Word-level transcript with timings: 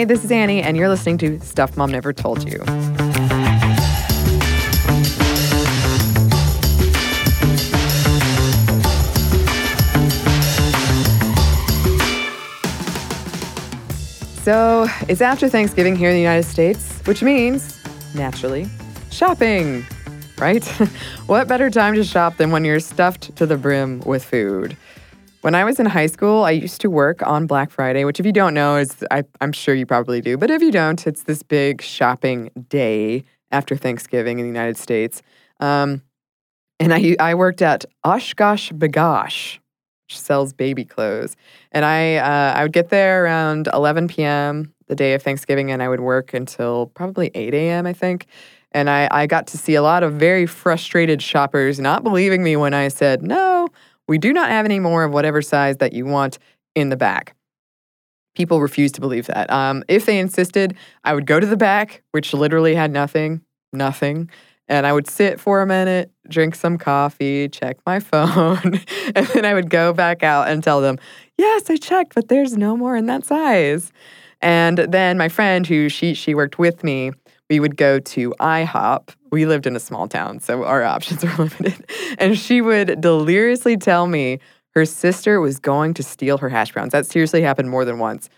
Hey, 0.00 0.06
this 0.06 0.24
is 0.24 0.32
Annie, 0.32 0.62
and 0.62 0.78
you're 0.78 0.88
listening 0.88 1.18
to 1.18 1.38
Stuff 1.40 1.76
Mom 1.76 1.90
Never 1.90 2.10
Told 2.14 2.50
You. 2.50 2.56
So, 14.42 14.88
it's 15.06 15.20
after 15.20 15.50
Thanksgiving 15.50 15.94
here 15.94 16.08
in 16.08 16.14
the 16.14 16.22
United 16.22 16.46
States, 16.46 17.00
which 17.04 17.22
means, 17.22 17.78
naturally, 18.14 18.70
shopping, 19.10 19.84
right? 20.38 20.64
what 21.26 21.46
better 21.46 21.68
time 21.68 21.94
to 21.96 22.04
shop 22.04 22.38
than 22.38 22.50
when 22.50 22.64
you're 22.64 22.80
stuffed 22.80 23.36
to 23.36 23.44
the 23.44 23.58
brim 23.58 24.00
with 24.06 24.24
food? 24.24 24.78
When 25.42 25.54
I 25.54 25.64
was 25.64 25.80
in 25.80 25.86
high 25.86 26.06
school, 26.06 26.44
I 26.44 26.50
used 26.50 26.82
to 26.82 26.90
work 26.90 27.26
on 27.26 27.46
Black 27.46 27.70
Friday, 27.70 28.04
which, 28.04 28.20
if 28.20 28.26
you 28.26 28.32
don't 28.32 28.52
know, 28.52 28.76
is 28.76 29.02
I, 29.10 29.24
am 29.40 29.52
sure 29.52 29.74
you 29.74 29.86
probably 29.86 30.20
do. 30.20 30.36
But 30.36 30.50
if 30.50 30.60
you 30.60 30.70
don't, 30.70 31.06
it's 31.06 31.22
this 31.22 31.42
big 31.42 31.80
shopping 31.80 32.50
day 32.68 33.24
after 33.50 33.74
Thanksgiving 33.74 34.38
in 34.38 34.44
the 34.44 34.50
United 34.50 34.76
States. 34.76 35.22
Um, 35.58 36.02
and 36.78 36.92
I, 36.92 37.16
I 37.18 37.34
worked 37.34 37.62
at 37.62 37.86
OshKosh 38.04 38.72
B'gosh, 38.78 39.58
which 40.06 40.20
sells 40.20 40.52
baby 40.52 40.84
clothes. 40.84 41.36
And 41.72 41.86
I, 41.86 42.16
uh, 42.16 42.58
I 42.58 42.62
would 42.62 42.74
get 42.74 42.90
there 42.90 43.24
around 43.24 43.66
11 43.72 44.08
p.m. 44.08 44.74
the 44.88 44.94
day 44.94 45.14
of 45.14 45.22
Thanksgiving, 45.22 45.70
and 45.70 45.82
I 45.82 45.88
would 45.88 46.00
work 46.00 46.34
until 46.34 46.88
probably 46.88 47.30
8 47.34 47.54
a.m., 47.54 47.86
I 47.86 47.94
think. 47.94 48.26
And 48.72 48.90
I, 48.90 49.08
I 49.10 49.26
got 49.26 49.46
to 49.48 49.58
see 49.58 49.74
a 49.74 49.82
lot 49.82 50.02
of 50.02 50.12
very 50.12 50.44
frustrated 50.44 51.22
shoppers 51.22 51.80
not 51.80 52.04
believing 52.04 52.42
me 52.42 52.56
when 52.56 52.74
I 52.74 52.88
said, 52.88 53.22
no, 53.22 53.68
we 54.10 54.18
do 54.18 54.32
not 54.32 54.50
have 54.50 54.64
any 54.64 54.80
more 54.80 55.04
of 55.04 55.12
whatever 55.12 55.40
size 55.40 55.76
that 55.76 55.92
you 55.92 56.04
want 56.04 56.40
in 56.74 56.88
the 56.88 56.96
back. 56.96 57.36
People 58.34 58.60
refused 58.60 58.96
to 58.96 59.00
believe 59.00 59.28
that. 59.28 59.48
Um, 59.52 59.84
if 59.86 60.04
they 60.04 60.18
insisted, 60.18 60.76
I 61.04 61.14
would 61.14 61.26
go 61.26 61.38
to 61.38 61.46
the 61.46 61.56
back, 61.56 62.02
which 62.10 62.34
literally 62.34 62.74
had 62.74 62.90
nothing, 62.90 63.40
nothing. 63.72 64.28
And 64.66 64.84
I 64.84 64.92
would 64.92 65.08
sit 65.08 65.38
for 65.38 65.62
a 65.62 65.66
minute, 65.66 66.10
drink 66.28 66.56
some 66.56 66.76
coffee, 66.76 67.48
check 67.48 67.76
my 67.86 68.00
phone, 68.10 68.80
and 69.14 69.26
then 69.28 69.44
I 69.44 69.54
would 69.54 69.70
go 69.70 69.92
back 69.92 70.24
out 70.24 70.48
and 70.48 70.60
tell 70.60 70.80
them, 70.80 70.98
yes, 71.38 71.70
I 71.70 71.76
checked, 71.76 72.16
but 72.16 72.26
there's 72.26 72.56
no 72.56 72.76
more 72.76 72.96
in 72.96 73.06
that 73.06 73.24
size. 73.24 73.92
And 74.42 74.78
then 74.78 75.18
my 75.18 75.28
friend 75.28 75.64
who 75.64 75.88
she 75.88 76.14
she 76.14 76.34
worked 76.34 76.58
with 76.58 76.82
me, 76.82 77.12
we 77.50 77.60
would 77.60 77.76
go 77.76 77.98
to 77.98 78.34
IHOP 78.40 79.10
we 79.30 79.46
lived 79.46 79.66
in 79.66 79.76
a 79.76 79.80
small 79.80 80.08
town, 80.08 80.40
so 80.40 80.64
our 80.64 80.82
options 80.96 81.24
were 81.24 81.30
limited. 81.36 81.84
And 82.18 82.38
she 82.38 82.60
would 82.60 83.00
deliriously 83.00 83.76
tell 83.76 84.06
me 84.06 84.38
her 84.74 84.84
sister 84.84 85.40
was 85.40 85.58
going 85.58 85.94
to 85.94 86.02
steal 86.02 86.38
her 86.38 86.48
hash 86.48 86.72
browns. 86.72 86.92
That 86.92 87.06
seriously 87.06 87.42
happened 87.42 87.70
more 87.70 87.84
than 87.84 87.98
once. 87.98 88.28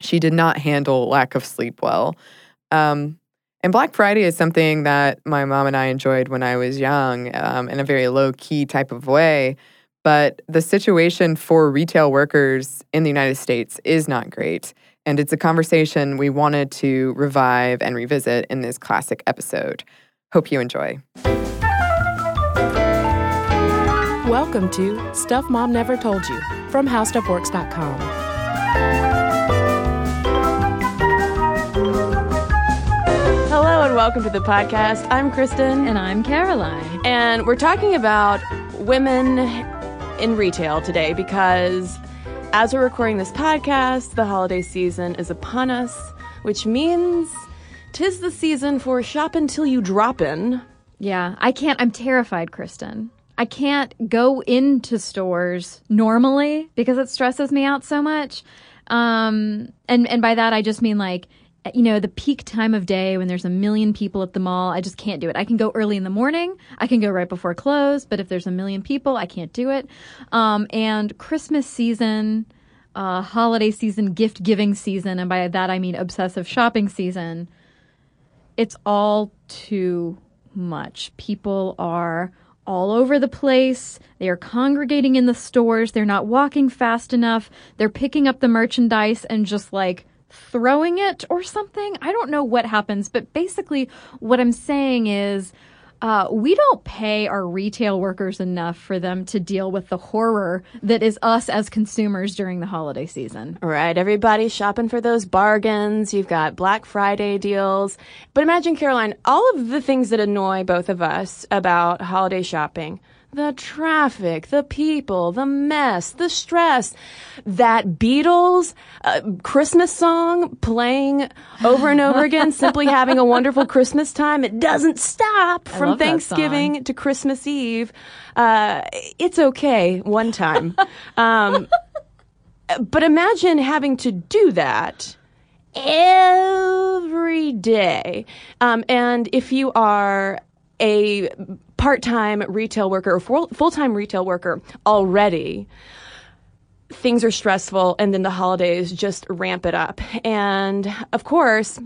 She 0.00 0.18
did 0.18 0.32
not 0.32 0.58
handle 0.58 1.08
lack 1.08 1.34
of 1.34 1.44
sleep 1.44 1.80
well. 1.80 2.16
Um, 2.70 3.18
and 3.62 3.72
Black 3.72 3.94
Friday 3.94 4.24
is 4.24 4.36
something 4.36 4.82
that 4.82 5.20
my 5.24 5.44
mom 5.44 5.66
and 5.66 5.76
I 5.76 5.86
enjoyed 5.86 6.28
when 6.28 6.42
I 6.42 6.56
was 6.56 6.78
young 6.78 7.34
um, 7.34 7.68
in 7.68 7.80
a 7.80 7.84
very 7.84 8.08
low 8.08 8.32
key 8.32 8.66
type 8.66 8.92
of 8.92 9.06
way. 9.06 9.56
But 10.02 10.42
the 10.48 10.60
situation 10.60 11.34
for 11.34 11.70
retail 11.70 12.12
workers 12.12 12.84
in 12.92 13.04
the 13.04 13.10
United 13.10 13.36
States 13.36 13.80
is 13.84 14.06
not 14.06 14.28
great. 14.28 14.74
And 15.06 15.20
it's 15.20 15.32
a 15.34 15.36
conversation 15.36 16.16
we 16.16 16.30
wanted 16.30 16.70
to 16.72 17.12
revive 17.14 17.82
and 17.82 17.94
revisit 17.94 18.46
in 18.48 18.62
this 18.62 18.78
classic 18.78 19.22
episode. 19.26 19.84
Hope 20.32 20.50
you 20.50 20.60
enjoy. 20.60 20.98
Welcome 24.26 24.70
to 24.70 25.14
Stuff 25.14 25.44
Mom 25.50 25.72
Never 25.72 25.98
Told 25.98 26.26
You 26.26 26.40
from 26.70 26.88
HowStuffWorks.com. 26.88 28.00
Hello 33.50 33.82
and 33.82 33.94
welcome 33.94 34.22
to 34.22 34.30
the 34.30 34.40
podcast. 34.40 35.06
I'm 35.10 35.30
Cristen. 35.30 35.86
And 35.86 35.98
I'm 35.98 36.22
Caroline. 36.22 37.00
And 37.04 37.46
we're 37.46 37.56
talking 37.56 37.94
about 37.94 38.40
women 38.78 39.38
in 40.18 40.36
retail 40.36 40.80
today 40.80 41.12
because 41.12 41.98
as 42.56 42.72
we're 42.72 42.84
recording 42.84 43.16
this 43.16 43.32
podcast, 43.32 44.14
the 44.14 44.24
holiday 44.24 44.62
season 44.62 45.16
is 45.16 45.28
upon 45.28 45.72
us, 45.72 46.12
which 46.42 46.64
means 46.64 47.28
Tis 47.90 48.20
the 48.20 48.30
season 48.30 48.78
for 48.78 49.02
shop 49.02 49.34
until 49.34 49.66
you 49.66 49.82
drop 49.82 50.20
in. 50.20 50.62
Yeah, 51.00 51.34
I 51.38 51.50
can't. 51.50 51.80
I'm 51.80 51.90
terrified, 51.90 52.52
Cristen. 52.52 53.10
I 53.36 53.44
can't 53.44 54.08
go 54.08 54.40
into 54.42 55.00
stores 55.00 55.80
normally 55.88 56.70
because 56.76 56.96
it 56.96 57.08
stresses 57.08 57.50
me 57.50 57.64
out 57.64 57.82
so 57.82 58.00
much. 58.00 58.44
Um, 58.86 59.72
and 59.88 60.06
and 60.06 60.22
by 60.22 60.36
that 60.36 60.52
I 60.52 60.62
just 60.62 60.80
mean 60.80 60.96
like 60.96 61.26
you 61.72 61.82
know 61.82 62.00
the 62.00 62.08
peak 62.08 62.44
time 62.44 62.74
of 62.74 62.86
day 62.86 63.16
when 63.16 63.28
there's 63.28 63.44
a 63.44 63.50
million 63.50 63.92
people 63.92 64.22
at 64.22 64.32
the 64.32 64.40
mall. 64.40 64.70
I 64.70 64.80
just 64.80 64.96
can't 64.96 65.20
do 65.20 65.28
it. 65.28 65.36
I 65.36 65.44
can 65.44 65.56
go 65.56 65.70
early 65.74 65.96
in 65.96 66.04
the 66.04 66.10
morning. 66.10 66.56
I 66.78 66.86
can 66.86 67.00
go 67.00 67.10
right 67.10 67.28
before 67.28 67.54
close. 67.54 68.04
But 68.04 68.20
if 68.20 68.28
there's 68.28 68.46
a 68.46 68.50
million 68.50 68.82
people, 68.82 69.16
I 69.16 69.26
can't 69.26 69.52
do 69.52 69.70
it. 69.70 69.88
Um, 70.32 70.66
and 70.70 71.16
Christmas 71.18 71.66
season. 71.66 72.46
Uh, 72.96 73.22
holiday 73.22 73.72
season, 73.72 74.12
gift 74.12 74.40
giving 74.40 74.72
season, 74.72 75.18
and 75.18 75.28
by 75.28 75.48
that 75.48 75.68
I 75.68 75.80
mean 75.80 75.96
obsessive 75.96 76.46
shopping 76.46 76.88
season 76.88 77.48
it's 78.56 78.76
all 78.86 79.32
too 79.48 80.18
much. 80.54 81.12
People 81.16 81.74
are 81.78 82.32
all 82.66 82.92
over 82.92 83.18
the 83.18 83.28
place. 83.28 83.98
They 84.18 84.28
are 84.28 84.36
congregating 84.36 85.16
in 85.16 85.26
the 85.26 85.34
stores. 85.34 85.92
They're 85.92 86.04
not 86.04 86.26
walking 86.26 86.68
fast 86.68 87.12
enough. 87.12 87.50
They're 87.76 87.88
picking 87.88 88.26
up 88.26 88.40
the 88.40 88.48
merchandise 88.48 89.24
and 89.26 89.44
just 89.44 89.72
like 89.72 90.06
throwing 90.50 90.98
it 90.98 91.24
or 91.30 91.42
something. 91.42 91.96
I 92.00 92.12
don't 92.12 92.30
know 92.30 92.44
what 92.44 92.66
happens, 92.66 93.08
but 93.08 93.32
basically 93.32 93.88
what 94.20 94.40
I'm 94.40 94.52
saying 94.52 95.06
is 95.06 95.52
uh, 96.02 96.28
we 96.30 96.54
don't 96.54 96.84
pay 96.84 97.26
our 97.28 97.46
retail 97.48 97.98
workers 97.98 98.38
enough 98.38 98.76
for 98.76 98.98
them 98.98 99.24
to 99.24 99.40
deal 99.40 99.70
with 99.70 99.88
the 99.88 99.96
horror 99.96 100.62
that 100.82 101.02
is 101.02 101.18
us 101.22 101.48
as 101.48 101.70
consumers 101.70 102.36
during 102.36 102.60
the 102.60 102.66
holiday 102.66 103.06
season. 103.06 103.58
Right. 103.62 103.96
Everybody's 103.96 104.54
shopping 104.54 104.90
for 104.90 105.00
those 105.00 105.24
bargains. 105.24 106.12
You've 106.12 106.28
got 106.28 106.56
Black 106.56 106.84
Friday 106.84 107.38
deals. 107.38 107.96
But 108.34 108.42
imagine, 108.42 108.76
Caroline, 108.76 109.14
all 109.24 109.48
of 109.54 109.68
the 109.68 109.80
things 109.80 110.10
that 110.10 110.20
annoy 110.20 110.64
both 110.64 110.90
of 110.90 111.00
us 111.00 111.46
about 111.50 112.02
holiday 112.02 112.42
shopping 112.42 113.00
the 113.34 113.52
traffic, 113.56 114.48
the 114.48 114.62
people, 114.62 115.32
the 115.32 115.46
mess, 115.46 116.12
the 116.12 116.28
stress. 116.28 116.94
That 117.44 117.86
Beatles 117.86 118.74
uh, 119.02 119.20
Christmas 119.42 119.92
song 119.92 120.56
playing 120.56 121.28
over 121.64 121.90
and 121.90 122.00
over 122.00 122.24
again, 122.24 122.52
simply 122.64 122.86
having 122.86 123.18
a 123.18 123.24
wonderful 123.24 123.66
Christmas 123.66 124.12
time. 124.12 124.44
It 124.44 124.60
doesn't 124.60 124.98
stop 124.98 125.68
from 125.68 125.98
Thanksgiving 125.98 126.84
to 126.84 126.94
Christmas 126.94 127.46
Eve. 127.46 127.92
Uh, 128.36 128.82
it's 129.18 129.38
okay 129.38 129.98
one 130.00 130.32
time. 130.32 130.76
um, 131.16 131.68
but 132.80 133.02
imagine 133.02 133.58
having 133.58 133.96
to 133.98 134.12
do 134.12 134.52
that 134.52 135.16
every 135.74 137.52
day. 137.52 138.26
Um, 138.60 138.84
and 138.88 139.28
if 139.32 139.52
you 139.52 139.72
are 139.72 140.40
a 140.80 141.28
part-time 141.76 142.42
retail 142.48 142.90
worker 142.90 143.12
or 143.12 143.20
full-time 143.20 143.94
retail 143.94 144.24
worker 144.24 144.62
already 144.86 145.66
things 146.90 147.24
are 147.24 147.30
stressful 147.30 147.96
and 147.98 148.14
then 148.14 148.22
the 148.22 148.30
holidays 148.30 148.92
just 148.92 149.26
ramp 149.28 149.66
it 149.66 149.74
up. 149.74 150.00
And 150.24 150.92
of 151.12 151.24
course 151.24 151.78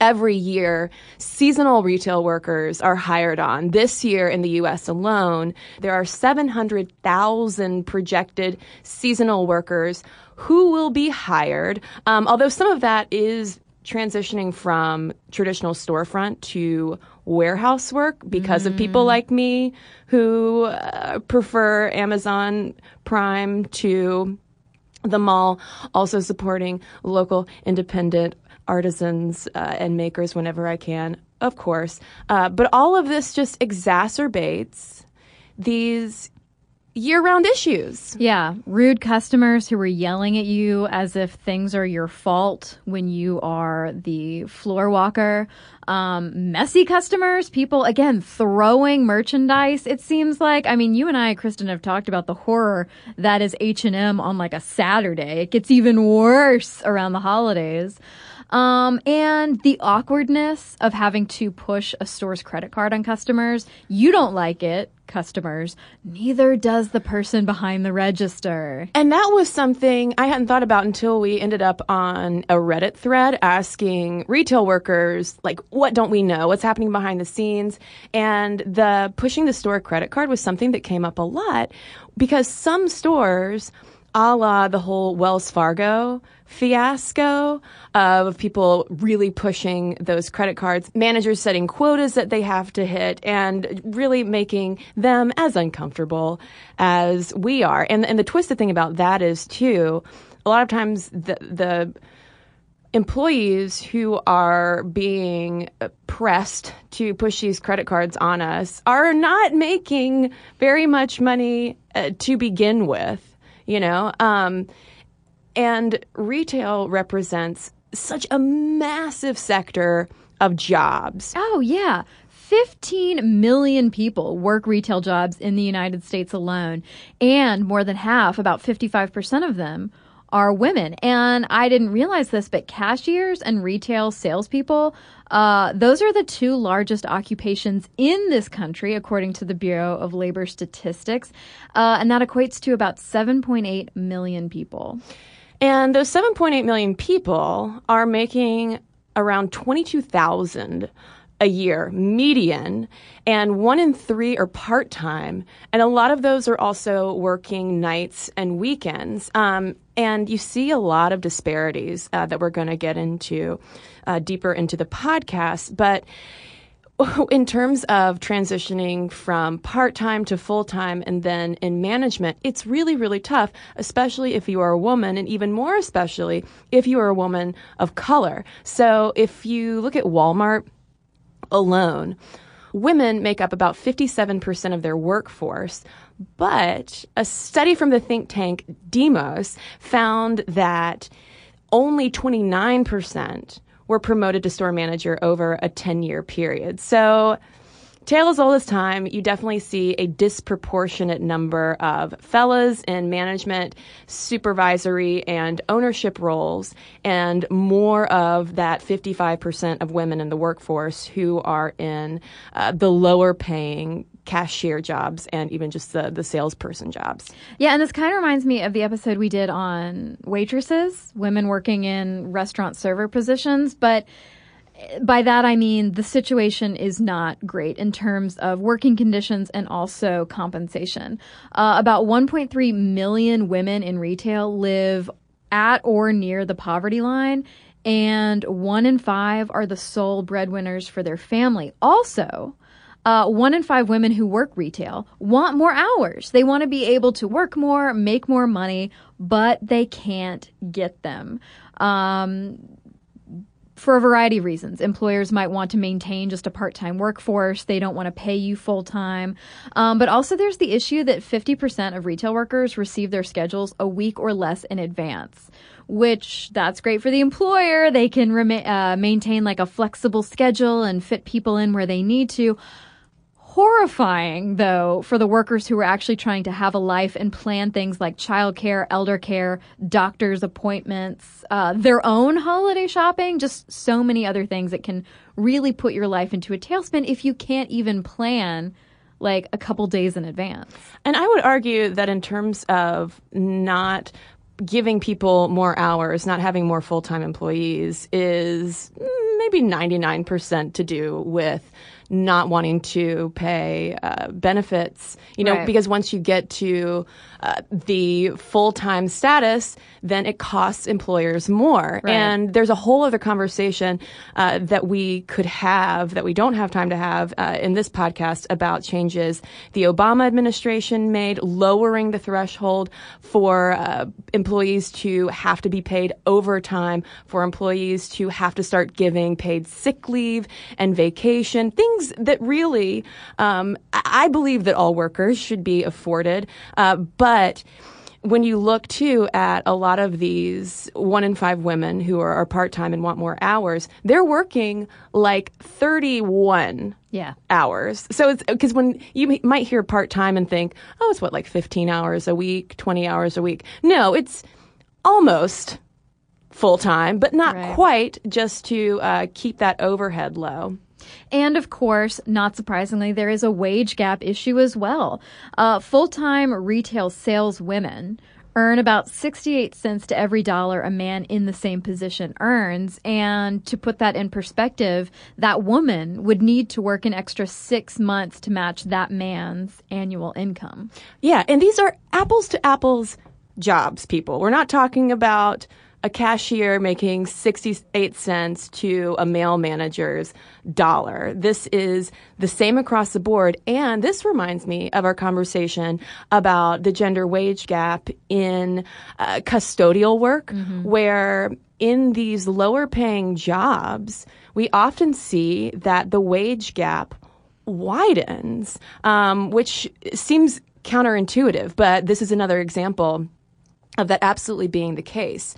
every 0.00 0.36
year 0.36 0.90
seasonal 1.18 1.82
retail 1.82 2.22
workers 2.22 2.80
are 2.80 2.94
hired 2.94 3.40
on. 3.40 3.70
This 3.70 4.04
year 4.04 4.28
in 4.28 4.42
the 4.42 4.50
US 4.50 4.88
alone 4.88 5.54
there 5.80 5.92
are 5.92 6.04
700,000 6.04 7.84
projected 7.84 8.58
seasonal 8.82 9.46
workers 9.46 10.04
who 10.36 10.70
will 10.70 10.90
be 10.90 11.08
hired 11.08 11.80
um, 12.06 12.28
although 12.28 12.48
some 12.48 12.70
of 12.70 12.80
that 12.80 13.08
is 13.10 13.58
transitioning 13.84 14.52
from 14.52 15.12
traditional 15.30 15.74
storefront 15.74 16.40
to 16.42 16.98
warehouse 17.30 17.92
work 17.92 18.22
because 18.28 18.64
mm. 18.64 18.66
of 18.66 18.76
people 18.76 19.04
mm. 19.04 19.06
like 19.06 19.30
me 19.30 19.72
who 20.06 20.64
uh, 20.64 21.20
prefer 21.20 21.88
Amazon 21.92 22.74
Prime 23.04 23.64
to 23.66 24.36
the 25.02 25.18
mall, 25.18 25.60
also 25.94 26.20
supporting 26.20 26.80
local 27.02 27.48
independent 27.64 28.34
artisans 28.66 29.48
uh, 29.54 29.76
and 29.78 29.96
makers 29.96 30.34
whenever 30.34 30.66
I 30.66 30.76
can, 30.76 31.16
of 31.40 31.56
course. 31.56 32.00
Uh, 32.28 32.48
but 32.48 32.68
all 32.72 32.96
of 32.96 33.08
this 33.08 33.32
just 33.32 33.58
exacerbates 33.60 35.04
these 35.56 36.30
year 36.94 37.22
round 37.22 37.46
issues. 37.46 38.16
Yeah, 38.18 38.54
rude 38.66 39.00
customers 39.00 39.68
who 39.68 39.78
are 39.78 39.86
yelling 39.86 40.38
at 40.38 40.44
you 40.44 40.86
as 40.88 41.16
if 41.16 41.32
things 41.32 41.74
are 41.74 41.86
your 41.86 42.08
fault 42.08 42.78
when 42.84 43.08
you 43.08 43.40
are 43.40 43.92
the 43.92 44.44
floor 44.44 44.90
walker. 44.90 45.48
Um, 45.88 46.52
messy 46.52 46.84
customers, 46.84 47.50
people 47.50 47.84
again 47.84 48.20
throwing 48.20 49.06
merchandise. 49.06 49.86
It 49.86 50.00
seems 50.00 50.40
like 50.40 50.66
I 50.66 50.76
mean, 50.76 50.94
you 50.94 51.08
and 51.08 51.16
I, 51.16 51.34
Cristen, 51.34 51.68
have 51.68 51.82
talked 51.82 52.08
about 52.08 52.26
the 52.26 52.34
horror 52.34 52.88
that 53.16 53.42
is 53.42 53.56
H 53.60 53.84
and 53.84 53.96
M 53.96 54.20
on 54.20 54.38
like 54.38 54.54
a 54.54 54.60
Saturday. 54.60 55.42
It 55.42 55.50
gets 55.50 55.70
even 55.70 56.04
worse 56.04 56.82
around 56.84 57.12
the 57.12 57.20
holidays. 57.20 57.98
Um, 58.50 59.00
and 59.06 59.60
the 59.62 59.78
awkwardness 59.80 60.76
of 60.80 60.92
having 60.92 61.26
to 61.26 61.50
push 61.50 61.94
a 62.00 62.06
store's 62.06 62.42
credit 62.42 62.72
card 62.72 62.92
on 62.92 63.02
customers. 63.02 63.66
You 63.88 64.12
don't 64.12 64.34
like 64.34 64.62
it, 64.62 64.92
customers. 65.06 65.76
Neither 66.04 66.56
does 66.56 66.88
the 66.88 67.00
person 67.00 67.44
behind 67.44 67.84
the 67.84 67.92
register. 67.92 68.88
And 68.94 69.12
that 69.12 69.30
was 69.32 69.48
something 69.48 70.14
I 70.16 70.26
hadn't 70.26 70.46
thought 70.46 70.62
about 70.62 70.84
until 70.84 71.20
we 71.20 71.40
ended 71.40 71.62
up 71.62 71.82
on 71.88 72.44
a 72.48 72.54
Reddit 72.54 72.94
thread 72.94 73.38
asking 73.42 74.24
retail 74.28 74.64
workers, 74.64 75.38
like, 75.42 75.60
what 75.70 75.94
don't 75.94 76.10
we 76.10 76.22
know? 76.22 76.48
What's 76.48 76.62
happening 76.62 76.92
behind 76.92 77.20
the 77.20 77.24
scenes? 77.24 77.78
And 78.14 78.60
the 78.60 79.12
pushing 79.16 79.44
the 79.44 79.52
store 79.52 79.80
credit 79.80 80.10
card 80.10 80.28
was 80.28 80.40
something 80.40 80.72
that 80.72 80.80
came 80.80 81.04
up 81.04 81.18
a 81.18 81.22
lot 81.22 81.72
because 82.16 82.48
some 82.48 82.88
stores, 82.88 83.72
a 84.14 84.34
la 84.36 84.68
the 84.68 84.78
whole 84.78 85.14
Wells 85.14 85.50
Fargo 85.50 86.22
fiasco 86.50 87.62
of 87.94 88.36
people 88.36 88.84
really 88.90 89.30
pushing 89.30 89.96
those 90.00 90.28
credit 90.28 90.56
cards, 90.56 90.90
managers 90.94 91.40
setting 91.40 91.68
quotas 91.68 92.14
that 92.14 92.28
they 92.28 92.42
have 92.42 92.72
to 92.72 92.84
hit, 92.84 93.20
and 93.22 93.80
really 93.84 94.24
making 94.24 94.78
them 94.96 95.32
as 95.36 95.54
uncomfortable 95.54 96.40
as 96.78 97.32
we 97.34 97.62
are. 97.62 97.86
And 97.88 98.04
and 98.04 98.18
the 98.18 98.24
twisted 98.24 98.58
thing 98.58 98.70
about 98.70 98.96
that 98.96 99.22
is 99.22 99.46
too, 99.46 100.02
a 100.44 100.48
lot 100.48 100.62
of 100.62 100.68
times 100.68 101.08
the 101.10 101.38
the 101.40 101.94
employees 102.92 103.80
who 103.80 104.20
are 104.26 104.82
being 104.82 105.70
pressed 106.08 106.74
to 106.90 107.14
push 107.14 107.40
these 107.40 107.60
credit 107.60 107.86
cards 107.86 108.16
on 108.16 108.40
us 108.40 108.82
are 108.84 109.14
not 109.14 109.54
making 109.54 110.32
very 110.58 110.88
much 110.88 111.20
money 111.20 111.78
uh, 111.94 112.10
to 112.18 112.36
begin 112.36 112.88
with 112.88 113.36
you 113.66 113.78
know 113.78 114.12
um, 114.18 114.66
and 115.56 116.04
retail 116.14 116.88
represents 116.88 117.72
such 117.92 118.26
a 118.30 118.38
massive 118.38 119.36
sector 119.38 120.08
of 120.40 120.56
jobs. 120.56 121.34
Oh, 121.36 121.60
yeah. 121.60 122.04
15 122.28 123.40
million 123.40 123.90
people 123.90 124.36
work 124.36 124.66
retail 124.66 125.00
jobs 125.00 125.38
in 125.38 125.54
the 125.54 125.62
United 125.62 126.02
States 126.02 126.32
alone, 126.32 126.82
and 127.20 127.64
more 127.64 127.84
than 127.84 127.94
half, 127.94 128.38
about 128.38 128.60
55% 128.60 129.48
of 129.48 129.54
them, 129.54 129.92
are 130.32 130.52
women. 130.52 130.94
And 130.94 131.46
I 131.50 131.68
didn't 131.68 131.90
realize 131.90 132.30
this, 132.30 132.48
but 132.48 132.66
cashiers 132.66 133.42
and 133.42 133.62
retail 133.62 134.10
salespeople, 134.10 134.94
uh, 135.30 135.72
those 135.74 136.02
are 136.02 136.12
the 136.12 136.24
two 136.24 136.56
largest 136.56 137.06
occupations 137.06 137.88
in 137.96 138.30
this 138.30 138.48
country, 138.48 138.94
according 138.94 139.32
to 139.34 139.44
the 139.44 139.54
Bureau 139.54 139.96
of 139.96 140.14
Labor 140.14 140.46
Statistics. 140.46 141.32
Uh, 141.74 141.98
and 142.00 142.10
that 142.10 142.22
equates 142.22 142.60
to 142.60 142.72
about 142.72 142.96
7.8 142.96 143.88
million 143.94 144.48
people. 144.48 145.00
And 145.60 145.94
those 145.94 146.08
7.8 146.08 146.64
million 146.64 146.94
people 146.94 147.82
are 147.88 148.06
making 148.06 148.78
around 149.16 149.52
22,000 149.52 150.90
a 151.40 151.46
year 151.46 151.90
median 151.90 152.86
and 153.26 153.58
one 153.58 153.78
in 153.78 153.94
three 153.94 154.36
are 154.36 154.46
part-time. 154.46 155.44
And 155.72 155.80
a 155.80 155.86
lot 155.86 156.10
of 156.10 156.22
those 156.22 156.48
are 156.48 156.58
also 156.58 157.14
working 157.14 157.80
nights 157.80 158.30
and 158.36 158.58
weekends. 158.58 159.30
Um, 159.34 159.76
and 159.96 160.28
you 160.28 160.36
see 160.36 160.70
a 160.70 160.78
lot 160.78 161.12
of 161.12 161.22
disparities 161.22 162.10
uh, 162.12 162.26
that 162.26 162.40
we're 162.40 162.50
going 162.50 162.68
to 162.68 162.76
get 162.76 162.96
into 162.96 163.58
uh, 164.06 164.18
deeper 164.18 164.52
into 164.52 164.76
the 164.76 164.84
podcast. 164.84 165.76
But 165.76 166.04
in 167.30 167.46
terms 167.46 167.84
of 167.84 168.20
transitioning 168.20 169.10
from 169.10 169.58
part 169.58 169.94
time 169.94 170.24
to 170.26 170.36
full 170.36 170.64
time 170.64 171.02
and 171.06 171.22
then 171.22 171.54
in 171.54 171.80
management, 171.80 172.38
it's 172.42 172.66
really, 172.66 172.96
really 172.96 173.20
tough, 173.20 173.52
especially 173.76 174.34
if 174.34 174.48
you 174.48 174.60
are 174.60 174.70
a 174.70 174.78
woman, 174.78 175.16
and 175.16 175.28
even 175.28 175.52
more 175.52 175.76
especially 175.76 176.44
if 176.72 176.86
you 176.86 176.98
are 176.98 177.08
a 177.08 177.14
woman 177.14 177.54
of 177.78 177.94
color. 177.94 178.44
So 178.64 179.12
if 179.16 179.46
you 179.46 179.80
look 179.80 179.96
at 179.96 180.04
Walmart 180.04 180.66
alone, 181.50 182.16
women 182.72 183.22
make 183.22 183.40
up 183.40 183.52
about 183.52 183.74
57% 183.74 184.74
of 184.74 184.82
their 184.82 184.96
workforce. 184.96 185.84
But 186.36 187.04
a 187.16 187.24
study 187.24 187.74
from 187.74 187.90
the 187.90 188.00
think 188.00 188.28
tank 188.28 188.64
Demos 188.90 189.56
found 189.78 190.44
that 190.48 191.08
only 191.72 192.10
29% 192.10 193.60
were 193.90 193.98
promoted 193.98 194.44
to 194.44 194.48
store 194.48 194.70
manager 194.70 195.18
over 195.20 195.58
a 195.62 195.68
10 195.68 196.04
year 196.04 196.22
period. 196.22 196.78
So, 196.78 197.36
tale 198.04 198.28
as 198.28 198.38
old 198.38 198.54
as 198.54 198.64
time, 198.64 199.04
you 199.04 199.20
definitely 199.20 199.58
see 199.58 199.94
a 199.94 200.06
disproportionate 200.06 201.20
number 201.20 201.76
of 201.80 202.14
fellas 202.20 202.84
in 202.84 203.10
management, 203.10 203.74
supervisory, 204.06 205.26
and 205.26 205.60
ownership 205.68 206.20
roles, 206.20 206.72
and 207.02 207.44
more 207.50 208.06
of 208.12 208.54
that 208.54 208.80
55% 208.80 209.82
of 209.82 209.90
women 209.90 210.20
in 210.20 210.28
the 210.28 210.36
workforce 210.36 211.04
who 211.04 211.40
are 211.40 211.74
in 211.76 212.20
uh, 212.52 212.70
the 212.70 212.92
lower 212.92 213.34
paying 213.34 214.06
cashier 214.30 214.80
jobs 214.80 215.26
and 215.32 215.50
even 215.50 215.72
just 215.72 215.92
the, 215.92 216.08
the 216.08 216.22
salesperson 216.22 216.92
jobs. 216.92 217.32
Yeah, 217.58 217.72
and 217.72 217.82
this 217.82 217.90
kind 217.90 218.12
of 218.12 218.22
reminds 218.22 218.46
me 218.46 218.62
of 218.62 218.72
the 218.72 218.84
episode 218.84 219.18
we 219.18 219.28
did 219.28 219.50
on 219.50 220.18
waitresses, 220.24 221.12
women 221.16 221.48
working 221.48 221.82
in 221.82 222.30
restaurant 222.30 222.76
server 222.76 223.08
positions, 223.08 223.74
but 223.74 224.06
by 225.02 225.22
that 225.22 225.44
I 225.44 225.56
mean 225.56 225.92
the 225.92 226.04
situation 226.04 226.76
is 226.76 227.00
not 227.00 227.44
great 227.44 227.76
in 227.76 227.90
terms 227.90 228.38
of 228.38 228.60
working 228.60 228.96
conditions 228.96 229.50
and 229.50 229.66
also 229.66 230.26
compensation. 230.26 231.18
Uh, 231.50 231.74
about 231.76 232.04
1.3 232.04 232.72
million 232.72 233.48
women 233.48 233.82
in 233.82 233.98
retail 233.98 234.56
live 234.56 235.10
at 235.50 235.80
or 235.82 236.12
near 236.12 236.44
the 236.44 236.54
poverty 236.54 237.00
line, 237.00 237.44
and 237.84 238.44
one 238.44 238.86
in 238.86 238.98
five 238.98 239.50
are 239.50 239.66
the 239.66 239.76
sole 239.76 240.22
breadwinners 240.22 240.86
for 240.86 241.02
their 241.02 241.16
family. 241.16 241.72
Also, 241.82 242.54
uh, 243.04 243.26
one 243.26 243.54
in 243.54 243.62
five 243.62 243.88
women 243.88 244.12
who 244.12 244.26
work 244.26 244.52
retail 244.56 245.06
want 245.18 245.56
more 245.56 245.72
hours. 245.72 246.30
They 246.30 246.44
want 246.44 246.62
to 246.62 246.66
be 246.66 246.84
able 246.86 247.12
to 247.14 247.28
work 247.28 247.56
more, 247.56 247.94
make 247.94 248.28
more 248.28 248.46
money, 248.46 248.90
but 249.18 249.58
they 249.62 249.86
can't 249.86 250.50
get 250.70 251.02
them. 251.02 251.40
Um, 251.78 252.58
for 253.80 253.96
a 253.96 254.00
variety 254.00 254.36
of 254.36 254.44
reasons. 254.44 254.82
Employers 254.82 255.32
might 255.32 255.50
want 255.50 255.70
to 255.70 255.78
maintain 255.78 256.28
just 256.28 256.46
a 256.46 256.50
part 256.50 256.74
time 256.74 256.98
workforce. 256.98 257.64
They 257.64 257.78
don't 257.78 257.94
want 257.94 258.06
to 258.06 258.12
pay 258.12 258.36
you 258.36 258.54
full 258.54 258.84
time. 258.84 259.36
Um, 259.74 259.98
but 259.98 260.10
also, 260.10 260.36
there's 260.36 260.58
the 260.58 260.72
issue 260.72 261.02
that 261.04 261.20
50% 261.20 261.96
of 261.96 262.04
retail 262.04 262.34
workers 262.34 262.76
receive 262.76 263.10
their 263.10 263.22
schedules 263.22 263.74
a 263.80 263.88
week 263.88 264.20
or 264.20 264.34
less 264.34 264.64
in 264.64 264.78
advance, 264.78 265.50
which 265.88 266.50
that's 266.52 266.82
great 266.82 267.00
for 267.00 267.10
the 267.10 267.20
employer. 267.20 267.90
They 267.90 268.10
can 268.10 268.32
rem- 268.32 268.50
uh, 268.50 268.96
maintain 268.96 269.44
like 269.44 269.60
a 269.60 269.66
flexible 269.66 270.22
schedule 270.22 270.82
and 270.82 271.02
fit 271.02 271.24
people 271.24 271.56
in 271.56 271.72
where 271.72 271.86
they 271.86 272.02
need 272.02 272.28
to 272.30 272.58
horrifying, 273.50 274.54
though, 274.54 275.02
for 275.02 275.18
the 275.18 275.26
workers 275.26 275.66
who 275.66 275.76
are 275.76 275.82
actually 275.82 276.14
trying 276.14 276.44
to 276.44 276.52
have 276.52 276.72
a 276.72 276.78
life 276.78 277.16
and 277.16 277.32
plan 277.32 277.72
things 277.72 278.00
like 278.00 278.16
childcare, 278.16 278.86
elder 278.90 279.18
care, 279.18 279.58
doctor's 279.88 280.44
appointments, 280.44 281.44
uh, 281.50 281.72
their 281.72 282.04
own 282.06 282.36
holiday 282.36 282.86
shopping, 282.86 283.40
just 283.40 283.70
so 283.70 284.04
many 284.04 284.24
other 284.24 284.46
things 284.46 284.70
that 284.70 284.84
can 284.84 285.04
really 285.34 285.72
put 285.72 285.92
your 285.94 286.06
life 286.06 286.32
into 286.32 286.54
a 286.54 286.58
tailspin 286.58 287.04
if 287.04 287.24
you 287.24 287.34
can't 287.34 287.68
even 287.70 288.04
plan 288.04 288.72
like 289.18 289.48
a 289.52 289.58
couple 289.58 289.88
days 289.88 290.16
in 290.16 290.24
advance. 290.24 290.72
And 291.04 291.16
I 291.16 291.26
would 291.26 291.40
argue 291.40 291.88
that 291.88 292.08
in 292.08 292.20
terms 292.20 292.64
of 292.68 293.20
not 293.32 294.12
giving 294.64 295.00
people 295.00 295.48
more 295.48 295.76
hours, 295.76 296.24
not 296.24 296.38
having 296.38 296.66
more 296.68 296.80
full 296.80 297.02
time 297.02 297.22
employees, 297.22 298.08
is 298.12 298.92
maybe 299.38 299.60
99% 299.60 300.74
to 300.74 300.84
do 300.84 301.20
with 301.22 301.68
not 302.10 302.48
wanting 302.48 302.80
to 302.80 303.32
pay 303.36 303.96
uh, 304.02 304.30
benefits, 304.32 305.16
you 305.36 305.44
know, 305.44 305.54
Right. 305.54 305.66
because 305.66 305.88
once 305.88 306.12
you 306.12 306.18
get 306.18 306.50
to 306.50 307.06
uh, 307.42 307.62
the 307.70 308.30
full 308.30 308.72
time 308.72 309.08
status, 309.08 309.76
then 310.02 310.26
it 310.26 310.38
costs 310.38 310.86
employers 310.86 311.48
more. 311.48 312.00
Right. 312.02 312.12
And 312.12 312.52
there's 312.54 312.70
a 312.70 312.74
whole 312.74 313.04
other 313.04 313.18
conversation 313.18 314.00
uh, 314.36 314.58
that 314.62 314.86
we 314.86 315.22
could 315.22 315.46
have 315.46 316.14
that 316.14 316.24
we 316.24 316.34
don't 316.34 316.54
have 316.54 316.70
time 316.70 316.90
to 316.90 316.96
have 316.96 317.34
uh, 317.38 317.58
in 317.60 317.74
this 317.74 317.88
podcast 317.88 318.46
about 318.50 318.82
changes 318.82 319.42
the 319.72 319.84
Obama 319.84 320.26
administration 320.26 321.12
made, 321.12 321.38
lowering 321.42 322.10
the 322.10 322.18
threshold 322.18 322.90
for 323.20 323.72
uh, 323.72 324.06
employees 324.32 324.90
to 324.92 325.28
have 325.28 325.60
to 325.62 325.68
be 325.68 325.80
paid 325.80 326.12
overtime, 326.26 327.02
for 327.26 327.42
employees 327.42 328.08
to 328.10 328.28
have 328.28 328.54
to 328.54 328.62
start 328.62 328.94
giving 328.94 329.36
paid 329.36 329.66
sick 329.66 330.08
leave 330.08 330.46
and 330.78 330.94
vacation, 330.94 331.70
things 331.70 332.12
that 332.18 332.40
really, 332.40 333.04
um, 333.38 333.76
I 333.92 334.28
believe 334.28 334.64
that 334.64 334.74
all 334.74 334.94
workers 334.94 335.38
should 335.38 335.64
be 335.64 335.84
afforded, 335.84 336.46
uh, 336.76 336.96
but 337.30 337.62
when 338.22 338.42
you 338.42 338.58
look 338.58 338.86
too 338.88 339.28
at 339.32 339.62
a 339.64 339.74
lot 339.74 339.98
of 339.98 340.18
these 340.18 340.90
one 340.94 341.24
in 341.24 341.34
five 341.34 341.60
women 341.60 342.00
who 342.00 342.20
are, 342.20 342.34
are 342.34 342.44
part 342.44 342.70
time 342.72 342.92
and 342.92 343.02
want 343.02 343.16
more 343.18 343.38
hours, 343.40 343.88
they're 344.04 344.24
working 344.24 344.86
like 345.14 345.52
31 345.62 346.94
Yeah. 347.10 347.32
hours. 347.48 348.06
So 348.10 348.28
it's 348.30 348.42
because 348.46 348.74
when 348.74 349.00
you 349.14 349.32
m- 349.32 349.38
might 349.42 349.66
hear 349.66 349.82
part 349.82 350.10
time 350.10 350.36
and 350.36 350.48
think, 350.48 350.74
oh, 351.00 351.08
it's 351.10 351.22
what, 351.22 351.32
like 351.32 351.46
15 351.46 351.88
hours 351.88 352.28
a 352.28 352.34
week, 352.34 352.76
20 352.76 353.06
hours 353.08 353.36
a 353.38 353.42
week. 353.42 353.64
No, 353.82 354.12
it's 354.14 354.42
almost 355.04 355.78
full 356.50 356.76
time, 356.78 357.18
but 357.18 357.32
not 357.32 357.54
Right. 357.54 357.74
quite 357.74 358.18
just 358.28 358.66
to 358.66 359.00
uh, 359.00 359.26
keep 359.34 359.58
that 359.58 359.80
overhead 359.80 360.36
low. 360.36 360.76
And 361.32 361.56
of 361.56 361.70
course, 361.70 362.20
not 362.26 362.56
surprisingly, 362.56 363.12
there 363.12 363.30
is 363.30 363.42
a 363.42 363.50
wage 363.50 363.96
gap 363.96 364.22
issue 364.22 364.58
as 364.58 364.76
well. 364.76 365.20
Uh, 365.58 365.78
Full 365.80 366.08
time 366.08 366.52
retail 366.52 367.10
saleswomen 367.10 368.20
earn 368.56 368.78
about 368.78 369.08
68 369.08 369.74
cents 369.74 370.06
to 370.08 370.18
every 370.18 370.42
dollar 370.42 370.80
a 370.80 370.90
man 370.90 371.24
in 371.24 371.46
the 371.46 371.52
same 371.52 371.80
position 371.80 372.34
earns. 372.40 373.00
And 373.04 373.64
to 373.66 373.76
put 373.76 373.98
that 373.98 374.16
in 374.16 374.28
perspective, 374.28 375.10
that 375.38 375.62
woman 375.62 376.24
would 376.24 376.42
need 376.42 376.68
to 376.70 376.82
work 376.82 377.04
an 377.04 377.14
extra 377.14 377.46
six 377.46 377.98
months 377.98 378.40
to 378.40 378.52
match 378.52 378.84
that 378.84 379.10
man's 379.10 379.82
annual 379.90 380.32
income. 380.36 380.90
Yeah, 381.22 381.44
and 381.48 381.62
these 381.62 381.78
are 381.78 381.96
apples 382.12 382.48
to 382.48 382.66
apples 382.66 383.16
jobs, 383.58 384.06
people. 384.06 384.40
We're 384.40 384.50
not 384.50 384.68
talking 384.68 385.12
about 385.12 385.66
a 386.02 386.10
cashier 386.10 386.80
making 386.80 387.26
68 387.26 388.14
cents 388.14 388.68
to 388.68 389.14
a 389.18 389.26
male 389.26 389.58
manager's 389.58 390.32
dollar. 390.72 391.34
This 391.34 391.66
is 391.68 392.10
the 392.38 392.48
same 392.48 392.78
across 392.78 393.12
the 393.12 393.20
board. 393.20 393.58
And 393.66 394.02
this 394.02 394.24
reminds 394.24 394.66
me 394.66 394.90
of 394.92 395.04
our 395.04 395.14
conversation 395.14 396.00
about 396.32 396.82
the 396.82 396.92
gender 396.92 397.26
wage 397.26 397.66
gap 397.66 398.08
in 398.28 398.84
uh, 399.18 399.40
custodial 399.44 400.18
work, 400.18 400.52
where 400.84 401.50
in 401.78 402.12
these 402.12 402.46
lower 402.46 402.86
paying 402.86 403.36
jobs, 403.36 404.26
we 404.54 404.68
often 404.70 405.12
see 405.12 405.70
that 405.74 406.10
the 406.10 406.20
wage 406.20 406.74
gap 406.74 407.14
widens, 407.66 408.78
um, 409.04 409.50
which 409.50 409.90
seems 410.14 410.60
counterintuitive, 410.84 411.76
but 411.76 412.06
this 412.06 412.22
is 412.22 412.32
another 412.32 412.58
example 412.58 413.26
of 413.98 414.08
that 414.08 414.20
absolutely 414.22 414.68
being 414.68 414.94
the 414.94 415.02
case. 415.02 415.54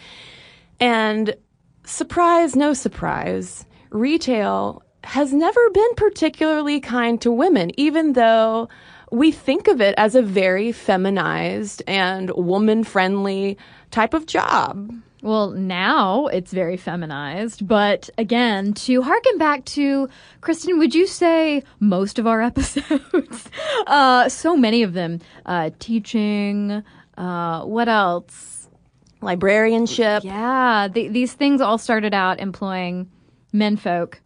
And 0.82 1.36
surprise, 1.84 2.56
no 2.56 2.74
surprise, 2.74 3.64
retail 3.90 4.82
has 5.04 5.32
never 5.32 5.70
been 5.70 5.94
particularly 5.94 6.80
kind 6.80 7.20
to 7.20 7.30
women, 7.30 7.70
even 7.78 8.14
though 8.14 8.68
we 9.12 9.30
think 9.30 9.68
of 9.68 9.80
it 9.80 9.94
as 9.96 10.16
a 10.16 10.22
very 10.22 10.72
feminized 10.72 11.84
and 11.86 12.32
woman 12.32 12.82
friendly 12.82 13.58
type 13.92 14.12
of 14.12 14.26
job. 14.26 14.92
Well, 15.22 15.50
now 15.50 16.26
it's 16.26 16.52
very 16.52 16.76
feminized, 16.76 17.68
but 17.68 18.10
again, 18.18 18.72
to 18.74 19.02
harken 19.02 19.38
back 19.38 19.64
to 19.66 20.08
Cristen, 20.40 20.80
would 20.80 20.96
you 20.96 21.06
say 21.06 21.62
most 21.78 22.18
of 22.18 22.26
our 22.26 22.42
episodes, 22.50 23.48
uh, 23.86 24.28
so 24.28 24.56
many 24.56 24.82
of 24.82 24.94
them, 24.94 25.20
uh, 25.46 25.70
teaching, 25.78 26.82
uh, 27.16 27.62
what 27.62 27.88
else? 27.88 28.51
Librarianship. 29.22 30.24
Yeah, 30.24 30.88
th- 30.92 31.12
these 31.12 31.32
things 31.32 31.60
all 31.60 31.78
started 31.78 32.12
out 32.14 32.40
employing 32.40 33.10
menfolk, 33.52 34.20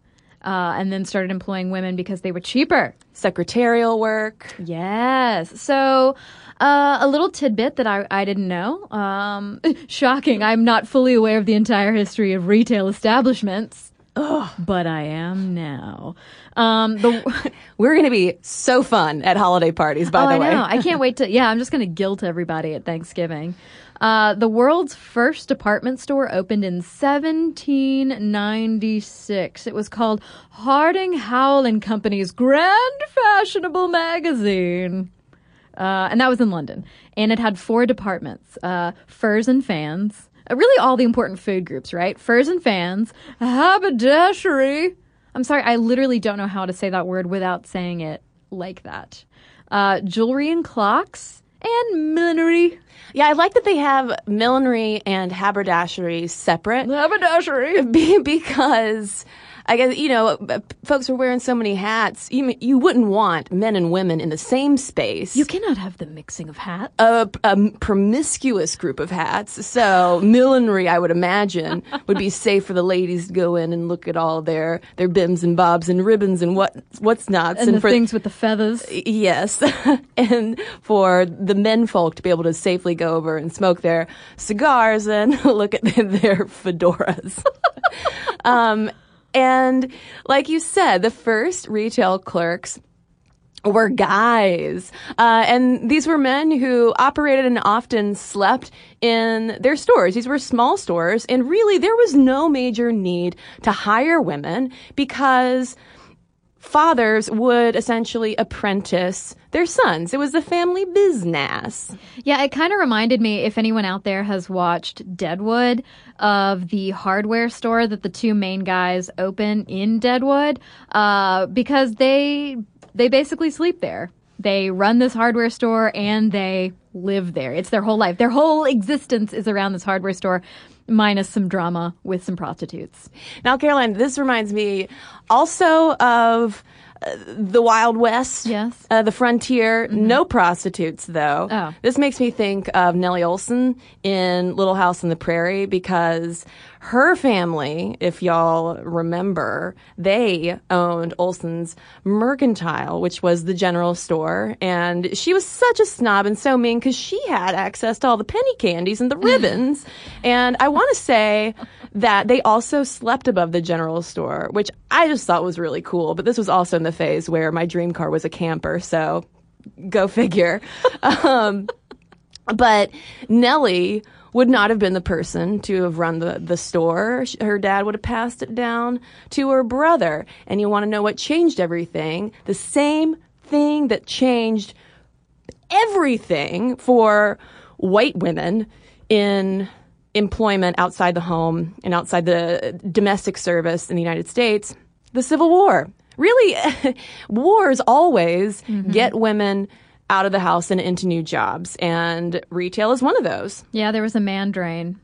uh, 0.44 0.74
and 0.78 0.92
then 0.92 1.04
started 1.04 1.30
employing 1.30 1.70
women 1.70 1.96
because 1.96 2.20
they 2.22 2.32
were 2.32 2.40
cheaper. 2.40 2.94
secretarial 3.12 3.98
work. 3.98 4.54
Yes. 4.64 5.58
So, 5.60 6.16
uh, 6.60 6.98
a 7.00 7.08
little 7.08 7.30
tidbit 7.30 7.76
that 7.76 7.86
I, 7.86 8.06
I 8.10 8.24
didn't 8.24 8.46
know. 8.48 8.86
Um, 8.90 9.60
shocking. 9.88 10.42
I'm 10.42 10.64
not 10.64 10.86
fully 10.86 11.14
aware 11.14 11.38
of 11.38 11.46
the 11.46 11.54
entire 11.54 11.92
history 11.92 12.32
of 12.34 12.46
retail 12.46 12.88
establishments. 12.88 13.85
But 14.16 14.86
I 14.86 15.02
am 15.02 15.52
now. 15.54 16.14
Um, 16.56 16.96
the, 16.96 17.52
We're 17.78 17.94
going 17.94 18.06
to 18.06 18.10
be 18.10 18.38
so 18.40 18.82
fun 18.82 19.20
at 19.22 19.36
holiday 19.36 19.70
parties, 19.72 20.10
by 20.10 20.24
oh, 20.24 20.28
the 20.28 20.34
I 20.34 20.38
way. 20.38 20.50
know. 20.50 20.62
I 20.62 20.80
can't 20.82 21.00
wait 21.04 21.18
to. 21.18 21.30
Yeah, 21.30 21.48
I'm 21.48 21.58
just 21.58 21.70
going 21.70 21.80
to 21.80 21.86
guilt 21.86 22.22
everybody 22.22 22.72
at 22.74 22.86
Thanksgiving. 22.86 23.54
Uh, 24.00 24.32
the 24.34 24.48
world's 24.48 24.94
first 24.94 25.48
department 25.48 26.00
store 26.00 26.32
opened 26.32 26.64
in 26.64 26.76
1796. 26.76 29.66
It 29.66 29.74
was 29.74 29.88
called 29.88 30.22
Harding 30.50 31.14
Howell 31.14 31.66
and 31.66 31.82
Company's 31.82 32.30
Grand 32.30 33.02
Fashionable 33.08 33.88
Magazine. 33.88 35.10
Uh, 35.76 36.08
and 36.10 36.20
that 36.20 36.28
was 36.28 36.40
in 36.40 36.50
London. 36.50 36.84
And 37.16 37.32
it 37.32 37.38
had 37.38 37.58
four 37.58 37.86
departments 37.86 38.58
uh, 38.62 38.92
furs 39.06 39.48
and 39.48 39.64
fans. 39.64 40.28
Uh, 40.50 40.56
really, 40.56 40.78
all 40.78 40.96
the 40.96 41.04
important 41.04 41.38
food 41.38 41.64
groups, 41.64 41.92
right? 41.92 42.18
Furs 42.18 42.48
and 42.48 42.62
fans, 42.62 43.12
haberdashery. 43.40 44.94
I'm 45.34 45.44
sorry, 45.44 45.62
I 45.62 45.76
literally 45.76 46.18
don't 46.18 46.38
know 46.38 46.46
how 46.46 46.66
to 46.66 46.72
say 46.72 46.90
that 46.90 47.06
word 47.06 47.26
without 47.26 47.66
saying 47.66 48.00
it 48.00 48.22
like 48.50 48.82
that. 48.84 49.24
Uh, 49.70 50.00
jewelry 50.00 50.50
and 50.50 50.64
clocks, 50.64 51.42
and 51.62 52.14
millinery. 52.14 52.78
Yeah, 53.12 53.28
I 53.28 53.32
like 53.32 53.54
that 53.54 53.64
they 53.64 53.76
have 53.76 54.14
millinery 54.26 55.00
and 55.06 55.32
haberdashery 55.32 56.28
separate 56.28 56.86
Haberdashery. 56.86 57.82
be- 57.92 58.18
because 58.20 59.24
I 59.66 59.76
guess 59.76 59.96
you 59.96 60.08
know 60.08 60.28
uh, 60.28 60.60
folks 60.84 61.10
are 61.10 61.14
wearing 61.14 61.40
so 61.40 61.54
many 61.54 61.74
hats. 61.74 62.28
You 62.30 62.54
you 62.60 62.78
wouldn't 62.78 63.06
want 63.06 63.52
men 63.52 63.76
and 63.76 63.90
women 63.90 64.20
in 64.20 64.28
the 64.28 64.38
same 64.38 64.76
space. 64.76 65.36
You 65.36 65.44
cannot 65.44 65.76
have 65.76 65.98
the 65.98 66.06
mixing 66.06 66.48
of 66.48 66.56
hats. 66.56 66.92
a, 66.98 67.28
a 67.44 67.70
promiscuous 67.80 68.76
group 68.76 69.00
of 69.00 69.10
hats. 69.10 69.66
So 69.66 70.20
millinery, 70.22 70.88
I 70.88 70.98
would 70.98 71.10
imagine, 71.10 71.82
would 72.06 72.18
be 72.18 72.30
safe 72.30 72.64
for 72.64 72.72
the 72.72 72.82
ladies 72.82 73.26
to 73.28 73.32
go 73.32 73.56
in 73.56 73.72
and 73.72 73.88
look 73.88 74.06
at 74.06 74.16
all 74.16 74.40
their 74.42 74.80
their 74.96 75.08
bims 75.08 75.42
and 75.42 75.56
bobs 75.56 75.88
and 75.88 76.04
ribbons 76.04 76.42
and 76.42 76.56
what 76.56 76.76
what's 77.00 77.28
nots 77.28 77.60
and 77.60 77.76
the 77.76 77.80
for 77.80 77.90
things 77.90 78.12
with 78.12 78.22
the 78.22 78.30
feathers. 78.30 78.84
Yes. 78.90 79.62
and 80.16 80.60
for 80.80 81.26
the 81.26 81.54
men 81.54 81.86
folk 81.86 82.14
to 82.14 82.22
be 82.22 82.30
able 82.30 82.44
to 82.44 82.54
safely 82.54 82.94
go 82.94 83.14
over 83.16 83.36
and 83.36 83.52
smoke 83.52 83.80
their 83.80 84.06
cigars 84.36 85.08
and 85.08 85.44
look 85.44 85.74
at 85.74 85.82
their 85.82 86.46
fedoras. 86.46 87.42
um, 88.44 88.90
and 89.36 89.92
like 90.26 90.48
you 90.48 90.58
said, 90.58 91.02
the 91.02 91.10
first 91.10 91.68
retail 91.68 92.18
clerks 92.18 92.80
were 93.64 93.88
guys. 93.88 94.92
Uh, 95.18 95.44
and 95.46 95.90
these 95.90 96.06
were 96.06 96.16
men 96.16 96.50
who 96.50 96.94
operated 96.98 97.44
and 97.44 97.58
often 97.62 98.14
slept 98.14 98.70
in 99.00 99.58
their 99.60 99.76
stores. 99.76 100.14
These 100.14 100.26
were 100.26 100.38
small 100.38 100.76
stores. 100.76 101.26
And 101.26 101.48
really, 101.48 101.76
there 101.78 101.94
was 101.96 102.14
no 102.14 102.48
major 102.48 102.92
need 102.92 103.36
to 103.62 103.72
hire 103.72 104.20
women 104.20 104.72
because 104.94 105.76
fathers 106.66 107.30
would 107.30 107.76
essentially 107.76 108.36
apprentice 108.36 109.34
their 109.52 109.66
sons. 109.66 110.12
It 110.12 110.18
was 110.18 110.34
a 110.34 110.42
family 110.42 110.84
business. 110.84 111.94
Yeah, 112.24 112.42
it 112.42 112.52
kind 112.52 112.72
of 112.72 112.78
reminded 112.78 113.20
me, 113.20 113.44
if 113.44 113.56
anyone 113.56 113.84
out 113.84 114.04
there 114.04 114.22
has 114.24 114.50
watched 114.50 115.16
Deadwood, 115.16 115.82
of 116.18 116.68
the 116.68 116.90
hardware 116.90 117.48
store 117.48 117.86
that 117.86 118.02
the 118.02 118.08
two 118.08 118.34
main 118.34 118.60
guys 118.60 119.10
open 119.18 119.64
in 119.66 119.98
Deadwood, 119.98 120.60
uh, 120.92 121.46
because 121.46 121.94
they 121.96 122.56
they 122.94 123.08
basically 123.08 123.50
sleep 123.50 123.80
there. 123.80 124.10
They 124.38 124.70
run 124.70 124.98
this 124.98 125.14
hardware 125.14 125.50
store 125.50 125.92
and 125.94 126.32
they 126.32 126.72
live 126.94 127.34
there. 127.34 127.52
It's 127.52 127.70
their 127.70 127.82
whole 127.82 127.98
life. 127.98 128.18
Their 128.18 128.30
whole 128.30 128.64
existence 128.64 129.32
is 129.32 129.46
around 129.48 129.72
this 129.72 129.82
hardware 129.82 130.12
store, 130.14 130.42
minus 130.88 131.28
some 131.28 131.48
drama 131.48 131.94
with 132.04 132.24
some 132.24 132.36
prostitutes. 132.36 133.10
Now, 133.44 133.56
Caroline, 133.56 133.94
this 133.94 134.18
reminds 134.18 134.52
me 134.52 134.88
also 135.28 135.94
of 135.94 136.62
uh, 137.02 137.16
the 137.36 137.60
Wild 137.60 137.96
West. 137.96 138.46
Yes. 138.46 138.86
Uh, 138.90 139.02
the 139.02 139.12
frontier. 139.12 139.88
No 139.88 140.24
prostitutes, 140.24 141.06
though. 141.06 141.48
Oh. 141.50 141.74
This 141.82 141.98
makes 141.98 142.18
me 142.20 142.30
think 142.30 142.70
of 142.74 142.94
Nellie 142.94 143.20
Oleson 143.20 143.78
in 144.02 144.56
Little 144.56 144.74
House 144.74 145.02
on 145.04 145.10
the 145.10 145.16
Prairie 145.16 145.66
because 145.66 146.44
her 146.86 147.16
family, 147.16 147.96
if 147.98 148.22
y'all 148.22 148.76
remember, 148.76 149.74
they 149.98 150.56
owned 150.70 151.14
Oleson's 151.18 151.74
Mercantile, 152.04 153.00
which 153.00 153.24
was 153.24 153.44
the 153.44 153.54
general 153.54 153.96
store. 153.96 154.56
And 154.60 155.18
she 155.18 155.34
was 155.34 155.44
such 155.44 155.80
a 155.80 155.84
snob 155.84 156.26
and 156.26 156.38
so 156.38 156.56
mean 156.56 156.78
because 156.78 156.94
she 156.94 157.20
had 157.26 157.56
access 157.56 157.98
to 157.98 158.06
all 158.06 158.16
the 158.16 158.22
penny 158.22 158.54
candies 158.60 159.00
and 159.00 159.10
the 159.10 159.16
ribbons. 159.30 159.84
and 160.22 160.56
I 160.60 160.68
want 160.68 160.88
to 160.94 161.02
say 161.02 161.56
that 161.96 162.28
they 162.28 162.40
also 162.42 162.84
slept 162.84 163.26
above 163.26 163.50
the 163.50 163.60
general 163.60 164.00
store, 164.00 164.48
which 164.52 164.70
I 164.88 165.08
just 165.08 165.26
thought 165.26 165.42
was 165.42 165.58
really 165.58 165.82
cool. 165.82 166.14
But 166.14 166.24
this 166.24 166.38
was 166.38 166.48
also 166.48 166.76
in 166.76 166.84
the 166.84 166.92
phase 166.92 167.28
where 167.28 167.50
my 167.50 167.66
dream 167.66 167.90
car 167.90 168.10
was 168.10 168.24
a 168.24 168.28
camper. 168.28 168.78
So 168.78 169.24
go 169.88 170.06
figure. 170.06 170.60
um, 171.02 171.66
but 172.54 172.90
Nellie 173.28 174.04
would 174.36 174.50
not 174.50 174.68
have 174.68 174.78
been 174.78 174.92
the 174.92 175.00
person 175.00 175.58
to 175.60 175.84
have 175.84 175.98
run 175.98 176.18
the, 176.18 176.38
the 176.38 176.58
store. 176.58 177.24
Her 177.40 177.58
dad 177.58 177.86
would 177.86 177.94
have 177.94 178.02
passed 178.02 178.42
it 178.42 178.54
down 178.54 179.00
to 179.30 179.48
her 179.48 179.64
brother. 179.64 180.26
And 180.46 180.60
you 180.60 180.68
want 180.68 180.82
to 180.82 180.90
know 180.90 181.02
what 181.02 181.16
changed 181.16 181.58
everything? 181.58 182.32
The 182.44 182.52
same 182.52 183.16
thing 183.44 183.88
that 183.88 184.04
changed 184.04 184.74
everything 185.70 186.76
for 186.76 187.38
white 187.78 188.14
women 188.14 188.66
in 189.08 189.70
employment 190.12 190.78
outside 190.78 191.14
the 191.14 191.22
home 191.22 191.74
and 191.82 191.94
outside 191.94 192.26
the 192.26 192.78
domestic 192.92 193.38
service 193.38 193.88
in 193.88 193.96
the 193.96 194.02
United 194.02 194.28
States, 194.28 194.76
the 195.14 195.22
Civil 195.22 195.48
War. 195.48 195.90
Really, 196.18 196.94
wars 197.30 197.80
always 197.86 198.60
mm-hmm. 198.64 198.90
get 198.90 199.18
women 199.18 199.66
out 200.08 200.26
of 200.26 200.32
the 200.32 200.40
house 200.40 200.70
and 200.70 200.80
into 200.80 201.06
new 201.06 201.22
jobs, 201.22 201.76
and 201.76 202.40
retail 202.50 202.92
is 202.92 203.02
one 203.02 203.16
of 203.16 203.24
those. 203.24 203.64
Yeah, 203.72 203.92
there 203.92 204.02
was 204.02 204.14
a 204.14 204.20
man 204.20 204.50
drain. 204.52 205.00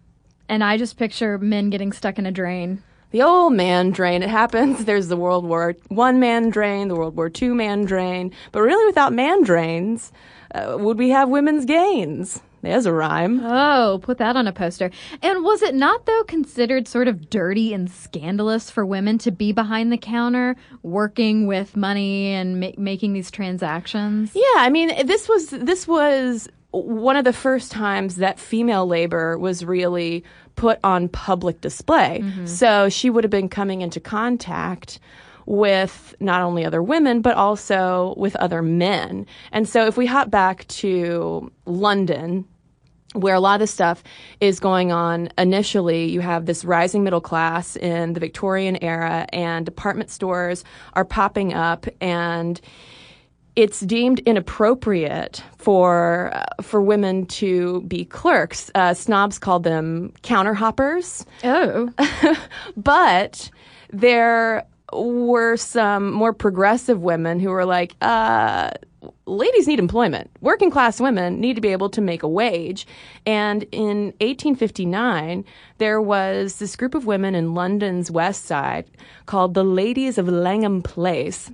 And 0.48 0.62
I 0.62 0.76
just 0.76 0.98
picture 0.98 1.38
men 1.38 1.70
getting 1.70 1.92
stuck 1.92 2.18
in 2.18 2.26
a 2.26 2.32
drain. 2.32 2.82
The 3.10 3.22
old 3.22 3.52
man 3.52 3.90
drain. 3.90 4.22
It 4.22 4.30
happens. 4.30 4.84
There's 4.86 5.08
the 5.08 5.16
World 5.16 5.44
War 5.44 5.74
One 5.88 6.20
man 6.20 6.50
drain, 6.50 6.88
the 6.88 6.94
World 6.94 7.16
War 7.16 7.28
Two 7.28 7.54
man 7.54 7.84
drain. 7.84 8.32
But 8.52 8.62
really, 8.62 8.84
without 8.86 9.12
man 9.12 9.44
drains, 9.44 10.12
uh, 10.54 10.76
would 10.78 10.98
we 10.98 11.10
have 11.10 11.28
women's 11.28 11.64
gains? 11.64 12.40
There's 12.62 12.86
a 12.86 12.92
rhyme. 12.92 13.40
Oh, 13.44 13.98
put 14.02 14.18
that 14.18 14.36
on 14.36 14.46
a 14.46 14.52
poster. 14.52 14.90
And 15.20 15.42
was 15.44 15.62
it 15.62 15.74
not, 15.74 16.06
though, 16.06 16.22
considered 16.24 16.86
sort 16.86 17.08
of 17.08 17.28
dirty 17.28 17.74
and 17.74 17.90
scandalous 17.90 18.70
for 18.70 18.86
women 18.86 19.18
to 19.18 19.32
be 19.32 19.50
behind 19.52 19.90
the 19.90 19.98
counter 19.98 20.56
working 20.82 21.48
with 21.48 21.76
money 21.76 22.28
and 22.28 22.60
ma- 22.60 22.70
making 22.78 23.14
these 23.14 23.32
transactions? 23.32 24.30
Yeah, 24.34 24.42
I 24.56 24.70
mean, 24.70 25.06
this 25.06 25.28
was 25.28 25.50
this 25.50 25.88
was 25.88 26.48
one 26.70 27.16
of 27.16 27.24
the 27.24 27.32
first 27.32 27.72
times 27.72 28.16
that 28.16 28.38
female 28.38 28.86
labor 28.86 29.36
was 29.38 29.64
really 29.64 30.24
put 30.56 30.78
on 30.84 31.08
public 31.08 31.60
display. 31.60 32.20
Mm-hmm. 32.22 32.46
So 32.46 32.88
she 32.88 33.10
would 33.10 33.24
have 33.24 33.30
been 33.30 33.48
coming 33.48 33.82
into 33.82 34.00
contact 34.00 34.98
with 35.44 36.14
not 36.20 36.40
only 36.40 36.64
other 36.64 36.82
women 36.82 37.20
but 37.20 37.34
also 37.34 38.14
with 38.16 38.36
other 38.36 38.62
men. 38.62 39.26
And 39.50 39.68
so 39.68 39.86
if 39.86 39.96
we 39.96 40.06
hop 40.06 40.30
back 40.30 40.66
to 40.68 41.50
London 41.66 42.44
where 43.14 43.34
a 43.34 43.40
lot 43.40 43.54
of 43.54 43.60
this 43.60 43.70
stuff 43.70 44.02
is 44.40 44.58
going 44.60 44.90
on 44.92 45.28
initially 45.38 46.10
you 46.10 46.20
have 46.20 46.46
this 46.46 46.64
rising 46.64 47.04
middle 47.04 47.20
class 47.20 47.76
in 47.76 48.12
the 48.14 48.20
Victorian 48.20 48.82
era 48.82 49.26
and 49.32 49.66
department 49.66 50.10
stores 50.10 50.64
are 50.94 51.04
popping 51.04 51.52
up 51.52 51.86
and 52.00 52.60
it's 53.54 53.80
deemed 53.80 54.20
inappropriate 54.20 55.42
for 55.58 56.30
uh, 56.32 56.62
for 56.62 56.80
women 56.80 57.26
to 57.26 57.82
be 57.82 58.04
clerks. 58.04 58.70
Uh, 58.74 58.94
snobs 58.94 59.38
called 59.38 59.62
them 59.62 60.10
counter 60.22 60.54
hoppers, 60.54 61.26
Oh. 61.44 61.90
but 62.78 63.50
there 63.90 64.64
were 64.94 65.56
some 65.58 66.12
more 66.12 66.32
progressive 66.32 67.02
women 67.02 67.40
who 67.40 67.50
were 67.50 67.66
like, 67.66 67.94
uh, 68.00 68.70
ladies 69.26 69.66
need 69.66 69.78
employment. 69.78 70.30
Working 70.40 70.70
class 70.70 71.00
women 71.00 71.40
need 71.40 71.54
to 71.54 71.60
be 71.60 71.72
able 71.72 71.90
to 71.90 72.00
make 72.00 72.22
a 72.22 72.28
wage. 72.28 72.86
And 73.26 73.64
in 73.72 74.06
1859, 74.20 75.44
there 75.78 76.00
was 76.00 76.56
this 76.56 76.76
group 76.76 76.94
of 76.94 77.06
women 77.06 77.34
in 77.34 77.54
London's 77.54 78.10
West 78.10 78.44
Side 78.44 78.90
called 79.26 79.54
the 79.54 79.64
Ladies 79.64 80.18
of 80.18 80.28
Langham 80.28 80.82
Place 80.82 81.50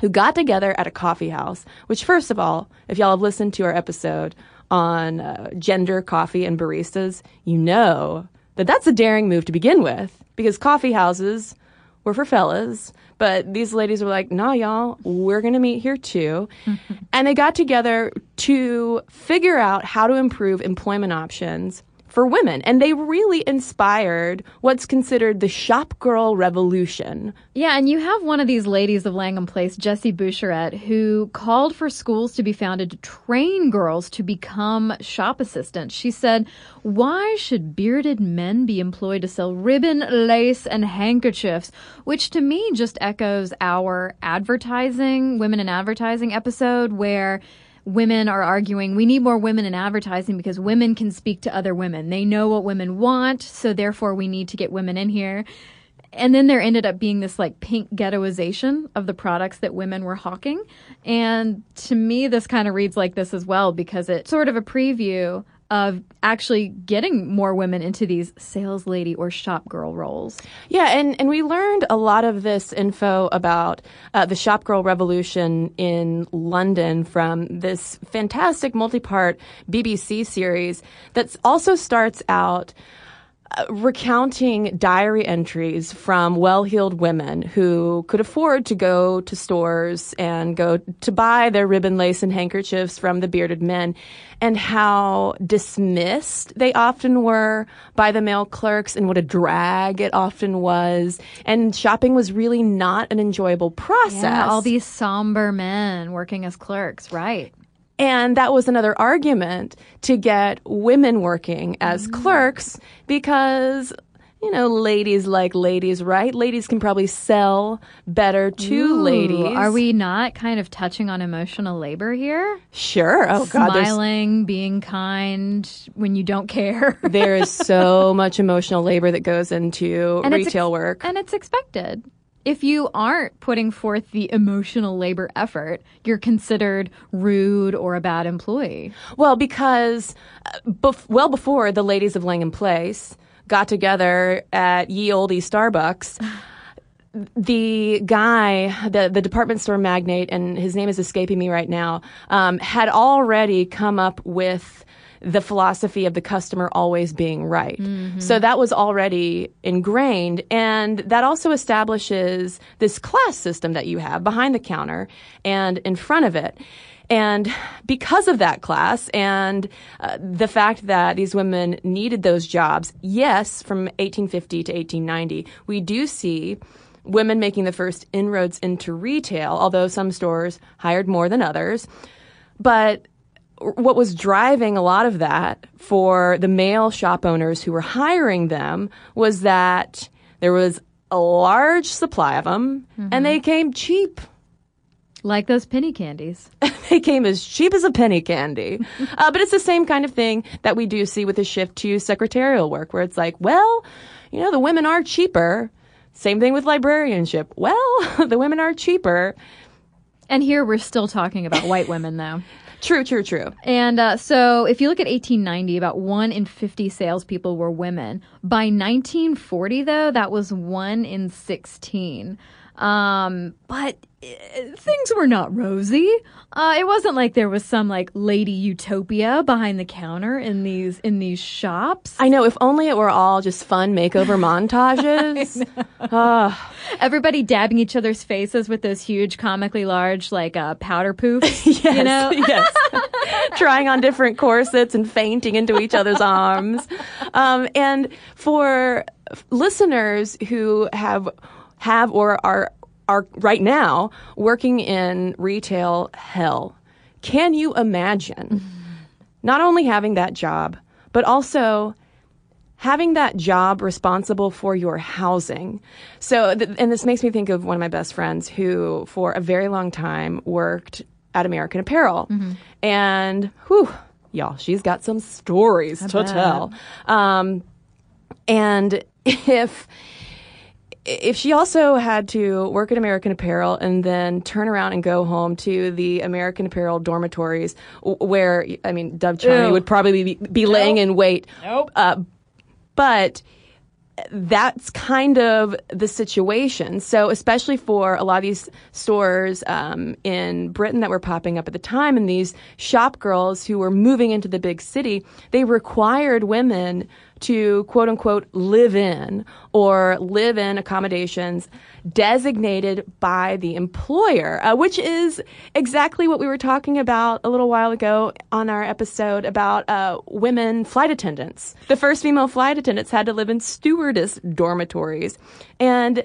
who 0.00 0.08
got 0.08 0.34
together 0.34 0.74
at 0.78 0.86
a 0.86 0.90
coffee 0.90 1.28
house, 1.28 1.64
which, 1.86 2.04
first 2.04 2.30
of 2.30 2.38
all, 2.38 2.70
if 2.88 2.98
y'all 2.98 3.10
have 3.10 3.20
listened 3.20 3.52
to 3.54 3.64
our 3.64 3.74
episode 3.74 4.34
on 4.70 5.20
uh, 5.20 5.50
gender, 5.58 6.00
coffee, 6.00 6.44
and 6.44 6.58
baristas, 6.58 7.22
you 7.44 7.58
know 7.58 8.26
that 8.56 8.66
that's 8.66 8.86
a 8.86 8.92
daring 8.92 9.28
move 9.28 9.44
to 9.44 9.52
begin 9.52 9.82
with 9.82 10.22
because 10.36 10.56
coffee 10.58 10.92
houses 10.92 11.54
were 12.04 12.14
for 12.14 12.24
fellas. 12.24 12.92
But 13.20 13.52
these 13.52 13.74
ladies 13.74 14.02
were 14.02 14.08
like, 14.08 14.32
nah, 14.32 14.52
y'all, 14.52 14.98
we're 15.02 15.42
going 15.42 15.52
to 15.52 15.58
meet 15.58 15.80
here 15.80 15.98
too. 15.98 16.48
and 17.12 17.26
they 17.26 17.34
got 17.34 17.54
together 17.54 18.12
to 18.36 19.02
figure 19.10 19.58
out 19.58 19.84
how 19.84 20.06
to 20.06 20.14
improve 20.14 20.62
employment 20.62 21.12
options 21.12 21.82
for 22.10 22.26
women. 22.26 22.60
And 22.62 22.80
they 22.80 22.92
really 22.92 23.42
inspired 23.46 24.44
what's 24.60 24.86
considered 24.86 25.40
the 25.40 25.48
shop 25.48 25.98
girl 25.98 26.36
revolution, 26.36 27.32
Yeah, 27.54 27.76
and 27.76 27.88
you 27.88 27.98
have 27.98 28.22
one 28.22 28.40
of 28.40 28.46
these 28.46 28.66
ladies 28.66 29.06
of 29.06 29.14
Langham 29.14 29.46
Place, 29.46 29.76
Jessie 29.76 30.12
Boucherett, 30.12 30.74
who 30.74 31.30
called 31.32 31.74
for 31.74 31.88
schools 31.88 32.34
to 32.34 32.42
be 32.42 32.52
founded 32.52 32.90
to 32.90 32.96
train 32.98 33.70
girls 33.70 34.10
to 34.10 34.22
become 34.22 34.94
shop 35.00 35.40
assistants. 35.40 35.94
She 35.94 36.10
said, 36.10 36.48
Why 36.82 37.36
should 37.38 37.76
bearded 37.76 38.20
men 38.20 38.66
be 38.66 38.80
employed 38.80 39.22
to 39.22 39.28
sell 39.28 39.54
ribbon, 39.54 40.04
lace, 40.10 40.66
and 40.66 40.84
handkerchiefs? 40.84 41.70
Which 42.04 42.30
to 42.30 42.40
me 42.40 42.70
just 42.74 42.98
echoes 43.00 43.52
our 43.60 44.14
advertising, 44.22 45.38
women 45.38 45.60
in 45.60 45.68
advertising 45.68 46.32
episode 46.32 46.92
where 46.92 47.40
women 47.84 48.28
are 48.28 48.42
arguing 48.42 48.94
we 48.94 49.06
need 49.06 49.22
more 49.22 49.38
women 49.38 49.64
in 49.64 49.74
advertising 49.74 50.36
because 50.36 50.60
women 50.60 50.94
can 50.94 51.10
speak 51.10 51.40
to 51.42 51.54
other 51.54 51.74
women. 51.74 52.10
They 52.10 52.24
know 52.24 52.48
what 52.48 52.64
women 52.64 52.98
want, 52.98 53.42
so 53.42 53.72
therefore 53.72 54.14
we 54.14 54.28
need 54.28 54.48
to 54.48 54.56
get 54.56 54.72
women 54.72 54.96
in 54.96 55.08
here. 55.08 55.44
And 56.12 56.34
then 56.34 56.48
there 56.48 56.60
ended 56.60 56.84
up 56.84 56.98
being 56.98 57.20
this 57.20 57.38
like 57.38 57.60
pink 57.60 57.94
ghettoization 57.94 58.88
of 58.94 59.06
the 59.06 59.14
products 59.14 59.58
that 59.58 59.74
women 59.74 60.04
were 60.04 60.16
hawking. 60.16 60.62
And 61.04 61.62
to 61.76 61.94
me, 61.94 62.26
this 62.26 62.46
kind 62.46 62.66
of 62.66 62.74
reads 62.74 62.96
like 62.96 63.14
this 63.14 63.32
as 63.32 63.46
well 63.46 63.72
because 63.72 64.08
it's 64.08 64.28
sort 64.28 64.48
of 64.48 64.56
a 64.56 64.62
preview 64.62 65.44
of 65.70 66.02
actually 66.22 66.68
getting 66.68 67.32
more 67.32 67.54
women 67.54 67.80
into 67.80 68.06
these 68.06 68.32
sales 68.36 68.86
lady 68.86 69.14
or 69.14 69.30
shop 69.30 69.68
girl 69.68 69.94
roles. 69.94 70.40
Yeah, 70.68 70.98
and, 70.98 71.18
and 71.20 71.28
we 71.28 71.42
learned 71.42 71.86
a 71.88 71.96
lot 71.96 72.24
of 72.24 72.42
this 72.42 72.72
info 72.72 73.28
about 73.30 73.80
uh, 74.12 74.26
the 74.26 74.34
shop 74.34 74.64
girl 74.64 74.82
revolution 74.82 75.72
in 75.76 76.26
London 76.32 77.04
from 77.04 77.46
this 77.46 77.98
fantastic 78.04 78.74
multi 78.74 79.00
part 79.00 79.38
BBC 79.70 80.26
series 80.26 80.82
that 81.14 81.36
also 81.44 81.74
starts 81.76 82.22
out 82.28 82.74
recounting 83.68 84.76
diary 84.76 85.26
entries 85.26 85.92
from 85.92 86.36
well-heeled 86.36 87.00
women 87.00 87.42
who 87.42 88.04
could 88.08 88.20
afford 88.20 88.64
to 88.66 88.74
go 88.74 89.20
to 89.22 89.34
stores 89.34 90.14
and 90.18 90.56
go 90.56 90.78
to 90.78 91.12
buy 91.12 91.50
their 91.50 91.66
ribbon 91.66 91.96
lace 91.96 92.22
and 92.22 92.32
handkerchiefs 92.32 92.98
from 92.98 93.20
the 93.20 93.28
bearded 93.28 93.60
men 93.60 93.94
and 94.40 94.56
how 94.56 95.34
dismissed 95.44 96.52
they 96.56 96.72
often 96.74 97.22
were 97.22 97.66
by 97.96 98.12
the 98.12 98.22
male 98.22 98.46
clerks 98.46 98.94
and 98.94 99.08
what 99.08 99.18
a 99.18 99.22
drag 99.22 100.00
it 100.00 100.14
often 100.14 100.60
was 100.60 101.18
and 101.44 101.74
shopping 101.74 102.14
was 102.14 102.32
really 102.32 102.62
not 102.62 103.12
an 103.12 103.18
enjoyable 103.18 103.70
process 103.70 104.22
Yeah, 104.22 104.48
all 104.48 104.62
these 104.62 104.84
somber 104.84 105.50
men 105.50 106.12
working 106.12 106.44
as 106.44 106.56
clerks, 106.56 107.12
right? 107.12 107.52
And 108.00 108.36
that 108.36 108.52
was 108.52 108.66
another 108.66 108.98
argument 109.00 109.76
to 110.02 110.16
get 110.16 110.60
women 110.64 111.20
working 111.20 111.76
as 111.80 112.08
Mm. 112.08 112.12
clerks 112.22 112.80
because, 113.06 113.92
you 114.42 114.50
know, 114.50 114.68
ladies 114.68 115.26
like 115.26 115.54
ladies, 115.54 116.02
right? 116.02 116.34
Ladies 116.34 116.66
can 116.66 116.80
probably 116.80 117.06
sell 117.06 117.78
better 118.06 118.50
to 118.50 118.74
Ooh, 118.74 119.02
ladies. 119.02 119.54
Are 119.56 119.70
we 119.70 119.92
not 119.92 120.34
kind 120.34 120.58
of 120.58 120.70
touching 120.70 121.10
on 121.10 121.20
emotional 121.20 121.78
labor 121.78 122.14
here? 122.14 122.58
Sure. 122.72 123.26
Oh, 123.30 123.44
God. 123.46 123.74
There's, 123.74 123.86
Smiling, 123.88 124.46
being 124.46 124.80
kind 124.80 125.70
when 125.94 126.16
you 126.16 126.22
don't 126.24 126.46
care. 126.46 126.98
there 127.02 127.36
is 127.36 127.50
so 127.50 128.14
much 128.14 128.40
emotional 128.40 128.82
labor 128.82 129.10
that 129.10 129.20
goes 129.20 129.52
into 129.52 130.22
And 130.24 130.32
retail 130.32 130.68
ex- 130.68 130.72
work. 130.72 131.04
And 131.04 131.18
it's 131.18 131.34
expected. 131.34 132.02
If 132.44 132.64
you 132.64 132.88
aren't 132.94 133.38
putting 133.40 133.70
forth 133.70 134.10
the 134.12 134.32
emotional 134.32 134.96
labor 134.96 135.28
effort, 135.36 135.82
you're 136.04 136.18
considered 136.18 136.88
rude 137.12 137.74
or 137.74 137.94
a 137.94 138.00
bad 138.00 138.26
employee. 138.26 138.92
Well, 139.18 139.36
because 139.36 140.14
uh, 140.46 140.58
bef- 140.66 141.08
well 141.08 141.28
before 141.28 141.70
the 141.70 141.82
ladies 141.82 142.16
of 142.16 142.24
Langham 142.24 142.50
Place 142.50 143.16
got 143.46 143.68
together 143.68 144.42
at 144.54 144.88
ye 144.88 145.12
olde 145.12 145.32
Starbucks, 145.32 146.26
the 147.36 148.00
guy, 148.06 148.74
the 148.88 149.10
the 149.12 149.20
department 149.20 149.60
store 149.60 149.76
magnate, 149.76 150.30
and 150.32 150.56
his 150.56 150.74
name 150.74 150.88
is 150.88 150.98
escaping 150.98 151.38
me 151.38 151.50
right 151.50 151.68
now, 151.68 152.00
um, 152.30 152.58
had 152.58 152.88
already 152.88 153.66
come 153.66 153.98
up 153.98 154.20
with 154.24 154.84
the 155.20 155.40
philosophy 155.40 156.06
of 156.06 156.14
the 156.14 156.20
customer 156.20 156.68
always 156.72 157.12
being 157.12 157.44
right. 157.44 157.78
So 158.18 158.38
that 158.38 158.58
was 158.58 158.72
already 158.72 159.52
ingrained, 159.62 160.42
and 160.50 161.00
that 161.00 161.24
also 161.24 161.50
establishes 161.50 162.58
this 162.78 162.98
class 162.98 163.36
system 163.36 163.74
that 163.74 163.86
you 163.86 163.98
have 163.98 164.24
behind 164.24 164.54
the 164.54 164.58
counter 164.58 165.08
and 165.44 165.78
in 165.78 165.94
front 165.96 166.24
of 166.24 166.36
it. 166.36 166.58
And 167.10 167.52
because 167.86 168.28
of 168.28 168.38
that 168.38 168.62
class 168.62 169.08
and 169.08 169.68
uh, 169.98 170.16
the 170.20 170.46
fact 170.46 170.86
that 170.86 171.16
these 171.16 171.34
women 171.34 171.80
needed 171.82 172.22
those 172.22 172.46
jobs, 172.46 172.92
yes, 173.02 173.62
from 173.64 173.86
1850 173.98 174.62
to 174.62 174.72
1890, 174.72 175.46
we 175.66 175.80
do 175.80 176.06
see 176.06 176.56
women 177.02 177.40
making 177.40 177.64
the 177.64 177.72
first 177.72 178.06
inroads 178.12 178.58
into 178.60 178.92
retail, 178.92 179.52
although 179.52 179.88
some 179.88 180.12
stores 180.12 180.60
hired 180.78 181.08
more 181.08 181.28
than 181.28 181.42
others. 181.42 181.88
But 182.60 183.06
what 183.60 183.96
was 183.96 184.14
driving 184.14 184.76
a 184.76 184.82
lot 184.82 185.06
of 185.06 185.18
that 185.18 185.66
for 185.76 186.38
the 186.38 186.48
male 186.48 186.90
shop 186.90 187.26
owners 187.26 187.62
who 187.62 187.72
were 187.72 187.80
hiring 187.80 188.48
them 188.48 188.90
was 189.14 189.42
that 189.42 190.08
there 190.40 190.52
was 190.52 190.80
a 191.10 191.18
large 191.18 191.86
supply 191.86 192.36
of 192.36 192.44
them 192.44 192.86
and 193.10 193.26
they 193.26 193.40
came 193.40 193.72
cheap. 193.72 194.20
Like 195.22 195.48
those 195.48 195.66
penny 195.66 195.92
candies. 195.92 196.48
they 196.88 197.00
came 197.00 197.26
as 197.26 197.44
cheap 197.44 197.74
as 197.74 197.84
a 197.84 197.90
penny 197.90 198.22
candy. 198.22 198.80
uh, 199.18 199.30
but 199.30 199.42
it's 199.42 199.50
the 199.50 199.60
same 199.60 199.84
kind 199.84 200.06
of 200.06 200.12
thing 200.12 200.44
that 200.62 200.76
we 200.76 200.86
do 200.86 201.04
see 201.04 201.26
with 201.26 201.36
the 201.36 201.44
shift 201.44 201.76
to 201.76 201.98
secretarial 201.98 202.70
work, 202.70 202.94
where 202.94 203.02
it's 203.02 203.18
like, 203.18 203.34
well, 203.38 203.84
you 204.30 204.40
know, 204.40 204.50
the 204.50 204.58
women 204.58 204.86
are 204.86 205.02
cheaper. 205.02 205.70
Same 206.14 206.40
thing 206.40 206.54
with 206.54 206.64
librarianship. 206.64 207.52
Well, 207.56 207.76
the 208.26 208.38
women 208.38 208.60
are 208.60 208.72
cheaper. 208.72 209.34
And 210.30 210.42
here 210.42 210.64
we're 210.64 210.78
still 210.78 211.08
talking 211.08 211.44
about 211.44 211.64
white 211.64 211.88
women, 211.88 212.16
though. 212.16 212.42
True, 212.80 213.04
true, 213.04 213.22
true. 213.22 213.52
And 213.64 214.00
uh, 214.00 214.16
so, 214.16 214.64
if 214.64 214.80
you 214.80 214.88
look 214.88 215.00
at 215.00 215.06
1890, 215.06 215.76
about 215.76 215.98
one 215.98 216.32
in 216.32 216.46
50 216.46 216.88
salespeople 216.88 217.56
were 217.56 217.70
women. 217.70 218.22
By 218.42 218.64
1940, 218.66 219.82
though, 219.82 220.10
that 220.10 220.30
was 220.30 220.52
one 220.52 221.04
in 221.04 221.28
16. 221.28 222.38
Um, 222.80 223.54
but 223.68 223.96
uh, 224.22 224.26
things 224.76 225.12
were 225.14 225.26
not 225.26 225.54
rosy. 225.54 226.10
Uh, 226.52 226.74
it 226.78 226.86
wasn't 226.86 227.14
like 227.14 227.34
there 227.34 227.48
was 227.48 227.64
some 227.64 227.88
like 227.88 228.10
lady 228.12 228.52
utopia 228.52 229.42
behind 229.44 229.78
the 229.78 229.84
counter 229.84 230.38
in 230.38 230.62
these 230.62 230.98
in 231.00 231.18
these 231.20 231.38
shops. 231.38 232.16
I 232.18 232.28
know. 232.28 232.44
If 232.44 232.56
only 232.60 232.88
it 232.88 232.96
were 232.96 233.08
all 233.08 233.40
just 233.40 233.64
fun 233.64 233.94
makeover 233.94 234.36
montages. 234.70 235.64
Everybody 237.00 237.42
dabbing 237.42 237.78
each 237.78 237.94
other's 237.94 238.24
faces 238.24 238.68
with 238.68 238.82
those 238.82 239.00
huge, 239.00 239.38
comically 239.38 239.84
large 239.84 240.32
like 240.32 240.56
uh, 240.56 240.74
powder 240.76 241.14
poofs. 241.14 241.64
yes, 241.84 241.96
you 241.96 242.02
know, 242.02 242.30
yes. 242.48 242.74
Trying 243.56 243.88
on 243.88 244.00
different 244.00 244.38
corsets 244.38 244.94
and 244.94 245.10
fainting 245.10 245.54
into 245.54 245.78
each 245.78 245.94
other's 245.94 246.20
arms. 246.20 246.86
Um, 247.34 247.68
and 247.74 248.08
for 248.34 249.04
listeners 249.50 250.36
who 250.48 250.88
have 250.92 251.28
have 251.80 252.10
or 252.12 252.44
are 252.46 252.70
are 253.08 253.26
right 253.36 253.60
now 253.60 254.10
working 254.36 254.78
in 254.78 255.34
retail 255.36 256.10
hell, 256.14 256.76
can 257.22 257.52
you 257.54 257.74
imagine 257.74 258.62
not 259.42 259.60
only 259.60 259.84
having 259.84 260.14
that 260.14 260.32
job, 260.32 260.76
but 261.12 261.24
also 261.24 261.94
having 262.76 263.14
that 263.14 263.36
job 263.36 263.82
responsible 263.82 264.50
for 264.50 264.74
your 264.74 264.96
housing. 264.96 265.80
So, 266.18 266.54
th- 266.54 266.70
and 266.78 266.90
this 266.90 267.04
makes 267.04 267.22
me 267.22 267.30
think 267.30 267.48
of 267.50 267.64
one 267.64 267.76
of 267.76 267.80
my 267.80 267.88
best 267.88 268.14
friends 268.14 268.48
who, 268.48 269.04
for 269.06 269.32
a 269.32 269.40
very 269.40 269.68
long 269.68 269.90
time, 269.90 270.40
worked 270.44 271.02
at 271.34 271.44
American 271.44 271.80
Apparel. 271.80 272.26
And, 272.82 273.50
whew, 273.66 273.92
y'all, 274.32 274.56
she's 274.56 274.80
got 274.82 275.04
some 275.04 275.18
stories 275.18 276.00
to 276.00 276.24
tell. 276.24 276.72
Um, 277.06 277.62
and 278.48 279.04
if 279.26 279.86
if 281.10 281.36
she 281.36 281.52
also 281.52 281.96
had 281.96 282.28
to 282.28 282.68
work 282.68 282.92
at 282.92 282.98
American 282.98 283.32
Apparel 283.32 283.76
and 283.76 284.04
then 284.04 284.42
turn 284.42 284.68
around 284.68 284.92
and 284.92 285.02
go 285.02 285.24
home 285.24 285.56
to 285.56 285.90
the 285.90 286.20
American 286.20 286.66
Apparel 286.66 287.00
dormitories, 287.00 287.74
where 288.02 288.66
I 288.84 288.92
mean, 288.92 289.18
Dov 289.18 289.38
Charney 289.38 289.66
Ew. 289.66 289.72
would 289.72 289.86
probably 289.86 290.22
be, 290.22 290.34
be 290.34 290.66
laying 290.66 290.98
in 290.98 291.16
wait. 291.16 291.46
Nope. 291.62 291.90
Uh, 291.96 292.16
but 292.94 293.42
that's 294.30 294.90
kind 294.90 295.38
of 295.38 295.74
the 295.88 296.06
situation. 296.08 297.00
So, 297.00 297.30
especially 297.30 297.76
for 297.76 298.14
a 298.14 298.24
lot 298.24 298.36
of 298.36 298.42
these 298.42 298.68
stores 298.92 299.64
um, 299.66 300.16
in 300.24 300.70
Britain 300.70 301.00
that 301.00 301.10
were 301.10 301.20
popping 301.20 301.58
up 301.58 301.66
at 301.66 301.72
the 301.72 301.78
time, 301.78 302.16
and 302.16 302.28
these 302.28 302.54
shop 302.76 303.18
girls 303.18 303.66
who 303.66 303.78
were 303.78 303.90
moving 303.90 304.30
into 304.30 304.48
the 304.48 304.58
big 304.58 304.80
city, 304.80 305.24
they 305.50 305.64
required 305.64 306.44
women 306.44 307.08
to 307.40 307.84
quote 307.84 308.08
unquote 308.08 308.46
live 308.52 308.94
in 308.94 309.44
or 309.72 310.18
live 310.20 310.58
in 310.58 310.78
accommodations 310.78 311.68
designated 312.12 313.04
by 313.20 313.56
the 313.56 313.74
employer, 313.74 314.64
uh, 314.64 314.74
which 314.74 314.98
is 314.98 315.42
exactly 315.74 316.28
what 316.28 316.40
we 316.40 316.46
were 316.46 316.58
talking 316.58 316.98
about 316.98 317.40
a 317.44 317.50
little 317.50 317.68
while 317.68 317.90
ago 317.90 318.32
on 318.52 318.70
our 318.70 318.82
episode 318.82 319.44
about 319.44 319.88
uh, 319.88 320.20
women 320.26 320.84
flight 320.84 321.10
attendants. 321.10 321.74
The 321.88 321.96
first 321.96 322.22
female 322.22 322.48
flight 322.48 322.78
attendants 322.78 323.10
had 323.10 323.26
to 323.26 323.32
live 323.32 323.50
in 323.50 323.60
stewardess 323.60 324.40
dormitories. 324.54 325.38
And 325.78 326.24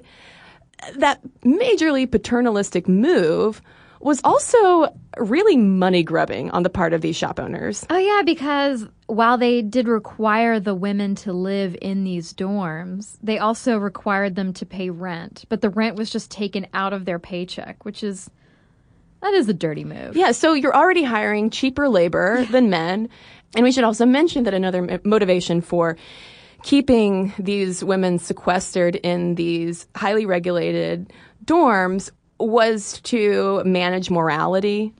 that 0.97 1.21
majorly 1.43 2.10
paternalistic 2.10 2.88
move 2.88 3.62
was 4.06 4.22
also 4.24 4.96
really 5.18 5.58
money 5.58 6.04
grubbing 6.04 6.52
on 6.52 6.62
the 6.62 6.70
part 6.70 6.94
of 6.94 7.02
these 7.02 7.15
shop 7.15 7.39
owners. 7.39 7.88
Oh 7.89 7.98
yeah, 7.98 8.22
because 8.24 8.88
while 9.08 9.39
they 9.39 9.63
did 9.63 9.88
require 9.88 10.60
the 10.60 10.76
women 10.76 11.15
to 11.15 11.34
live 11.34 11.76
in 11.82 12.04
these 12.04 12.32
dorms, 12.32 13.18
they 13.24 13.39
also 13.39 13.78
required 13.80 14.36
them 14.36 14.54
to 14.54 14.65
pay 14.65 14.91
rent. 14.91 15.46
But 15.50 15.62
the 15.62 15.72
rent 15.72 15.96
was 15.96 16.12
just 16.12 16.30
taken 16.30 16.68
out 16.72 16.94
of 16.94 17.06
their 17.06 17.18
paycheck, 17.18 17.84
which 17.84 18.04
is 18.04 18.30
that 19.24 19.34
is 19.34 19.50
a 19.50 19.56
dirty 19.56 19.84
move. 19.84 20.15
Yeah, 20.15 20.34
so 20.34 20.54
you're 20.54 20.76
already 20.76 21.04
hiring 21.04 21.50
cheaper 21.50 21.89
labor 21.89 22.46
than 22.46 22.70
men. 22.70 23.10
And 23.56 23.63
we 23.63 23.72
should 23.72 23.86
also 23.86 24.06
mention 24.06 24.44
that 24.44 24.54
another 24.54 24.88
m- 24.88 25.00
motivation 25.04 25.62
for 25.62 25.98
keeping 26.62 27.34
these 27.39 27.84
women 27.84 28.20
sequestered 28.20 28.98
in 28.98 29.34
these 29.34 29.88
highly 29.96 30.28
regulated 30.28 31.12
dorms 31.44 32.12
was 32.39 33.00
to 33.02 33.63
manage 33.63 34.10
morality. 34.10 34.93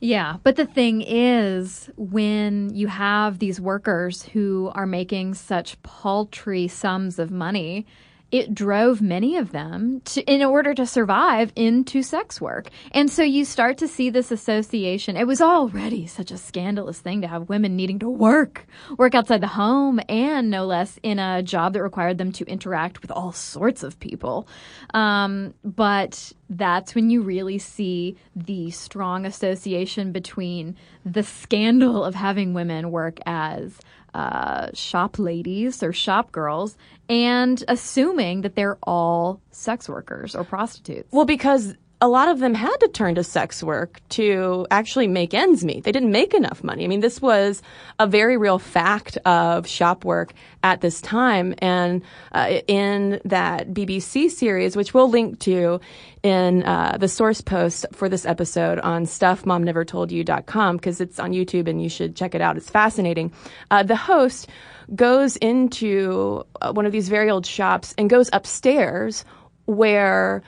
Yeah, 0.00 0.38
but 0.42 0.56
the 0.56 0.66
thing 0.66 1.02
is, 1.02 1.88
when 1.96 2.74
you 2.74 2.88
have 2.88 3.38
these 3.38 3.60
workers 3.60 4.24
who 4.24 4.72
are 4.74 4.86
making 4.86 5.34
such 5.34 5.80
paltry 5.84 6.66
sums 6.66 7.20
of 7.20 7.30
money, 7.30 7.86
it 8.32 8.54
drove 8.54 9.02
many 9.02 9.36
of 9.36 9.52
them 9.52 10.00
to, 10.06 10.22
in 10.22 10.42
order 10.42 10.72
to 10.74 10.86
survive 10.86 11.52
into 11.54 12.02
sex 12.02 12.40
work. 12.40 12.70
And 12.92 13.10
so 13.10 13.22
you 13.22 13.44
start 13.44 13.76
to 13.78 13.86
see 13.86 14.08
this 14.08 14.32
association. 14.32 15.18
It 15.18 15.26
was 15.26 15.42
already 15.42 16.06
such 16.06 16.30
a 16.30 16.38
scandalous 16.38 16.98
thing 16.98 17.20
to 17.20 17.28
have 17.28 17.50
women 17.50 17.76
needing 17.76 17.98
to 17.98 18.08
work, 18.08 18.66
work 18.96 19.14
outside 19.14 19.42
the 19.42 19.48
home, 19.48 20.00
and 20.08 20.50
no 20.50 20.64
less 20.64 20.98
in 21.02 21.18
a 21.18 21.42
job 21.42 21.74
that 21.74 21.82
required 21.82 22.16
them 22.16 22.32
to 22.32 22.46
interact 22.46 23.02
with 23.02 23.10
all 23.10 23.32
sorts 23.32 23.82
of 23.82 24.00
people. 24.00 24.48
Um, 24.94 25.52
but 25.62 26.32
that's 26.48 26.94
when 26.94 27.10
you 27.10 27.20
really 27.20 27.58
see 27.58 28.16
the 28.34 28.70
strong 28.70 29.26
association 29.26 30.10
between 30.10 30.76
the 31.04 31.22
scandal 31.22 32.02
of 32.02 32.14
having 32.14 32.54
women 32.54 32.90
work 32.90 33.18
as 33.26 33.78
uh, 34.14 34.68
shop 34.74 35.18
ladies 35.18 35.82
or 35.82 35.92
shop 35.92 36.32
girls 36.32 36.76
and 37.08 37.64
assuming 37.68 38.42
that 38.42 38.54
they're 38.54 38.78
all 38.82 39.40
sex 39.50 39.88
workers 39.88 40.34
or 40.34 40.44
prostitutes. 40.44 41.10
Well, 41.12 41.24
because 41.24 41.74
a 42.02 42.08
lot 42.08 42.28
of 42.28 42.40
them 42.40 42.52
had 42.52 42.76
to 42.78 42.88
turn 42.88 43.14
to 43.14 43.22
sex 43.22 43.62
work 43.62 44.00
to 44.08 44.66
actually 44.72 45.06
make 45.06 45.32
ends 45.32 45.64
meet. 45.64 45.84
They 45.84 45.92
didn't 45.92 46.10
make 46.10 46.34
enough 46.34 46.64
money. 46.64 46.82
I 46.82 46.88
mean, 46.88 46.98
this 46.98 47.22
was 47.22 47.62
a 48.00 48.08
very 48.08 48.36
real 48.36 48.58
fact 48.58 49.18
of 49.18 49.68
shop 49.68 50.04
work 50.04 50.32
at 50.64 50.80
this 50.80 51.00
time. 51.00 51.54
And 51.58 52.02
uh, 52.32 52.58
in 52.66 53.20
that 53.24 53.68
BBC 53.68 54.32
series, 54.32 54.74
which 54.74 54.92
we'll 54.92 55.08
link 55.08 55.38
to 55.40 55.80
in 56.24 56.64
uh, 56.64 56.96
the 56.98 57.06
source 57.06 57.40
post 57.40 57.86
for 57.92 58.08
this 58.08 58.26
episode 58.26 58.80
on 58.80 59.06
stuffmomnevertoldyou.com, 59.06 60.78
because 60.78 61.00
it's 61.00 61.20
on 61.20 61.30
YouTube 61.30 61.68
and 61.68 61.80
you 61.80 61.88
should 61.88 62.16
check 62.16 62.34
it 62.34 62.40
out. 62.40 62.56
It's 62.56 62.68
fascinating. 62.68 63.32
Uh, 63.70 63.84
the 63.84 63.94
host 63.94 64.48
goes 64.96 65.36
into 65.36 66.42
uh, 66.60 66.72
one 66.72 66.84
of 66.84 66.90
these 66.90 67.08
very 67.08 67.30
old 67.30 67.46
shops 67.46 67.94
and 67.96 68.10
goes 68.10 68.28
upstairs 68.32 69.24
where 69.66 70.42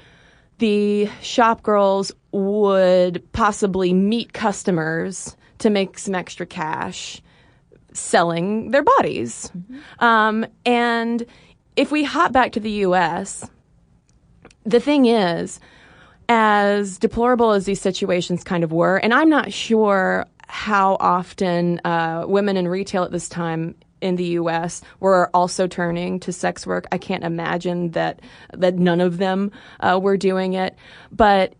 the 0.58 1.08
shop 1.20 1.62
girls 1.62 2.12
would 2.32 3.22
possibly 3.32 3.92
meet 3.92 4.32
customers 4.32 5.36
to 5.58 5.70
make 5.70 5.98
some 5.98 6.14
extra 6.14 6.46
cash 6.46 7.20
selling 7.92 8.70
their 8.70 8.82
bodies. 8.82 9.50
Um, 10.00 10.46
and 10.66 11.24
if 11.76 11.90
we 11.90 12.04
hop 12.04 12.32
back 12.32 12.52
to 12.52 12.60
the 12.60 12.70
US, 12.70 13.48
the 14.64 14.80
thing 14.80 15.06
is, 15.06 15.60
as 16.28 16.98
deplorable 16.98 17.52
as 17.52 17.66
these 17.66 17.80
situations 17.80 18.44
kind 18.44 18.64
of 18.64 18.72
were, 18.72 18.96
and 18.96 19.12
I'm 19.12 19.28
not 19.28 19.52
sure 19.52 20.26
how 20.46 20.96
often 21.00 21.80
uh, 21.84 22.24
women 22.26 22.56
in 22.56 22.68
retail 22.68 23.04
at 23.04 23.10
this 23.10 23.28
time 23.28 23.74
in 24.04 24.16
the 24.16 24.24
U.S. 24.38 24.82
were 25.00 25.30
also 25.32 25.66
turning 25.66 26.20
to 26.20 26.32
sex 26.32 26.66
work. 26.66 26.86
I 26.92 26.98
can't 26.98 27.24
imagine 27.24 27.92
that 27.92 28.20
that 28.52 28.76
none 28.76 29.00
of 29.00 29.16
them 29.16 29.50
uh, 29.80 29.98
were 30.00 30.18
doing 30.18 30.52
it, 30.52 30.76
but 31.10 31.54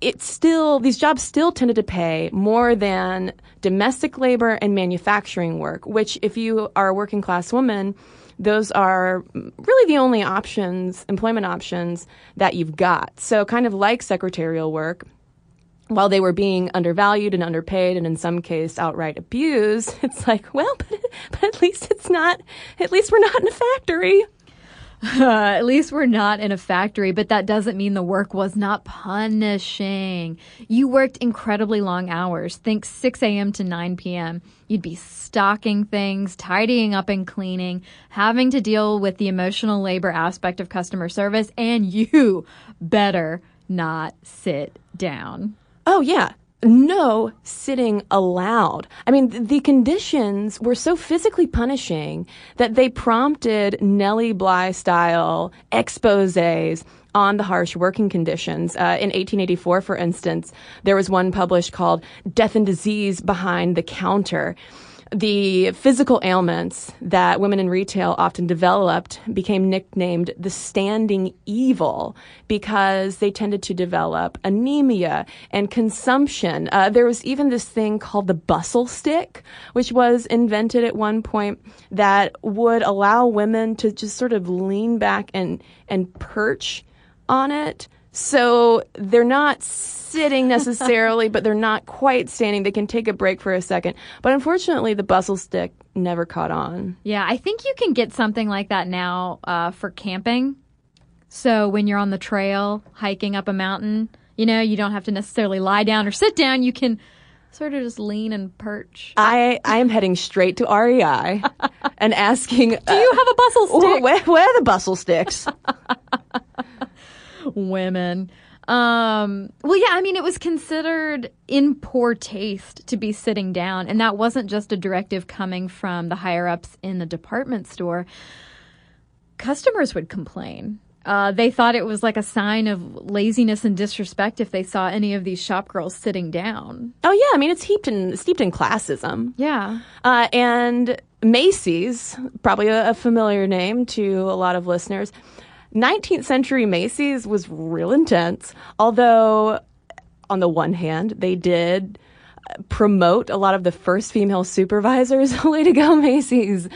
it's 0.00 0.24
still 0.24 0.78
these 0.78 0.96
jobs 0.96 1.22
still 1.22 1.52
tended 1.52 1.76
to 1.76 1.82
pay 1.82 2.30
more 2.32 2.74
than 2.74 3.32
domestic 3.60 4.16
labor 4.16 4.58
and 4.62 4.74
manufacturing 4.74 5.58
work. 5.58 5.84
Which, 5.84 6.18
if 6.22 6.36
you 6.36 6.70
are 6.76 6.88
a 6.88 6.94
working 6.94 7.20
class 7.20 7.52
woman, 7.52 7.96
those 8.38 8.70
are 8.70 9.24
really 9.34 9.88
the 9.88 9.98
only 9.98 10.22
options, 10.22 11.04
employment 11.08 11.46
options 11.46 12.06
that 12.36 12.54
you've 12.54 12.76
got. 12.76 13.18
So, 13.18 13.44
kind 13.44 13.66
of 13.66 13.74
like 13.74 14.02
secretarial 14.02 14.72
work, 14.72 15.04
while 15.94 16.08
they 16.08 16.20
were 16.20 16.32
being 16.32 16.70
undervalued 16.74 17.34
and 17.34 17.42
underpaid 17.42 17.96
and 17.96 18.06
in 18.06 18.16
some 18.16 18.42
case 18.42 18.78
outright 18.78 19.18
abused, 19.18 19.94
it's 20.02 20.26
like, 20.26 20.52
well, 20.54 20.74
but, 20.78 21.00
but 21.30 21.44
at 21.44 21.62
least 21.62 21.90
it's 21.90 22.10
not, 22.10 22.40
at 22.78 22.92
least 22.92 23.12
we're 23.12 23.18
not 23.18 23.40
in 23.40 23.48
a 23.48 23.52
factory. 23.52 24.24
Uh, 25.04 25.24
at 25.56 25.64
least 25.64 25.90
we're 25.90 26.06
not 26.06 26.38
in 26.38 26.52
a 26.52 26.56
factory, 26.56 27.10
but 27.10 27.28
that 27.28 27.44
doesn't 27.44 27.76
mean 27.76 27.94
the 27.94 28.02
work 28.02 28.34
was 28.34 28.54
not 28.54 28.84
punishing. 28.84 30.38
You 30.68 30.86
worked 30.86 31.16
incredibly 31.16 31.80
long 31.80 32.08
hours. 32.08 32.56
Think 32.56 32.84
6 32.84 33.22
a.m. 33.22 33.52
to 33.52 33.64
9 33.64 33.96
p.m. 33.96 34.42
You'd 34.68 34.82
be 34.82 34.94
stocking 34.94 35.84
things, 35.84 36.36
tidying 36.36 36.94
up 36.94 37.08
and 37.08 37.26
cleaning, 37.26 37.82
having 38.10 38.50
to 38.52 38.60
deal 38.60 39.00
with 39.00 39.16
the 39.16 39.28
emotional 39.28 39.82
labor 39.82 40.10
aspect 40.10 40.60
of 40.60 40.68
customer 40.68 41.08
service, 41.08 41.50
and 41.58 41.86
you 41.92 42.46
better 42.80 43.40
not 43.68 44.14
sit 44.22 44.78
down. 44.96 45.56
Oh, 45.86 46.00
yeah. 46.00 46.32
No 46.64 47.32
sitting 47.42 48.02
allowed. 48.12 48.86
I 49.08 49.10
mean, 49.10 49.46
the 49.46 49.58
conditions 49.60 50.60
were 50.60 50.76
so 50.76 50.94
physically 50.94 51.46
punishing 51.46 52.26
that 52.56 52.76
they 52.76 52.88
prompted 52.88 53.82
Nellie 53.82 54.32
Bly 54.32 54.70
style 54.70 55.50
exposes 55.72 56.84
on 57.14 57.36
the 57.36 57.42
harsh 57.42 57.74
working 57.74 58.08
conditions. 58.08 58.76
Uh, 58.76 58.96
in 59.00 59.10
1884, 59.10 59.80
for 59.80 59.96
instance, 59.96 60.52
there 60.84 60.96
was 60.96 61.10
one 61.10 61.32
published 61.32 61.72
called 61.72 62.04
Death 62.32 62.54
and 62.54 62.64
Disease 62.64 63.20
Behind 63.20 63.76
the 63.76 63.82
Counter 63.82 64.54
the 65.12 65.72
physical 65.72 66.20
ailments 66.22 66.92
that 67.02 67.40
women 67.40 67.58
in 67.58 67.68
retail 67.68 68.14
often 68.18 68.46
developed 68.46 69.20
became 69.32 69.68
nicknamed 69.68 70.30
the 70.38 70.50
standing 70.50 71.34
evil 71.44 72.16
because 72.48 73.18
they 73.18 73.30
tended 73.30 73.62
to 73.62 73.74
develop 73.74 74.38
anemia 74.42 75.26
and 75.50 75.70
consumption. 75.70 76.68
Uh, 76.72 76.88
there 76.88 77.04
was 77.04 77.24
even 77.24 77.50
this 77.50 77.64
thing 77.64 77.98
called 77.98 78.26
the 78.26 78.34
bustle 78.34 78.86
stick, 78.86 79.42
which 79.74 79.92
was 79.92 80.26
invented 80.26 80.82
at 80.82 80.96
one 80.96 81.22
point 81.22 81.60
that 81.90 82.34
would 82.42 82.82
allow 82.82 83.26
women 83.26 83.76
to 83.76 83.92
just 83.92 84.16
sort 84.16 84.32
of 84.32 84.48
lean 84.48 84.98
back 84.98 85.30
and, 85.34 85.62
and 85.88 86.12
perch 86.14 86.84
on 87.28 87.50
it. 87.50 87.88
So 88.12 88.82
they're 88.92 89.24
not 89.24 89.62
sitting 89.62 90.46
necessarily, 90.46 91.28
but 91.30 91.42
they're 91.42 91.54
not 91.54 91.86
quite 91.86 92.28
standing. 92.28 92.62
They 92.62 92.70
can 92.70 92.86
take 92.86 93.08
a 93.08 93.12
break 93.14 93.40
for 93.40 93.54
a 93.54 93.62
second. 93.62 93.94
But 94.20 94.34
unfortunately, 94.34 94.92
the 94.94 95.02
bustle 95.02 95.38
stick 95.38 95.72
never 95.94 96.26
caught 96.26 96.50
on. 96.50 96.96
Yeah, 97.02 97.26
I 97.26 97.38
think 97.38 97.64
you 97.64 97.74
can 97.78 97.94
get 97.94 98.12
something 98.12 98.48
like 98.48 98.68
that 98.68 98.86
now 98.86 99.40
uh, 99.44 99.70
for 99.70 99.90
camping. 99.90 100.56
So 101.30 101.68
when 101.68 101.86
you're 101.86 101.98
on 101.98 102.10
the 102.10 102.18
trail 102.18 102.84
hiking 102.92 103.34
up 103.34 103.48
a 103.48 103.54
mountain, 103.54 104.10
you 104.36 104.44
know, 104.44 104.60
you 104.60 104.76
don't 104.76 104.92
have 104.92 105.04
to 105.04 105.12
necessarily 105.12 105.60
lie 105.60 105.84
down 105.84 106.06
or 106.06 106.10
sit 106.10 106.36
down. 106.36 106.62
You 106.62 106.74
can 106.74 107.00
sort 107.50 107.72
of 107.72 107.82
just 107.82 107.98
lean 107.98 108.34
and 108.34 108.56
perch. 108.58 109.14
I, 109.16 109.58
I 109.64 109.78
am 109.78 109.88
heading 109.88 110.16
straight 110.16 110.58
to 110.58 110.64
REI 110.64 111.42
and 111.98 112.12
asking 112.12 112.70
Do 112.70 112.94
you 112.94 113.12
have 113.14 113.26
a 113.30 113.34
bustle 113.34 113.80
stick? 113.80 114.02
Where, 114.02 114.20
where 114.24 114.42
are 114.42 114.58
the 114.58 114.64
bustle 114.64 114.96
sticks? 114.96 115.46
Women. 117.54 118.30
Um, 118.68 119.52
well, 119.62 119.76
yeah, 119.76 119.88
I 119.90 120.00
mean, 120.02 120.16
it 120.16 120.22
was 120.22 120.38
considered 120.38 121.30
in 121.48 121.74
poor 121.74 122.14
taste 122.14 122.86
to 122.86 122.96
be 122.96 123.12
sitting 123.12 123.52
down, 123.52 123.88
and 123.88 124.00
that 124.00 124.16
wasn't 124.16 124.48
just 124.48 124.72
a 124.72 124.76
directive 124.76 125.26
coming 125.26 125.68
from 125.68 126.08
the 126.08 126.14
higher 126.14 126.46
ups 126.46 126.76
in 126.82 126.98
the 126.98 127.06
department 127.06 127.66
store. 127.66 128.06
Customers 129.36 129.94
would 129.94 130.08
complain. 130.08 130.78
Uh, 131.04 131.32
they 131.32 131.50
thought 131.50 131.74
it 131.74 131.84
was 131.84 132.02
like 132.02 132.16
a 132.16 132.22
sign 132.22 132.68
of 132.68 132.94
laziness 133.10 133.64
and 133.64 133.76
disrespect 133.76 134.40
if 134.40 134.52
they 134.52 134.62
saw 134.62 134.86
any 134.86 135.14
of 135.14 135.24
these 135.24 135.42
shop 135.42 135.66
girls 135.66 135.96
sitting 135.96 136.30
down. 136.30 136.92
Oh 137.02 137.10
yeah, 137.10 137.34
I 137.34 137.38
mean 137.38 137.50
it's 137.50 137.64
heaped 137.64 137.88
in 137.88 138.16
steeped 138.16 138.40
in 138.40 138.52
classism. 138.52 139.32
Yeah, 139.36 139.80
uh, 140.04 140.28
and 140.32 141.00
Macy's, 141.22 142.16
probably 142.42 142.68
a, 142.68 142.90
a 142.90 142.94
familiar 142.94 143.48
name 143.48 143.84
to 143.86 144.20
a 144.20 144.36
lot 144.36 144.54
of 144.54 144.68
listeners. 144.68 145.12
19th 145.74 146.24
century 146.24 146.66
Macy's 146.66 147.26
was 147.26 147.48
real 147.48 147.92
intense, 147.92 148.54
although 148.78 149.60
on 150.28 150.40
the 150.40 150.48
one 150.48 150.72
hand, 150.72 151.14
they 151.18 151.34
did 151.34 151.98
promote 152.68 153.30
a 153.30 153.36
lot 153.36 153.54
of 153.54 153.64
the 153.64 153.72
first 153.72 154.12
female 154.12 154.44
supervisors. 154.44 155.44
Way 155.44 155.64
to 155.64 155.72
go, 155.72 155.96
Macy's. 155.96 156.68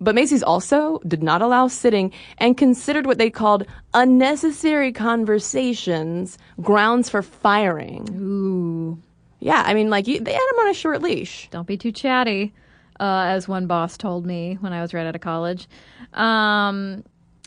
But 0.00 0.14
Macy's 0.14 0.42
also 0.42 1.00
did 1.06 1.22
not 1.22 1.40
allow 1.40 1.68
sitting 1.68 2.12
and 2.38 2.56
considered 2.56 3.06
what 3.06 3.18
they 3.18 3.30
called 3.30 3.66
unnecessary 3.94 4.92
conversations 4.92 6.36
grounds 6.60 7.08
for 7.08 7.22
firing. 7.22 8.08
Ooh. 8.16 9.02
Yeah, 9.40 9.62
I 9.64 9.74
mean, 9.74 9.90
like, 9.90 10.06
you, 10.06 10.20
they 10.20 10.32
had 10.32 10.50
him 10.52 10.58
on 10.60 10.70
a 10.70 10.74
short 10.74 11.02
leash. 11.02 11.48
Don't 11.50 11.66
be 11.66 11.76
too 11.76 11.92
chatty, 11.92 12.54
uh, 12.98 13.24
as 13.26 13.46
one 13.46 13.66
boss 13.66 13.96
told 13.96 14.24
me 14.24 14.56
when 14.60 14.72
I 14.72 14.80
was 14.82 14.94
right 14.94 15.06
out 15.06 15.14
of 15.14 15.20
college. 15.20 15.68
Um, 16.12 17.04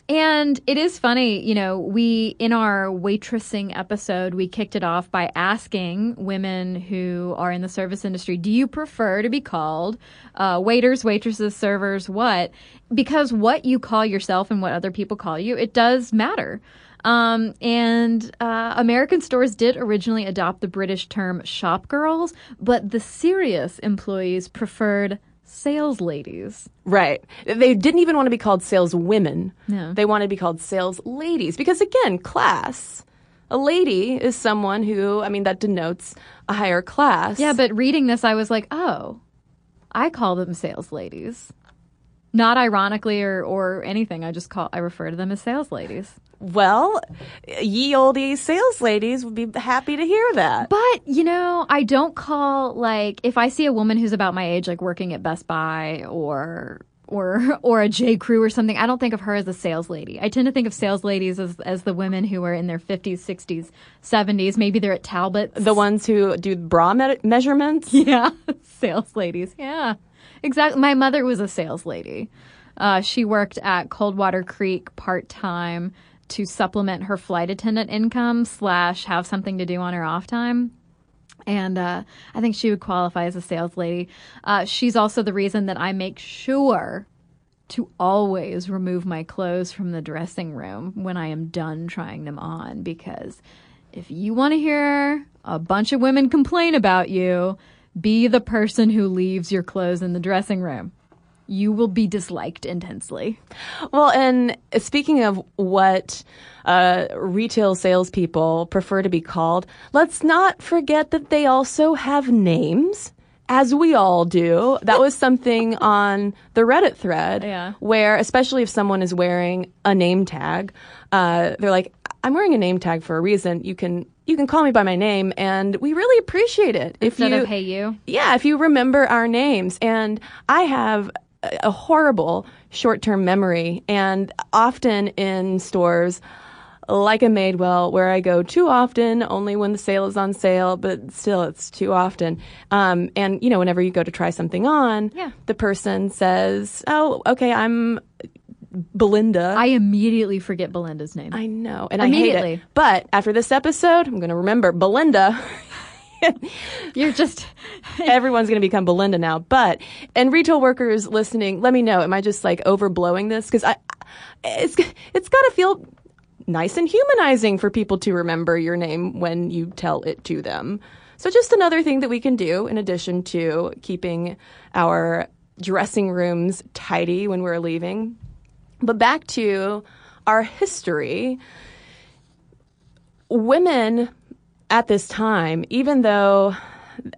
and 0.08 0.58
it 0.66 0.78
is 0.78 0.98
funny, 0.98 1.44
you 1.44 1.54
know, 1.54 1.78
we, 1.78 2.34
in 2.38 2.54
our 2.54 2.86
waitressing 2.86 3.76
episode, 3.76 4.32
we 4.32 4.48
kicked 4.48 4.74
it 4.74 4.82
off 4.82 5.10
by 5.10 5.30
asking 5.34 6.14
women 6.16 6.76
who 6.76 7.34
are 7.36 7.52
in 7.52 7.60
the 7.60 7.68
service 7.68 8.06
industry, 8.06 8.38
do 8.38 8.50
you 8.50 8.66
prefer 8.66 9.20
to 9.20 9.28
be 9.28 9.42
called 9.42 9.98
uh, 10.36 10.60
waiters, 10.64 11.04
waitresses, 11.04 11.54
servers, 11.54 12.08
what? 12.08 12.52
Because 12.94 13.34
what 13.34 13.66
you 13.66 13.78
call 13.78 14.06
yourself 14.06 14.50
and 14.50 14.62
what 14.62 14.72
other 14.72 14.90
people 14.90 15.16
call 15.16 15.38
you, 15.38 15.56
it 15.58 15.74
does 15.74 16.10
matter. 16.10 16.62
Um, 17.04 17.54
and 17.60 18.34
uh, 18.40 18.74
American 18.76 19.20
stores 19.20 19.54
did 19.54 19.76
originally 19.76 20.24
adopt 20.24 20.62
the 20.62 20.68
British 20.68 21.06
term 21.08 21.44
shop 21.44 21.86
girls, 21.86 22.32
but 22.60 22.90
the 22.90 23.00
serious 23.00 23.78
employees 23.80 24.48
preferred 24.48 25.18
sales 25.48 26.00
ladies. 26.00 26.68
Right. 26.84 27.24
They 27.44 27.74
didn't 27.74 28.00
even 28.00 28.16
want 28.16 28.26
to 28.26 28.30
be 28.30 28.38
called 28.38 28.62
sales 28.62 28.94
women. 28.94 29.52
No. 29.66 29.92
They 29.92 30.04
wanted 30.04 30.24
to 30.24 30.28
be 30.28 30.36
called 30.36 30.60
sales 30.60 31.00
ladies 31.04 31.56
because 31.56 31.80
again, 31.80 32.18
class. 32.18 33.04
A 33.50 33.56
lady 33.56 34.14
is 34.14 34.36
someone 34.36 34.82
who, 34.82 35.22
I 35.22 35.30
mean, 35.30 35.44
that 35.44 35.58
denotes 35.58 36.14
a 36.48 36.52
higher 36.52 36.82
class. 36.82 37.40
Yeah, 37.40 37.54
but 37.54 37.74
reading 37.74 38.06
this, 38.06 38.22
I 38.22 38.34
was 38.34 38.50
like, 38.50 38.66
oh, 38.70 39.20
I 39.90 40.10
call 40.10 40.36
them 40.36 40.52
sales 40.52 40.92
ladies. 40.92 41.50
Not 42.34 42.58
ironically 42.58 43.22
or, 43.22 43.42
or 43.42 43.82
anything. 43.84 44.22
I 44.22 44.32
just 44.32 44.50
call 44.50 44.68
I 44.72 44.78
refer 44.78 45.10
to 45.10 45.16
them 45.16 45.32
as 45.32 45.40
sales 45.40 45.72
ladies. 45.72 46.12
Well, 46.40 47.00
ye 47.60 47.94
olde 47.96 48.38
sales 48.38 48.80
ladies 48.80 49.24
would 49.24 49.34
be 49.34 49.48
happy 49.58 49.96
to 49.96 50.04
hear 50.04 50.24
that. 50.34 50.68
But, 50.68 51.06
you 51.06 51.24
know, 51.24 51.66
I 51.68 51.82
don't 51.82 52.14
call 52.14 52.74
like 52.74 53.20
if 53.24 53.36
I 53.36 53.48
see 53.48 53.66
a 53.66 53.72
woman 53.72 53.98
who's 53.98 54.12
about 54.12 54.34
my 54.34 54.48
age 54.48 54.68
like 54.68 54.80
working 54.80 55.12
at 55.14 55.22
Best 55.22 55.46
Buy 55.46 56.04
or 56.08 56.82
or 57.08 57.58
or 57.62 57.82
a 57.82 57.88
J 57.88 58.16
Crew 58.18 58.42
or 58.42 58.50
something, 58.50 58.76
I 58.76 58.86
don't 58.86 58.98
think 58.98 59.14
of 59.14 59.20
her 59.22 59.34
as 59.34 59.48
a 59.48 59.52
sales 59.52 59.90
lady. 59.90 60.20
I 60.20 60.28
tend 60.28 60.46
to 60.46 60.52
think 60.52 60.66
of 60.66 60.74
sales 60.74 61.02
ladies 61.02 61.40
as 61.40 61.58
as 61.60 61.82
the 61.82 61.94
women 61.94 62.22
who 62.22 62.44
are 62.44 62.54
in 62.54 62.66
their 62.68 62.78
50s, 62.78 63.18
60s, 63.18 63.70
70s, 64.02 64.56
maybe 64.56 64.78
they're 64.78 64.92
at 64.92 65.02
Talbot. 65.02 65.54
The 65.54 65.74
ones 65.74 66.06
who 66.06 66.36
do 66.36 66.54
bra 66.54 66.94
me- 66.94 67.18
measurements? 67.24 67.92
Yeah, 67.94 68.30
sales 68.62 69.16
ladies. 69.16 69.54
Yeah. 69.58 69.94
Exactly. 70.42 70.80
My 70.80 70.94
mother 70.94 71.24
was 71.24 71.40
a 71.40 71.48
sales 71.48 71.84
lady. 71.84 72.30
Uh, 72.76 73.00
she 73.00 73.24
worked 73.24 73.58
at 73.58 73.90
Coldwater 73.90 74.44
Creek 74.44 74.94
part 74.94 75.28
time 75.28 75.92
to 76.28 76.44
supplement 76.44 77.04
her 77.04 77.16
flight 77.16 77.50
attendant 77.50 77.90
income 77.90 78.44
slash 78.44 79.04
have 79.04 79.26
something 79.26 79.58
to 79.58 79.66
do 79.66 79.80
on 79.80 79.94
her 79.94 80.04
off 80.04 80.26
time. 80.26 80.72
And 81.46 81.78
uh, 81.78 82.02
I 82.34 82.40
think 82.40 82.54
she 82.54 82.70
would 82.70 82.80
qualify 82.80 83.24
as 83.24 83.36
a 83.36 83.40
sales 83.40 83.76
lady. 83.76 84.08
Uh, 84.44 84.64
she's 84.64 84.96
also 84.96 85.22
the 85.22 85.32
reason 85.32 85.66
that 85.66 85.80
I 85.80 85.92
make 85.92 86.18
sure 86.18 87.06
to 87.68 87.90
always 88.00 88.70
remove 88.70 89.04
my 89.04 89.22
clothes 89.22 89.72
from 89.72 89.92
the 89.92 90.00
dressing 90.00 90.52
room 90.52 90.92
when 90.94 91.16
I 91.16 91.28
am 91.28 91.48
done 91.48 91.86
trying 91.86 92.24
them 92.24 92.38
on 92.38 92.82
because 92.82 93.42
if 93.92 94.10
you 94.10 94.34
want 94.34 94.52
to 94.52 94.58
hear 94.58 95.26
a 95.44 95.58
bunch 95.58 95.92
of 95.92 96.00
women 96.00 96.30
complain 96.30 96.74
about 96.74 97.08
you, 97.10 97.58
be 97.98 98.26
the 98.26 98.40
person 98.40 98.90
who 98.90 99.08
leaves 99.08 99.52
your 99.52 99.62
clothes 99.62 100.02
in 100.02 100.12
the 100.12 100.20
dressing 100.20 100.60
room. 100.60 100.92
You 101.48 101.72
will 101.72 101.88
be 101.88 102.06
disliked 102.06 102.64
intensely. 102.66 103.40
Well, 103.92 104.10
and 104.10 104.56
speaking 104.78 105.24
of 105.24 105.42
what 105.56 106.22
uh, 106.64 107.06
retail 107.16 107.74
salespeople 107.74 108.66
prefer 108.66 109.02
to 109.02 109.08
be 109.08 109.20
called, 109.20 109.66
let's 109.92 110.22
not 110.22 110.62
forget 110.62 111.10
that 111.10 111.30
they 111.30 111.46
also 111.46 111.94
have 111.94 112.30
names. 112.30 113.12
As 113.50 113.74
we 113.74 113.94
all 113.94 114.26
do. 114.26 114.78
That 114.82 115.00
was 115.00 115.14
something 115.14 115.74
on 115.76 116.34
the 116.52 116.60
Reddit 116.60 116.96
thread 116.96 117.42
Yeah. 117.44 117.72
where, 117.80 118.16
especially 118.16 118.62
if 118.62 118.68
someone 118.68 119.00
is 119.00 119.14
wearing 119.14 119.72
a 119.86 119.94
name 119.94 120.26
tag, 120.26 120.70
uh, 121.12 121.56
they're 121.58 121.70
like, 121.70 121.94
I'm 122.22 122.34
wearing 122.34 122.52
a 122.52 122.58
name 122.58 122.76
tag 122.78 123.02
for 123.02 123.16
a 123.16 123.22
reason. 123.22 123.64
You 123.64 123.74
can 123.74 124.04
you 124.26 124.36
can 124.36 124.46
call 124.46 124.62
me 124.64 124.70
by 124.70 124.82
my 124.82 124.96
name, 124.96 125.32
and 125.38 125.74
we 125.76 125.94
really 125.94 126.18
appreciate 126.18 126.76
it. 126.76 126.98
If 127.00 127.14
Instead 127.18 127.30
you, 127.30 127.42
of 127.44 127.48
hey 127.48 127.60
you. 127.60 127.96
yeah, 128.06 128.34
if 128.34 128.44
you 128.44 128.58
remember 128.58 129.06
our 129.06 129.26
names. 129.26 129.78
And 129.80 130.20
I 130.50 130.62
have 130.64 131.10
a 131.42 131.70
horrible 131.70 132.46
short 132.70 133.02
term 133.02 133.24
memory, 133.24 133.82
and 133.88 134.32
often 134.52 135.08
in 135.08 135.58
stores, 135.58 136.20
like 136.88 137.22
a 137.22 137.26
Madewell, 137.26 137.92
where 137.92 138.08
I 138.10 138.20
go 138.20 138.42
too 138.42 138.68
often, 138.68 139.22
only 139.22 139.56
when 139.56 139.72
the 139.72 139.78
sale 139.78 140.06
is 140.06 140.16
on 140.16 140.32
sale, 140.32 140.76
but 140.76 141.12
still 141.12 141.42
it's 141.42 141.70
too 141.70 141.92
often. 141.92 142.40
Um, 142.70 143.10
and, 143.14 143.42
you 143.42 143.50
know, 143.50 143.58
whenever 143.58 143.82
you 143.82 143.90
go 143.90 144.02
to 144.02 144.10
try 144.10 144.30
something 144.30 144.66
on, 144.66 145.12
Yeah. 145.14 145.30
the 145.46 145.54
person 145.54 146.08
says, 146.10 146.82
Oh, 146.86 147.20
okay, 147.26 147.52
I'm 147.52 148.00
Belinda. 148.96 149.54
I 149.56 149.66
immediately 149.66 150.38
forget 150.38 150.72
Belinda's 150.72 151.14
name. 151.16 151.34
I 151.34 151.46
know, 151.46 151.88
and 151.90 152.00
I 152.02 152.08
hate 152.08 152.34
it. 152.34 152.60
But 152.74 153.06
after 153.12 153.32
this 153.32 153.50
episode, 153.52 154.06
I'm 154.06 154.18
going 154.18 154.28
to 154.30 154.36
remember 154.36 154.72
Belinda. 154.72 155.38
You're 156.94 157.12
just 157.12 157.46
Everyone's 158.02 158.48
going 158.48 158.60
to 158.60 158.66
become 158.66 158.84
Belinda 158.84 159.18
now. 159.18 159.38
But 159.38 159.80
and 160.14 160.32
retail 160.32 160.60
workers 160.60 161.06
listening, 161.06 161.60
let 161.60 161.72
me 161.72 161.82
know. 161.82 162.00
Am 162.00 162.12
I 162.12 162.20
just 162.20 162.44
like 162.44 162.62
overblowing 162.64 163.28
this? 163.28 163.46
Because 163.46 163.64
I, 163.64 163.76
it's 164.44 164.76
it's 165.14 165.28
got 165.28 165.40
to 165.42 165.52
feel 165.54 165.84
nice 166.46 166.76
and 166.76 166.88
humanizing 166.88 167.58
for 167.58 167.70
people 167.70 167.98
to 167.98 168.14
remember 168.14 168.56
your 168.56 168.76
name 168.76 169.20
when 169.20 169.50
you 169.50 169.66
tell 169.66 170.02
it 170.02 170.24
to 170.24 170.42
them. 170.42 170.80
So 171.16 171.30
just 171.30 171.52
another 171.52 171.82
thing 171.82 172.00
that 172.00 172.08
we 172.08 172.20
can 172.20 172.36
do 172.36 172.66
in 172.66 172.78
addition 172.78 173.22
to 173.24 173.72
keeping 173.82 174.36
our 174.74 175.28
dressing 175.60 176.10
rooms 176.10 176.62
tidy 176.74 177.26
when 177.26 177.42
we're 177.42 177.58
leaving. 177.58 178.16
But 178.80 178.98
back 178.98 179.26
to 179.28 179.82
our 180.26 180.42
history. 180.42 181.38
Women 183.28 184.08
at 184.70 184.88
this 184.88 185.08
time, 185.08 185.64
even 185.70 186.02
though 186.02 186.54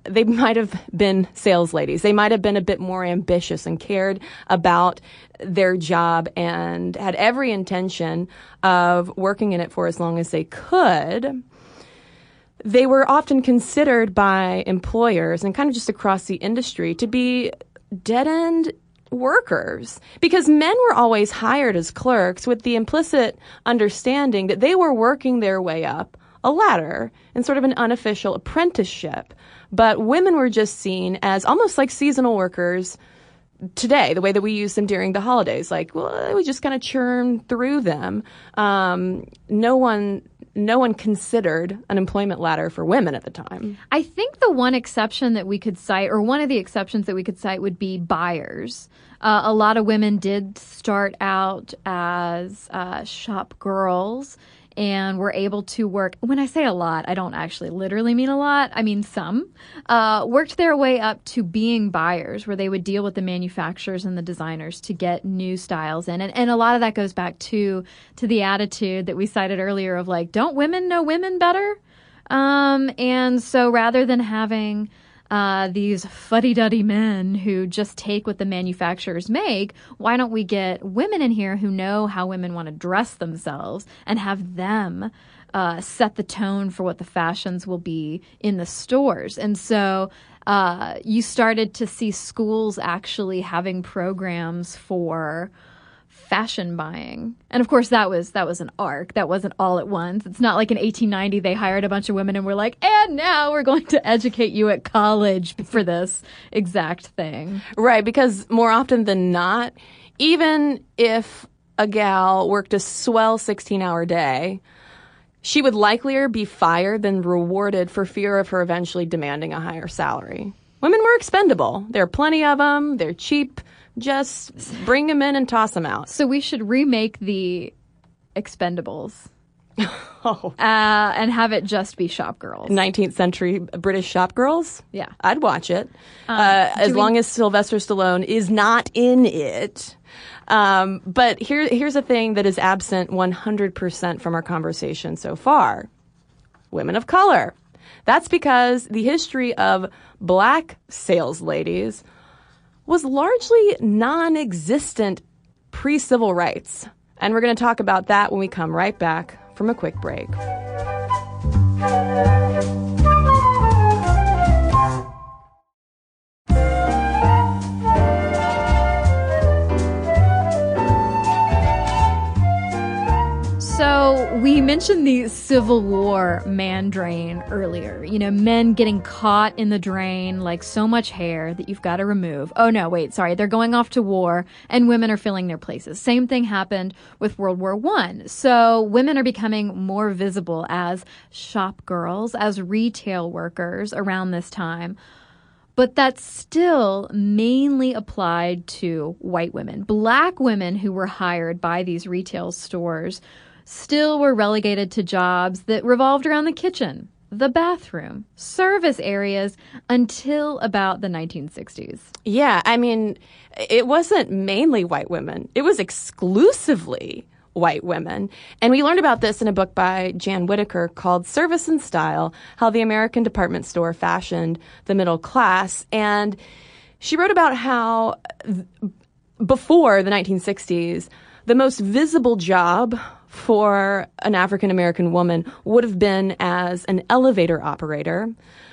they 0.04 0.24
might 0.24 0.56
have 0.56 0.78
been 0.94 1.26
sales 1.34 1.72
ladies, 1.72 2.02
they 2.02 2.12
might 2.12 2.32
have 2.32 2.42
been 2.42 2.56
a 2.56 2.60
bit 2.60 2.80
more 2.80 3.04
ambitious 3.04 3.66
and 3.66 3.80
cared 3.80 4.20
about 4.48 5.00
their 5.40 5.76
job 5.76 6.28
and 6.36 6.96
had 6.96 7.14
every 7.14 7.50
intention 7.50 8.28
of 8.62 9.16
working 9.16 9.52
in 9.52 9.60
it 9.60 9.72
for 9.72 9.86
as 9.86 9.98
long 9.98 10.18
as 10.18 10.30
they 10.30 10.44
could. 10.44 11.42
They 12.62 12.86
were 12.86 13.10
often 13.10 13.40
considered 13.40 14.14
by 14.14 14.64
employers 14.66 15.42
and 15.44 15.54
kind 15.54 15.68
of 15.68 15.74
just 15.74 15.88
across 15.88 16.24
the 16.24 16.36
industry 16.36 16.94
to 16.96 17.06
be 17.06 17.52
dead 18.02 18.28
end 18.28 18.72
workers 19.10 19.98
because 20.20 20.48
men 20.48 20.74
were 20.86 20.94
always 20.94 21.30
hired 21.30 21.74
as 21.74 21.90
clerks 21.90 22.46
with 22.46 22.62
the 22.62 22.76
implicit 22.76 23.38
understanding 23.66 24.46
that 24.48 24.60
they 24.60 24.74
were 24.74 24.94
working 24.94 25.40
their 25.40 25.60
way 25.60 25.84
up 25.84 26.16
a 26.42 26.50
ladder 26.50 27.12
and 27.34 27.44
sort 27.44 27.58
of 27.58 27.64
an 27.64 27.74
unofficial 27.76 28.34
apprenticeship. 28.34 29.34
But 29.72 30.00
women 30.00 30.36
were 30.36 30.50
just 30.50 30.78
seen 30.78 31.18
as 31.22 31.44
almost 31.44 31.78
like 31.78 31.90
seasonal 31.90 32.36
workers 32.36 32.98
today, 33.74 34.14
the 34.14 34.20
way 34.20 34.32
that 34.32 34.40
we 34.40 34.52
use 34.52 34.74
them 34.74 34.86
during 34.86 35.12
the 35.12 35.20
holidays. 35.20 35.70
Like, 35.70 35.94
well, 35.94 36.34
we 36.34 36.44
just 36.44 36.62
kind 36.62 36.74
of 36.74 36.80
churn 36.80 37.40
through 37.40 37.82
them. 37.82 38.22
Um, 38.54 39.26
no 39.48 39.76
one, 39.76 40.22
no 40.54 40.78
one 40.78 40.94
considered 40.94 41.78
an 41.88 41.98
employment 41.98 42.40
ladder 42.40 42.70
for 42.70 42.84
women 42.84 43.14
at 43.14 43.24
the 43.24 43.30
time. 43.30 43.76
I 43.92 44.02
think 44.02 44.40
the 44.40 44.50
one 44.50 44.74
exception 44.74 45.34
that 45.34 45.46
we 45.46 45.58
could 45.58 45.78
cite, 45.78 46.10
or 46.10 46.22
one 46.22 46.40
of 46.40 46.48
the 46.48 46.56
exceptions 46.56 47.06
that 47.06 47.14
we 47.14 47.22
could 47.22 47.38
cite, 47.38 47.60
would 47.60 47.78
be 47.78 47.98
buyers. 47.98 48.88
Uh, 49.20 49.42
a 49.44 49.52
lot 49.52 49.76
of 49.76 49.84
women 49.84 50.16
did 50.16 50.56
start 50.56 51.14
out 51.20 51.74
as 51.84 52.68
uh, 52.72 53.04
shop 53.04 53.54
girls 53.58 54.38
and 54.80 55.18
were 55.18 55.32
able 55.34 55.62
to 55.62 55.86
work. 55.86 56.16
When 56.20 56.38
I 56.38 56.46
say 56.46 56.64
a 56.64 56.72
lot, 56.72 57.04
I 57.06 57.12
don't 57.12 57.34
actually 57.34 57.68
literally 57.68 58.14
mean 58.14 58.30
a 58.30 58.38
lot. 58.38 58.70
I 58.72 58.82
mean 58.82 59.02
some. 59.02 59.50
Uh, 59.84 60.24
worked 60.26 60.56
their 60.56 60.74
way 60.74 60.98
up 60.98 61.22
to 61.26 61.42
being 61.42 61.90
buyers, 61.90 62.46
where 62.46 62.56
they 62.56 62.70
would 62.70 62.82
deal 62.82 63.04
with 63.04 63.14
the 63.14 63.20
manufacturers 63.20 64.06
and 64.06 64.16
the 64.16 64.22
designers 64.22 64.80
to 64.80 64.94
get 64.94 65.22
new 65.22 65.58
styles 65.58 66.08
in. 66.08 66.22
And, 66.22 66.34
and 66.34 66.48
a 66.48 66.56
lot 66.56 66.76
of 66.76 66.80
that 66.80 66.94
goes 66.94 67.12
back 67.12 67.38
to 67.40 67.84
to 68.16 68.26
the 68.26 68.40
attitude 68.40 69.04
that 69.04 69.18
we 69.18 69.26
cited 69.26 69.60
earlier 69.60 69.96
of 69.96 70.08
like, 70.08 70.32
don't 70.32 70.56
women 70.56 70.88
know 70.88 71.02
women 71.02 71.38
better? 71.38 71.78
Um, 72.30 72.90
and 72.96 73.42
so 73.42 73.68
rather 73.68 74.06
than 74.06 74.20
having 74.20 74.88
uh, 75.30 75.68
these 75.68 76.04
fuddy 76.04 76.54
duddy 76.54 76.82
men 76.82 77.34
who 77.34 77.66
just 77.66 77.96
take 77.96 78.26
what 78.26 78.38
the 78.38 78.44
manufacturers 78.44 79.30
make, 79.30 79.74
why 79.98 80.16
don't 80.16 80.32
we 80.32 80.44
get 80.44 80.84
women 80.84 81.22
in 81.22 81.30
here 81.30 81.56
who 81.56 81.70
know 81.70 82.06
how 82.06 82.26
women 82.26 82.54
want 82.54 82.66
to 82.66 82.72
dress 82.72 83.14
themselves 83.14 83.86
and 84.06 84.18
have 84.18 84.56
them 84.56 85.10
uh, 85.54 85.80
set 85.80 86.16
the 86.16 86.22
tone 86.22 86.70
for 86.70 86.82
what 86.82 86.98
the 86.98 87.04
fashions 87.04 87.66
will 87.66 87.78
be 87.78 88.22
in 88.40 88.56
the 88.56 88.66
stores? 88.66 89.38
And 89.38 89.56
so 89.56 90.10
uh, 90.46 90.98
you 91.04 91.22
started 91.22 91.74
to 91.74 91.86
see 91.86 92.10
schools 92.10 92.78
actually 92.78 93.40
having 93.40 93.82
programs 93.82 94.74
for 94.74 95.50
fashion 96.30 96.76
buying. 96.76 97.34
And 97.50 97.60
of 97.60 97.66
course 97.66 97.88
that 97.88 98.08
was 98.08 98.30
that 98.30 98.46
was 98.46 98.60
an 98.60 98.70
arc. 98.78 99.14
That 99.14 99.28
wasn't 99.28 99.54
all 99.58 99.80
at 99.80 99.88
once. 99.88 100.24
It's 100.24 100.40
not 100.40 100.54
like 100.54 100.70
in 100.70 100.78
1890 100.78 101.40
they 101.40 101.54
hired 101.54 101.82
a 101.82 101.88
bunch 101.88 102.08
of 102.08 102.14
women 102.14 102.36
and 102.36 102.46
were 102.46 102.54
like, 102.54 102.76
"And 102.80 103.16
now 103.16 103.50
we're 103.50 103.64
going 103.64 103.86
to 103.86 104.06
educate 104.06 104.52
you 104.52 104.68
at 104.70 104.84
college 104.84 105.56
for 105.64 105.82
this 105.82 106.22
exact 106.52 107.08
thing." 107.08 107.60
Right, 107.76 108.04
because 108.04 108.48
more 108.48 108.70
often 108.70 109.04
than 109.04 109.32
not, 109.32 109.72
even 110.18 110.84
if 110.96 111.46
a 111.76 111.88
gal 111.88 112.48
worked 112.48 112.74
a 112.74 112.78
swell 112.78 113.36
16 113.36 113.82
hour 113.82 114.06
day, 114.06 114.60
she 115.42 115.62
would 115.62 115.74
likelier 115.74 116.28
be 116.28 116.44
fired 116.44 117.02
than 117.02 117.22
rewarded 117.22 117.90
for 117.90 118.04
fear 118.04 118.38
of 118.38 118.50
her 118.50 118.62
eventually 118.62 119.04
demanding 119.04 119.52
a 119.52 119.60
higher 119.60 119.88
salary. 119.88 120.52
Women 120.80 121.00
were 121.02 121.16
expendable. 121.16 121.86
There 121.90 122.04
are 122.04 122.06
plenty 122.06 122.44
of 122.44 122.58
them. 122.58 122.98
They're 122.98 123.14
cheap. 123.14 123.60
Just 124.00 124.52
bring 124.84 125.06
them 125.06 125.22
in 125.22 125.36
and 125.36 125.48
toss 125.48 125.72
them 125.72 125.86
out. 125.86 126.08
So 126.08 126.26
we 126.26 126.40
should 126.40 126.68
remake 126.68 127.18
the 127.20 127.72
Expendables. 128.36 129.28
Oh. 130.22 130.52
Uh, 130.58 130.62
and 131.16 131.32
have 131.32 131.52
it 131.52 131.64
just 131.64 131.96
be 131.96 132.06
shop 132.06 132.38
girls. 132.38 132.68
19th 132.68 133.14
century 133.14 133.58
British 133.58 134.04
shop 134.06 134.34
girls? 134.34 134.82
Yeah. 134.92 135.08
I'd 135.22 135.40
watch 135.40 135.70
it. 135.70 135.88
uh, 136.28 136.68
as 136.76 136.94
long 136.94 137.16
as 137.16 137.26
Sylvester 137.26 137.78
Stallone 137.78 138.22
is 138.22 138.50
not 138.50 138.90
in 138.92 139.24
it. 139.24 139.96
Um, 140.48 141.00
but 141.06 141.40
here, 141.40 141.66
here's 141.68 141.96
a 141.96 142.02
thing 142.02 142.34
that 142.34 142.44
is 142.44 142.58
absent 142.58 143.08
100% 143.08 144.20
from 144.20 144.34
our 144.34 144.42
conversation 144.42 145.16
so 145.16 145.36
far 145.36 145.88
women 146.70 146.96
of 146.96 147.06
color. 147.06 147.54
That's 148.04 148.28
because 148.28 148.84
the 148.88 149.02
history 149.02 149.54
of 149.54 149.90
black 150.20 150.76
sales 150.90 151.40
ladies 151.40 152.04
was 152.90 153.04
largely 153.04 153.76
non 153.78 154.36
existent 154.36 155.22
pre 155.70 155.96
civil 155.96 156.34
rights. 156.34 156.88
And 157.18 157.32
we're 157.32 157.40
going 157.40 157.54
to 157.54 157.62
talk 157.62 157.78
about 157.78 158.08
that 158.08 158.32
when 158.32 158.40
we 158.40 158.48
come 158.48 158.74
right 158.74 158.98
back 158.98 159.38
from 159.56 159.70
a 159.70 159.74
quick 159.74 159.94
break. 160.00 160.28
So 173.80 174.38
we 174.42 174.60
mentioned 174.60 175.06
the 175.06 175.28
Civil 175.28 175.80
War 175.82 176.42
man 176.44 176.90
drain 176.90 177.42
earlier. 177.50 178.04
You 178.04 178.18
know, 178.18 178.30
men 178.30 178.74
getting 178.74 179.00
caught 179.00 179.58
in 179.58 179.70
the 179.70 179.78
drain 179.78 180.42
like 180.42 180.62
so 180.62 180.86
much 180.86 181.08
hair 181.08 181.54
that 181.54 181.66
you've 181.66 181.80
got 181.80 181.96
to 181.96 182.04
remove. 182.04 182.52
Oh 182.56 182.68
no, 182.68 182.90
wait, 182.90 183.14
sorry, 183.14 183.34
they're 183.34 183.46
going 183.46 183.72
off 183.72 183.88
to 183.90 184.02
war, 184.02 184.44
and 184.68 184.86
women 184.86 185.10
are 185.10 185.16
filling 185.16 185.46
their 185.46 185.56
places. 185.56 185.98
Same 185.98 186.28
thing 186.28 186.44
happened 186.44 186.92
with 187.20 187.38
World 187.38 187.58
War 187.58 187.74
One. 187.74 188.28
So 188.28 188.82
women 188.82 189.16
are 189.16 189.24
becoming 189.24 189.68
more 189.68 190.10
visible 190.10 190.66
as 190.68 191.06
shop 191.30 191.80
girls, 191.86 192.34
as 192.34 192.60
retail 192.60 193.32
workers 193.32 193.94
around 193.94 194.32
this 194.32 194.50
time 194.50 194.98
but 195.76 195.94
that's 195.94 196.22
still 196.22 197.08
mainly 197.14 197.94
applied 197.94 198.66
to 198.66 199.16
white 199.20 199.54
women. 199.54 199.82
Black 199.82 200.38
women 200.38 200.76
who 200.76 200.92
were 200.92 201.06
hired 201.06 201.58
by 201.58 201.82
these 201.82 202.06
retail 202.06 202.52
stores 202.52 203.22
still 203.70 204.18
were 204.18 204.34
relegated 204.34 204.90
to 204.90 205.02
jobs 205.02 205.62
that 205.62 205.84
revolved 205.84 206.26
around 206.26 206.44
the 206.44 206.52
kitchen, 206.52 207.08
the 207.30 207.48
bathroom, 207.48 208.24
service 208.34 208.98
areas 208.98 209.56
until 209.88 210.58
about 210.58 211.00
the 211.00 211.06
1960s. 211.06 212.00
Yeah, 212.24 212.62
I 212.64 212.76
mean, 212.76 213.16
it 213.68 213.86
wasn't 213.86 214.30
mainly 214.30 214.82
white 214.84 215.08
women. 215.08 215.48
It 215.54 215.62
was 215.62 215.78
exclusively 215.78 217.24
white 217.52 217.84
women. 217.84 218.28
And 218.60 218.72
we 218.72 218.82
learned 218.82 218.98
about 218.98 219.20
this 219.20 219.40
in 219.40 219.46
a 219.46 219.52
book 219.52 219.72
by 219.72 220.14
Jan 220.16 220.46
Whitaker 220.46 220.88
called 220.88 221.26
Service 221.26 221.68
and 221.68 221.80
Style 221.80 222.34
How 222.56 222.70
the 222.70 222.80
American 222.80 223.22
Department 223.22 223.66
Store 223.66 223.92
Fashioned 223.92 224.58
the 224.86 224.96
Middle 224.96 225.18
Class. 225.18 225.86
And 225.92 226.36
she 226.98 227.16
wrote 227.16 227.30
about 227.30 227.56
how 227.56 228.16
th- 228.44 228.66
before 229.44 230.02
the 230.02 230.10
1960s, 230.10 231.08
the 231.46 231.54
most 231.54 231.78
visible 231.78 232.34
job 232.34 232.98
for 233.30 234.08
an 234.22 234.34
African 234.34 234.72
American 234.72 235.12
woman 235.12 235.50
would 235.64 235.84
have 235.84 236.00
been 236.00 236.34
as 236.40 236.84
an 236.86 237.04
elevator 237.08 237.62
operator 237.62 238.28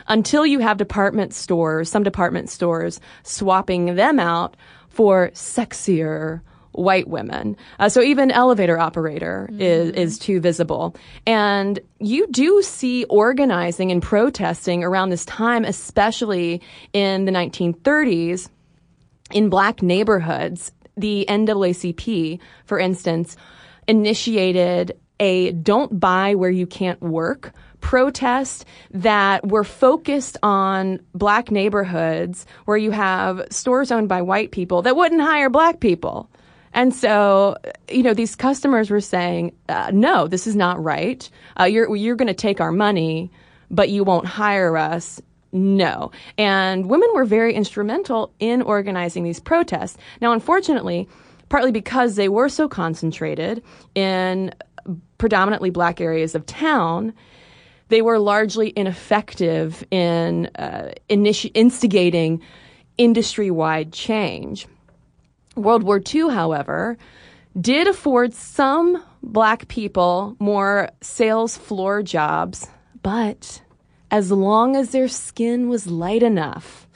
until 0.07 0.47
you 0.47 0.57
have 0.59 0.77
department 0.77 1.31
stores, 1.35 1.89
some 1.91 2.01
department 2.01 2.49
stores 2.49 2.99
swapping 3.21 3.95
them 3.95 4.19
out 4.19 4.57
for 4.89 5.29
sexier 5.35 6.41
white 6.71 7.07
women. 7.07 7.55
Uh, 7.77 7.87
so 7.87 8.01
even 8.01 8.31
elevator 8.31 8.79
operator 8.79 9.47
is, 9.59 9.91
is 9.91 10.19
too 10.19 10.39
visible. 10.39 10.95
And 11.27 11.79
you 11.99 12.27
do 12.31 12.63
see 12.63 13.03
organizing 13.05 13.91
and 13.91 14.01
protesting 14.01 14.83
around 14.83 15.09
this 15.09 15.25
time, 15.25 15.65
especially 15.65 16.63
in 16.93 17.25
the 17.25 17.31
1930s 17.31 18.49
in 19.31 19.49
black 19.49 19.83
neighborhoods. 19.83 20.71
The 20.95 21.27
NAACP, 21.29 22.39
for 22.65 22.79
instance, 22.79 23.37
initiated 23.87 24.99
a 25.19 25.51
don't 25.51 25.99
buy 25.99 26.35
where 26.35 26.49
you 26.49 26.67
can't 26.67 27.01
work 27.01 27.53
protest 27.81 28.65
that 28.91 29.47
were 29.47 29.63
focused 29.63 30.37
on 30.43 30.99
black 31.13 31.51
neighborhoods 31.51 32.45
where 32.65 32.77
you 32.77 32.91
have 32.91 33.45
stores 33.49 33.91
owned 33.91 34.09
by 34.09 34.21
white 34.21 34.51
people 34.51 34.81
that 34.81 34.95
wouldn't 34.95 35.21
hire 35.21 35.49
black 35.49 35.79
people. 35.79 36.29
And 36.73 36.93
so, 36.93 37.55
you 37.89 38.03
know, 38.03 38.13
these 38.13 38.35
customers 38.35 38.89
were 38.89 39.01
saying, 39.01 39.55
uh, 39.69 39.91
no, 39.93 40.27
this 40.27 40.47
is 40.47 40.55
not 40.55 40.83
right. 40.83 41.27
Uh, 41.59 41.63
you're, 41.63 41.95
you're 41.95 42.15
going 42.15 42.27
to 42.27 42.33
take 42.33 42.59
our 42.59 42.71
money, 42.71 43.31
but 43.71 43.89
you 43.89 44.03
won't 44.03 44.25
hire 44.25 44.77
us. 44.77 45.21
No. 45.51 46.11
And 46.37 46.89
women 46.89 47.09
were 47.13 47.25
very 47.25 47.53
instrumental 47.53 48.33
in 48.39 48.61
organizing 48.61 49.23
these 49.23 49.39
protests. 49.39 49.97
Now, 50.19 50.33
unfortunately, 50.33 51.07
partly 51.49 51.71
because 51.71 52.15
they 52.15 52.29
were 52.29 52.49
so 52.49 52.67
concentrated 52.67 53.63
in 53.95 54.53
predominantly 55.17 55.69
black 55.69 55.99
areas 55.99 56.35
of 56.35 56.45
town, 56.45 57.13
they 57.89 58.01
were 58.01 58.19
largely 58.19 58.73
ineffective 58.75 59.85
in 59.91 60.49
uh, 60.55 60.91
initi- 61.09 61.51
instigating 61.53 62.41
industry 62.97 63.51
wide 63.51 63.93
change. 63.93 64.67
World 65.55 65.83
War 65.83 66.01
II, 66.13 66.29
however, 66.29 66.97
did 67.59 67.87
afford 67.87 68.33
some 68.33 69.03
black 69.23 69.67
people 69.67 70.35
more 70.39 70.89
sales 71.01 71.57
floor 71.57 72.03
jobs, 72.03 72.67
but 73.01 73.61
as 74.11 74.31
long 74.31 74.75
as 74.75 74.91
their 74.91 75.07
skin 75.07 75.67
was 75.67 75.87
light 75.87 76.23
enough. 76.23 76.86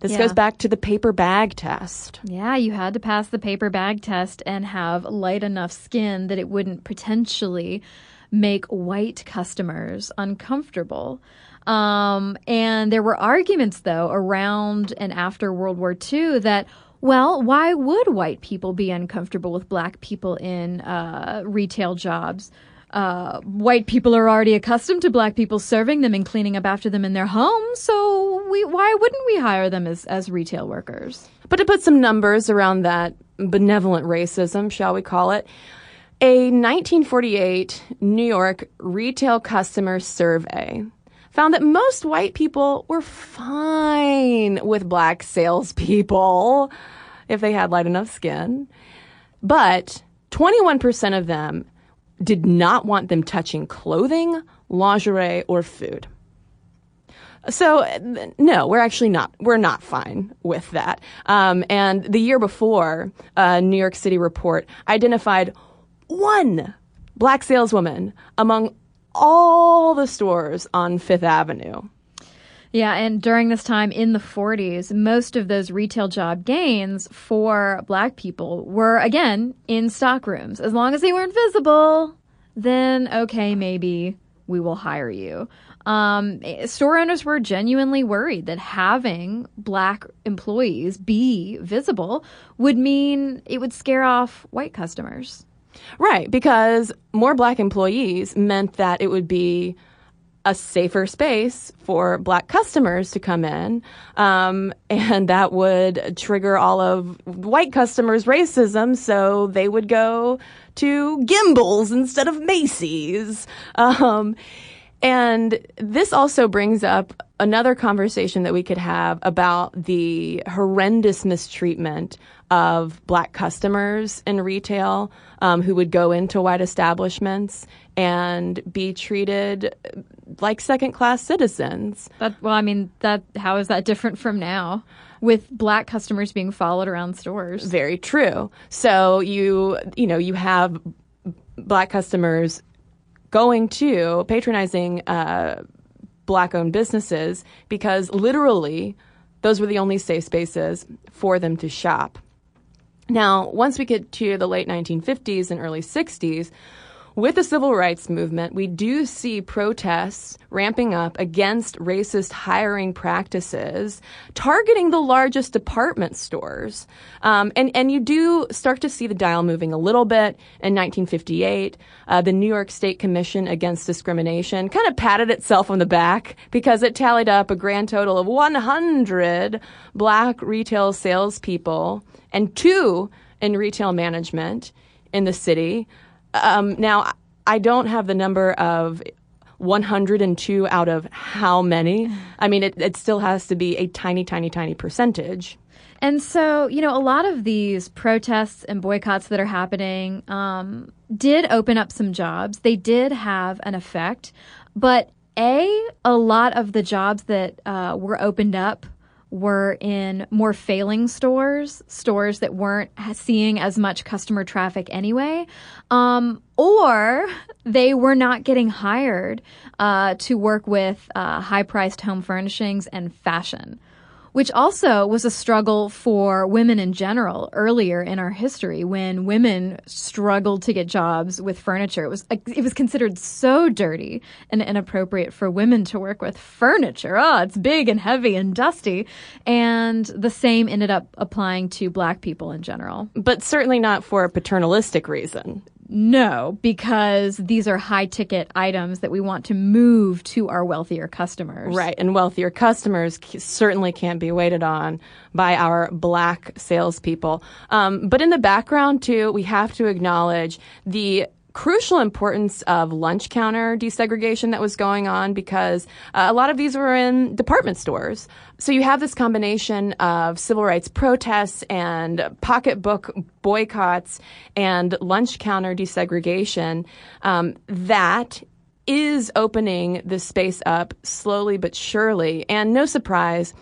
This 0.00 0.12
Yeah. 0.12 0.18
goes 0.18 0.32
back 0.32 0.58
to 0.58 0.68
the 0.68 0.76
paper 0.76 1.12
bag 1.12 1.56
test. 1.56 2.20
Yeah, 2.24 2.56
you 2.56 2.72
had 2.72 2.94
to 2.94 3.00
pass 3.00 3.28
the 3.28 3.38
paper 3.38 3.70
bag 3.70 4.02
test 4.02 4.42
and 4.46 4.64
have 4.66 5.04
light 5.04 5.42
enough 5.42 5.72
skin 5.72 6.26
that 6.28 6.38
it 6.38 6.48
wouldn't 6.48 6.84
potentially 6.84 7.82
make 8.30 8.66
white 8.66 9.24
customers 9.24 10.12
uncomfortable. 10.18 11.20
Um, 11.66 12.36
and 12.46 12.92
there 12.92 13.02
were 13.02 13.16
arguments, 13.16 13.80
though, 13.80 14.10
around 14.10 14.92
and 14.98 15.12
after 15.12 15.52
World 15.52 15.78
War 15.78 15.96
II 16.12 16.38
that, 16.40 16.66
well, 17.00 17.42
why 17.42 17.74
would 17.74 18.08
white 18.08 18.40
people 18.40 18.72
be 18.72 18.90
uncomfortable 18.90 19.52
with 19.52 19.68
black 19.68 20.00
people 20.00 20.36
in 20.36 20.80
uh, 20.82 21.42
retail 21.44 21.94
jobs? 21.94 22.50
Uh, 22.96 23.40
white 23.42 23.86
people 23.86 24.16
are 24.16 24.26
already 24.26 24.54
accustomed 24.54 25.02
to 25.02 25.10
black 25.10 25.36
people 25.36 25.58
serving 25.58 26.00
them 26.00 26.14
and 26.14 26.24
cleaning 26.24 26.56
up 26.56 26.64
after 26.64 26.88
them 26.88 27.04
in 27.04 27.12
their 27.12 27.26
homes, 27.26 27.78
so 27.78 28.42
we 28.50 28.64
why 28.64 28.96
wouldn't 28.98 29.26
we 29.26 29.38
hire 29.38 29.68
them 29.68 29.86
as, 29.86 30.06
as 30.06 30.30
retail 30.30 30.66
workers? 30.66 31.28
But 31.50 31.56
to 31.56 31.66
put 31.66 31.82
some 31.82 32.00
numbers 32.00 32.48
around 32.48 32.84
that 32.84 33.14
benevolent 33.36 34.06
racism, 34.06 34.72
shall 34.72 34.94
we 34.94 35.02
call 35.02 35.32
it, 35.32 35.46
a 36.22 36.44
1948 36.44 37.82
New 38.00 38.24
York 38.24 38.66
retail 38.78 39.40
customer 39.40 40.00
survey 40.00 40.82
found 41.32 41.52
that 41.52 41.62
most 41.62 42.06
white 42.06 42.32
people 42.32 42.86
were 42.88 43.02
fine 43.02 44.58
with 44.66 44.88
black 44.88 45.22
salespeople 45.22 46.72
if 47.28 47.42
they 47.42 47.52
had 47.52 47.70
light 47.70 47.84
enough 47.84 48.10
skin. 48.10 48.66
But 49.42 50.02
21% 50.30 51.18
of 51.18 51.26
them 51.26 51.66
did 52.22 52.46
not 52.46 52.86
want 52.86 53.08
them 53.08 53.22
touching 53.22 53.66
clothing, 53.66 54.40
lingerie, 54.68 55.44
or 55.48 55.62
food. 55.62 56.06
So 57.48 57.86
no, 58.38 58.66
we're 58.66 58.80
actually 58.80 59.10
not. 59.10 59.32
We're 59.40 59.56
not 59.56 59.82
fine 59.82 60.34
with 60.42 60.68
that. 60.72 61.00
Um, 61.26 61.64
and 61.70 62.04
the 62.04 62.18
year 62.20 62.38
before, 62.38 63.12
a 63.36 63.60
New 63.60 63.76
York 63.76 63.94
City 63.94 64.18
report 64.18 64.68
identified 64.88 65.54
one 66.08 66.74
black 67.16 67.42
saleswoman 67.42 68.12
among 68.36 68.74
all 69.14 69.94
the 69.94 70.06
stores 70.06 70.66
on 70.74 70.98
Fifth 70.98 71.22
Avenue. 71.22 71.82
Yeah, 72.72 72.94
and 72.94 73.22
during 73.22 73.48
this 73.48 73.64
time 73.64 73.92
in 73.92 74.12
the 74.12 74.18
40s, 74.18 74.92
most 74.92 75.36
of 75.36 75.48
those 75.48 75.70
retail 75.70 76.08
job 76.08 76.44
gains 76.44 77.08
for 77.12 77.82
black 77.86 78.16
people 78.16 78.64
were, 78.64 78.98
again, 78.98 79.54
in 79.68 79.88
stock 79.88 80.26
rooms. 80.26 80.60
As 80.60 80.72
long 80.72 80.94
as 80.94 81.00
they 81.00 81.12
weren't 81.12 81.34
visible, 81.34 82.16
then 82.54 83.08
okay, 83.12 83.54
maybe 83.54 84.16
we 84.46 84.60
will 84.60 84.74
hire 84.74 85.10
you. 85.10 85.48
Um, 85.86 86.40
store 86.66 86.98
owners 86.98 87.24
were 87.24 87.38
genuinely 87.38 88.02
worried 88.02 88.46
that 88.46 88.58
having 88.58 89.46
black 89.56 90.04
employees 90.24 90.96
be 90.96 91.58
visible 91.58 92.24
would 92.58 92.76
mean 92.76 93.42
it 93.46 93.58
would 93.58 93.72
scare 93.72 94.02
off 94.02 94.46
white 94.50 94.74
customers. 94.74 95.46
Right, 95.98 96.30
because 96.30 96.90
more 97.12 97.34
black 97.34 97.60
employees 97.60 98.34
meant 98.36 98.74
that 98.74 99.00
it 99.00 99.08
would 99.08 99.28
be 99.28 99.76
a 100.46 100.54
safer 100.54 101.06
space 101.06 101.72
for 101.82 102.18
black 102.18 102.46
customers 102.46 103.10
to 103.10 103.18
come 103.18 103.44
in, 103.44 103.82
um, 104.16 104.72
and 104.88 105.28
that 105.28 105.52
would 105.52 106.16
trigger 106.16 106.56
all 106.56 106.80
of 106.80 107.20
white 107.26 107.72
customers' 107.72 108.24
racism. 108.24 108.96
So 108.96 109.48
they 109.48 109.68
would 109.68 109.88
go 109.88 110.38
to 110.76 111.18
Gimbels 111.24 111.90
instead 111.90 112.28
of 112.28 112.40
Macy's. 112.40 113.48
Um, 113.74 114.36
and 115.02 115.58
this 115.76 116.12
also 116.12 116.46
brings 116.46 116.84
up 116.84 117.12
another 117.40 117.74
conversation 117.74 118.44
that 118.44 118.52
we 118.52 118.62
could 118.62 118.78
have 118.78 119.18
about 119.22 119.72
the 119.74 120.42
horrendous 120.46 121.24
mistreatment 121.24 122.18
of 122.50 123.04
black 123.06 123.32
customers 123.32 124.22
in 124.26 124.40
retail 124.40 125.10
um, 125.40 125.62
who 125.62 125.74
would 125.74 125.90
go 125.90 126.12
into 126.12 126.40
white 126.40 126.60
establishments 126.60 127.66
and 127.96 128.60
be 128.70 128.92
treated 128.92 129.74
like 130.40 130.60
second 130.60 130.92
class 130.92 131.22
citizens. 131.22 132.10
That 132.18 132.40
well, 132.42 132.54
I 132.54 132.62
mean, 132.62 132.90
that 133.00 133.22
how 133.36 133.56
is 133.56 133.68
that 133.68 133.84
different 133.84 134.18
from 134.18 134.38
now? 134.38 134.84
With 135.20 135.48
black 135.50 135.86
customers 135.86 136.32
being 136.32 136.50
followed 136.50 136.88
around 136.88 137.16
stores. 137.16 137.64
Very 137.64 137.96
true. 137.98 138.50
So 138.68 139.20
you 139.20 139.78
you 139.96 140.06
know 140.06 140.18
you 140.18 140.34
have 140.34 140.78
black 141.56 141.90
customers 141.90 142.62
going 143.30 143.68
to 143.68 144.24
patronizing 144.28 145.02
uh, 145.06 145.62
black 146.26 146.54
owned 146.54 146.72
businesses 146.72 147.44
because 147.68 148.10
literally 148.10 148.96
those 149.42 149.60
were 149.60 149.66
the 149.66 149.78
only 149.78 149.98
safe 149.98 150.24
spaces 150.24 150.86
for 151.10 151.38
them 151.38 151.56
to 151.56 151.68
shop. 151.68 152.18
Now, 153.08 153.48
once 153.50 153.78
we 153.78 153.84
get 153.84 154.10
to 154.12 154.36
the 154.36 154.48
late 154.48 154.68
1950s 154.68 155.50
and 155.50 155.60
early 155.60 155.80
60s, 155.80 156.50
with 157.16 157.34
the 157.34 157.42
civil 157.42 157.74
rights 157.74 158.10
movement, 158.10 158.54
we 158.54 158.66
do 158.66 159.06
see 159.06 159.40
protests 159.40 160.36
ramping 160.50 160.92
up 160.92 161.18
against 161.18 161.78
racist 161.78 162.30
hiring 162.30 162.92
practices, 162.92 164.02
targeting 164.34 164.90
the 164.90 165.00
largest 165.00 165.54
department 165.54 166.14
stores. 166.14 166.86
Um, 167.22 167.52
and, 167.56 167.74
and 167.74 167.90
you 167.90 168.00
do 168.00 168.46
start 168.50 168.82
to 168.82 168.90
see 168.90 169.06
the 169.06 169.14
dial 169.14 169.42
moving 169.42 169.72
a 169.72 169.78
little 169.78 170.04
bit. 170.04 170.36
In 170.60 170.74
1958, 170.74 171.78
uh, 172.06 172.20
the 172.20 172.34
New 172.34 172.46
York 172.46 172.70
State 172.70 172.98
Commission 172.98 173.48
Against 173.48 173.86
Discrimination 173.86 174.68
kind 174.68 174.86
of 174.86 174.96
patted 174.96 175.30
itself 175.30 175.70
on 175.70 175.78
the 175.78 175.86
back 175.86 176.36
because 176.50 176.82
it 176.82 176.94
tallied 176.94 177.30
up 177.30 177.50
a 177.50 177.56
grand 177.56 177.88
total 177.88 178.18
of 178.18 178.26
100 178.26 179.58
black 179.94 180.42
retail 180.42 180.92
salespeople 180.92 182.04
and 182.34 182.54
two 182.54 183.10
in 183.40 183.56
retail 183.56 183.94
management 183.94 184.72
in 185.14 185.24
the 185.24 185.32
city. 185.32 185.88
Um, 186.42 186.74
now, 186.78 187.12
I 187.46 187.58
don't 187.58 187.86
have 187.86 188.06
the 188.06 188.14
number 188.14 188.52
of 188.52 189.02
102 189.58 190.68
out 190.68 190.88
of 190.88 191.06
how 191.10 191.62
many. 191.62 192.10
I 192.38 192.48
mean, 192.48 192.62
it, 192.62 192.74
it 192.80 192.96
still 192.96 193.20
has 193.20 193.46
to 193.48 193.56
be 193.56 193.76
a 193.76 193.86
tiny, 193.88 194.24
tiny, 194.24 194.50
tiny 194.50 194.74
percentage. 194.74 195.58
And 196.02 196.22
so, 196.22 196.66
you 196.66 196.82
know, 196.82 196.94
a 196.94 197.00
lot 197.00 197.24
of 197.24 197.44
these 197.44 197.88
protests 197.88 198.64
and 198.64 198.82
boycotts 198.82 199.28
that 199.28 199.40
are 199.40 199.46
happening 199.46 200.22
um, 200.28 200.92
did 201.16 201.46
open 201.50 201.78
up 201.78 201.90
some 201.90 202.12
jobs. 202.12 202.60
They 202.60 202.76
did 202.76 203.12
have 203.12 203.60
an 203.62 203.74
effect. 203.74 204.32
But 204.74 205.10
A, 205.38 205.88
a 206.04 206.16
lot 206.16 206.54
of 206.56 206.72
the 206.72 206.82
jobs 206.82 207.24
that 207.24 207.60
uh, 207.64 207.96
were 207.98 208.20
opened 208.20 208.54
up 208.54 208.84
were 209.36 209.76
in 209.80 210.26
more 210.30 210.52
failing 210.52 211.08
stores, 211.08 211.82
stores 211.86 212.40
that 212.40 212.54
weren't 212.54 212.90
seeing 213.12 213.60
as 213.60 213.78
much 213.78 214.04
customer 214.04 214.44
traffic 214.44 214.88
anyway, 214.90 215.46
um, 215.90 216.42
or 216.56 217.26
they 217.64 217.92
were 217.92 218.14
not 218.14 218.44
getting 218.44 218.68
hired 218.68 219.42
uh, 219.78 220.14
to 220.14 220.38
work 220.38 220.66
with 220.66 221.08
uh, 221.14 221.40
high 221.40 221.62
priced 221.62 222.00
home 222.00 222.22
furnishings 222.22 222.86
and 222.88 223.14
fashion 223.14 223.78
which 224.36 224.50
also 224.50 225.06
was 225.06 225.24
a 225.24 225.30
struggle 225.30 225.88
for 225.88 226.46
women 226.46 226.78
in 226.78 226.92
general 226.92 227.48
earlier 227.54 228.02
in 228.02 228.18
our 228.18 228.28
history 228.28 228.84
when 228.84 229.24
women 229.24 229.78
struggled 229.86 230.60
to 230.60 230.74
get 230.74 230.86
jobs 230.86 231.40
with 231.40 231.58
furniture. 231.58 232.04
It 232.04 232.10
was 232.10 232.26
it 232.30 232.62
was 232.62 232.74
considered 232.74 233.16
so 233.16 233.70
dirty 233.70 234.20
and 234.50 234.60
inappropriate 234.60 235.32
for 235.32 235.50
women 235.50 235.86
to 235.86 235.98
work 235.98 236.20
with 236.20 236.36
furniture. 236.36 237.16
Oh, 237.16 237.44
it's 237.44 237.56
big 237.56 237.88
and 237.88 237.98
heavy 237.98 238.36
and 238.36 238.54
dusty. 238.54 239.06
And 239.46 240.04
the 240.04 240.28
same 240.28 240.68
ended 240.68 240.90
up 240.90 241.06
applying 241.16 241.70
to 241.70 241.88
black 241.88 242.20
people 242.20 242.52
in 242.52 242.60
general. 242.60 243.08
But 243.14 243.42
certainly 243.42 243.78
not 243.78 244.04
for 244.04 244.22
a 244.24 244.28
paternalistic 244.28 245.08
reason. 245.08 245.62
No, 245.88 246.58
because 246.62 247.36
these 247.36 247.68
are 247.68 247.76
high 247.76 248.06
ticket 248.06 248.50
items 248.56 249.00
that 249.00 249.10
we 249.10 249.20
want 249.20 249.44
to 249.46 249.54
move 249.54 250.22
to 250.24 250.48
our 250.48 250.64
wealthier 250.64 251.06
customers. 251.08 251.74
Right, 251.74 251.94
and 251.96 252.14
wealthier 252.14 252.50
customers 252.50 253.18
c- 253.24 253.38
certainly 253.38 253.92
can't 253.92 254.18
be 254.18 254.32
waited 254.32 254.62
on 254.62 255.00
by 255.34 255.54
our 255.54 255.90
black 255.92 256.52
salespeople. 256.56 257.42
Um, 257.70 258.08
but 258.08 258.20
in 258.20 258.30
the 258.30 258.38
background, 258.38 259.02
too, 259.02 259.30
we 259.32 259.44
have 259.44 259.74
to 259.74 259.86
acknowledge 259.86 260.58
the 260.84 261.26
crucial 261.56 262.00
importance 262.00 262.60
of 262.62 262.92
lunch 262.92 263.30
counter 263.30 263.78
desegregation 263.78 264.50
that 264.50 264.60
was 264.60 264.76
going 264.76 265.08
on 265.08 265.32
because 265.32 265.86
uh, 266.12 266.26
a 266.28 266.34
lot 266.34 266.50
of 266.50 266.58
these 266.58 266.76
were 266.76 266.94
in 266.94 267.34
department 267.34 267.78
stores. 267.78 268.28
So 268.58 268.72
you 268.72 268.82
have 268.82 269.00
this 269.00 269.14
combination 269.14 269.92
of 269.94 270.38
civil 270.38 270.64
rights 270.64 270.86
protests 270.86 271.64
and 271.70 272.36
pocketbook 272.42 273.10
boycotts 273.40 274.20
and 274.54 274.98
lunch 275.00 275.38
counter 275.38 275.74
desegregation 275.74 276.84
um, 277.22 277.54
that 277.68 278.42
is 278.86 279.32
opening 279.34 280.02
this 280.04 280.24
space 280.24 280.62
up 280.66 280.92
slowly 281.04 281.56
but 281.56 281.74
surely. 281.74 282.44
And 282.50 282.74
no 282.74 282.84
surprise, 282.84 283.54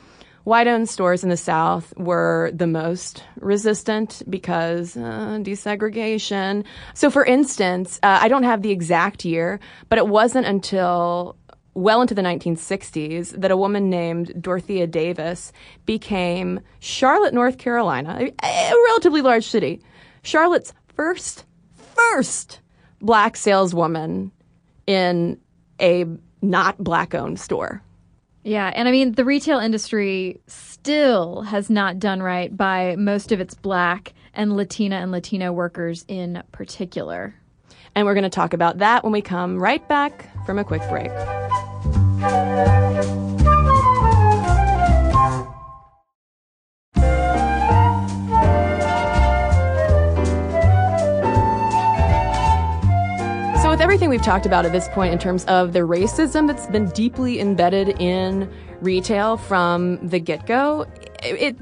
White 0.44 0.66
owned 0.66 0.90
stores 0.90 1.24
in 1.24 1.30
the 1.30 1.38
South 1.38 1.96
were 1.96 2.50
the 2.54 2.66
most 2.66 3.24
resistant 3.36 4.22
because 4.28 4.94
uh, 4.94 5.38
desegregation. 5.40 6.64
So, 6.92 7.10
for 7.10 7.24
instance, 7.24 7.98
uh, 8.02 8.18
I 8.20 8.28
don't 8.28 8.42
have 8.42 8.60
the 8.60 8.70
exact 8.70 9.24
year, 9.24 9.58
but 9.88 9.98
it 9.98 10.06
wasn't 10.06 10.46
until 10.46 11.36
well 11.72 12.02
into 12.02 12.14
the 12.14 12.22
1960s 12.22 13.30
that 13.40 13.50
a 13.50 13.56
woman 13.56 13.88
named 13.88 14.32
Dorothea 14.40 14.86
Davis 14.86 15.50
became 15.86 16.60
Charlotte, 16.78 17.34
North 17.34 17.56
Carolina, 17.58 18.30
a, 18.42 18.72
relatively 18.88 19.22
large 19.22 19.46
city, 19.46 19.80
Charlotte's 20.22 20.72
first, 20.94 21.44
first 21.74 22.60
black 23.00 23.36
saleswoman 23.36 24.30
in 24.86 25.40
a 25.80 26.04
not 26.42 26.76
black 26.78 27.14
owned 27.14 27.40
store. 27.40 27.82
Yeah, 28.44 28.70
and 28.74 28.86
I 28.86 28.92
mean, 28.92 29.12
the 29.12 29.24
retail 29.24 29.58
industry 29.58 30.38
still 30.46 31.40
has 31.42 31.70
not 31.70 31.98
done 31.98 32.22
right 32.22 32.54
by 32.54 32.94
most 32.96 33.32
of 33.32 33.40
its 33.40 33.54
black 33.54 34.12
and 34.34 34.54
Latina 34.54 34.96
and 34.96 35.10
Latino 35.10 35.50
workers 35.50 36.04
in 36.08 36.42
particular. 36.52 37.34
And 37.94 38.04
we're 38.04 38.14
going 38.14 38.24
to 38.24 38.30
talk 38.30 38.52
about 38.52 38.78
that 38.78 39.02
when 39.02 39.12
we 39.12 39.22
come 39.22 39.58
right 39.58 39.86
back 39.88 40.28
from 40.44 40.58
a 40.58 40.64
quick 40.64 40.82
break. 40.90 41.10
Everything 53.94 54.10
we've 54.10 54.22
talked 54.22 54.44
about 54.44 54.66
at 54.66 54.72
this 54.72 54.88
point 54.88 55.12
in 55.12 55.20
terms 55.20 55.44
of 55.44 55.72
the 55.72 55.78
racism 55.78 56.48
that's 56.48 56.66
been 56.66 56.86
deeply 56.86 57.38
embedded 57.38 57.90
in 58.00 58.52
retail 58.80 59.36
from 59.36 60.04
the 60.04 60.18
get 60.18 60.44
go, 60.46 60.84
it 61.22 61.56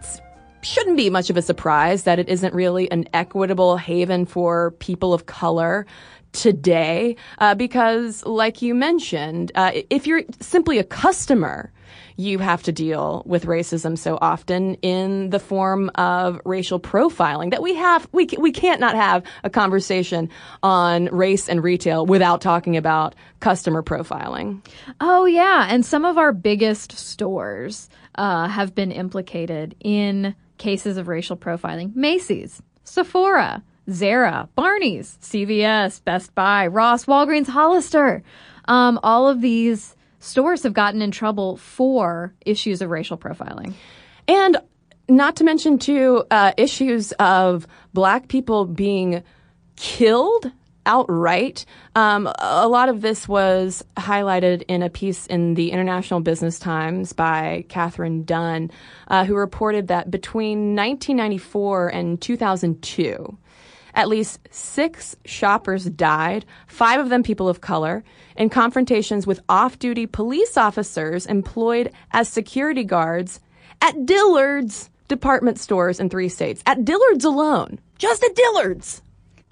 shouldn't 0.62 0.96
be 0.96 1.10
much 1.10 1.28
of 1.28 1.36
a 1.36 1.42
surprise 1.42 2.04
that 2.04 2.18
it 2.18 2.30
isn't 2.30 2.54
really 2.54 2.90
an 2.90 3.06
equitable 3.12 3.76
haven 3.76 4.24
for 4.24 4.70
people 4.78 5.12
of 5.12 5.26
color 5.26 5.84
today 6.32 7.16
uh, 7.36 7.54
because, 7.54 8.24
like 8.24 8.62
you 8.62 8.74
mentioned, 8.74 9.52
uh, 9.54 9.70
if 9.90 10.06
you're 10.06 10.22
simply 10.40 10.78
a 10.78 10.84
customer, 10.84 11.70
you 12.16 12.38
have 12.38 12.62
to 12.64 12.72
deal 12.72 13.22
with 13.26 13.46
racism 13.46 13.96
so 13.96 14.18
often 14.20 14.74
in 14.76 15.30
the 15.30 15.38
form 15.38 15.90
of 15.94 16.40
racial 16.44 16.80
profiling 16.80 17.50
that 17.50 17.62
we 17.62 17.74
have 17.74 18.08
we 18.12 18.28
we 18.38 18.52
can't 18.52 18.80
not 18.80 18.94
have 18.94 19.22
a 19.44 19.50
conversation 19.50 20.28
on 20.62 21.06
race 21.06 21.48
and 21.48 21.62
retail 21.62 22.06
without 22.06 22.40
talking 22.40 22.76
about 22.76 23.14
customer 23.40 23.82
profiling. 23.82 24.64
Oh 25.00 25.24
yeah, 25.24 25.66
and 25.68 25.84
some 25.84 26.04
of 26.04 26.18
our 26.18 26.32
biggest 26.32 26.92
stores 26.92 27.88
uh, 28.14 28.48
have 28.48 28.74
been 28.74 28.92
implicated 28.92 29.74
in 29.80 30.34
cases 30.58 30.96
of 30.96 31.08
racial 31.08 31.36
profiling. 31.36 31.94
Macy's, 31.94 32.62
Sephora, 32.84 33.62
Zara, 33.90 34.48
Barney's, 34.54 35.18
CVS, 35.20 36.04
Best 36.04 36.34
Buy, 36.34 36.66
Ross, 36.66 37.06
Walgreens, 37.06 37.48
Hollister. 37.48 38.22
Um, 38.66 39.00
all 39.02 39.28
of 39.28 39.40
these 39.40 39.96
stores 40.22 40.62
have 40.62 40.72
gotten 40.72 41.02
in 41.02 41.10
trouble 41.10 41.56
for 41.56 42.32
issues 42.46 42.80
of 42.80 42.90
racial 42.90 43.18
profiling. 43.18 43.74
And 44.28 44.56
not 45.08 45.36
to 45.36 45.44
mention, 45.44 45.78
too, 45.78 46.24
uh, 46.30 46.52
issues 46.56 47.12
of 47.12 47.66
black 47.92 48.28
people 48.28 48.64
being 48.64 49.22
killed 49.76 50.50
outright. 50.86 51.64
Um, 51.94 52.30
a 52.38 52.68
lot 52.68 52.88
of 52.88 53.00
this 53.00 53.28
was 53.28 53.84
highlighted 53.96 54.62
in 54.68 54.82
a 54.82 54.90
piece 54.90 55.26
in 55.26 55.54
the 55.54 55.70
International 55.70 56.20
Business 56.20 56.58
Times 56.58 57.12
by 57.12 57.64
Catherine 57.68 58.24
Dunn, 58.24 58.70
uh, 59.08 59.24
who 59.24 59.34
reported 59.34 59.88
that 59.88 60.10
between 60.10 60.74
1994 60.74 61.88
and 61.88 62.20
2002, 62.20 63.38
at 63.94 64.08
least 64.08 64.40
six 64.50 65.16
shoppers 65.24 65.84
died, 65.84 66.46
five 66.66 67.00
of 67.00 67.10
them 67.10 67.22
people 67.22 67.48
of 67.48 67.60
color, 67.60 68.02
in 68.36 68.48
confrontations 68.48 69.26
with 69.26 69.40
off 69.48 69.78
duty 69.78 70.06
police 70.06 70.56
officers 70.56 71.26
employed 71.26 71.92
as 72.12 72.28
security 72.28 72.84
guards 72.84 73.40
at 73.80 74.06
Dillard's 74.06 74.90
department 75.08 75.58
stores 75.58 76.00
in 76.00 76.08
three 76.08 76.28
states. 76.28 76.62
At 76.66 76.84
Dillard's 76.84 77.24
alone. 77.24 77.78
Just 77.98 78.24
at 78.24 78.34
Dillard's. 78.34 79.02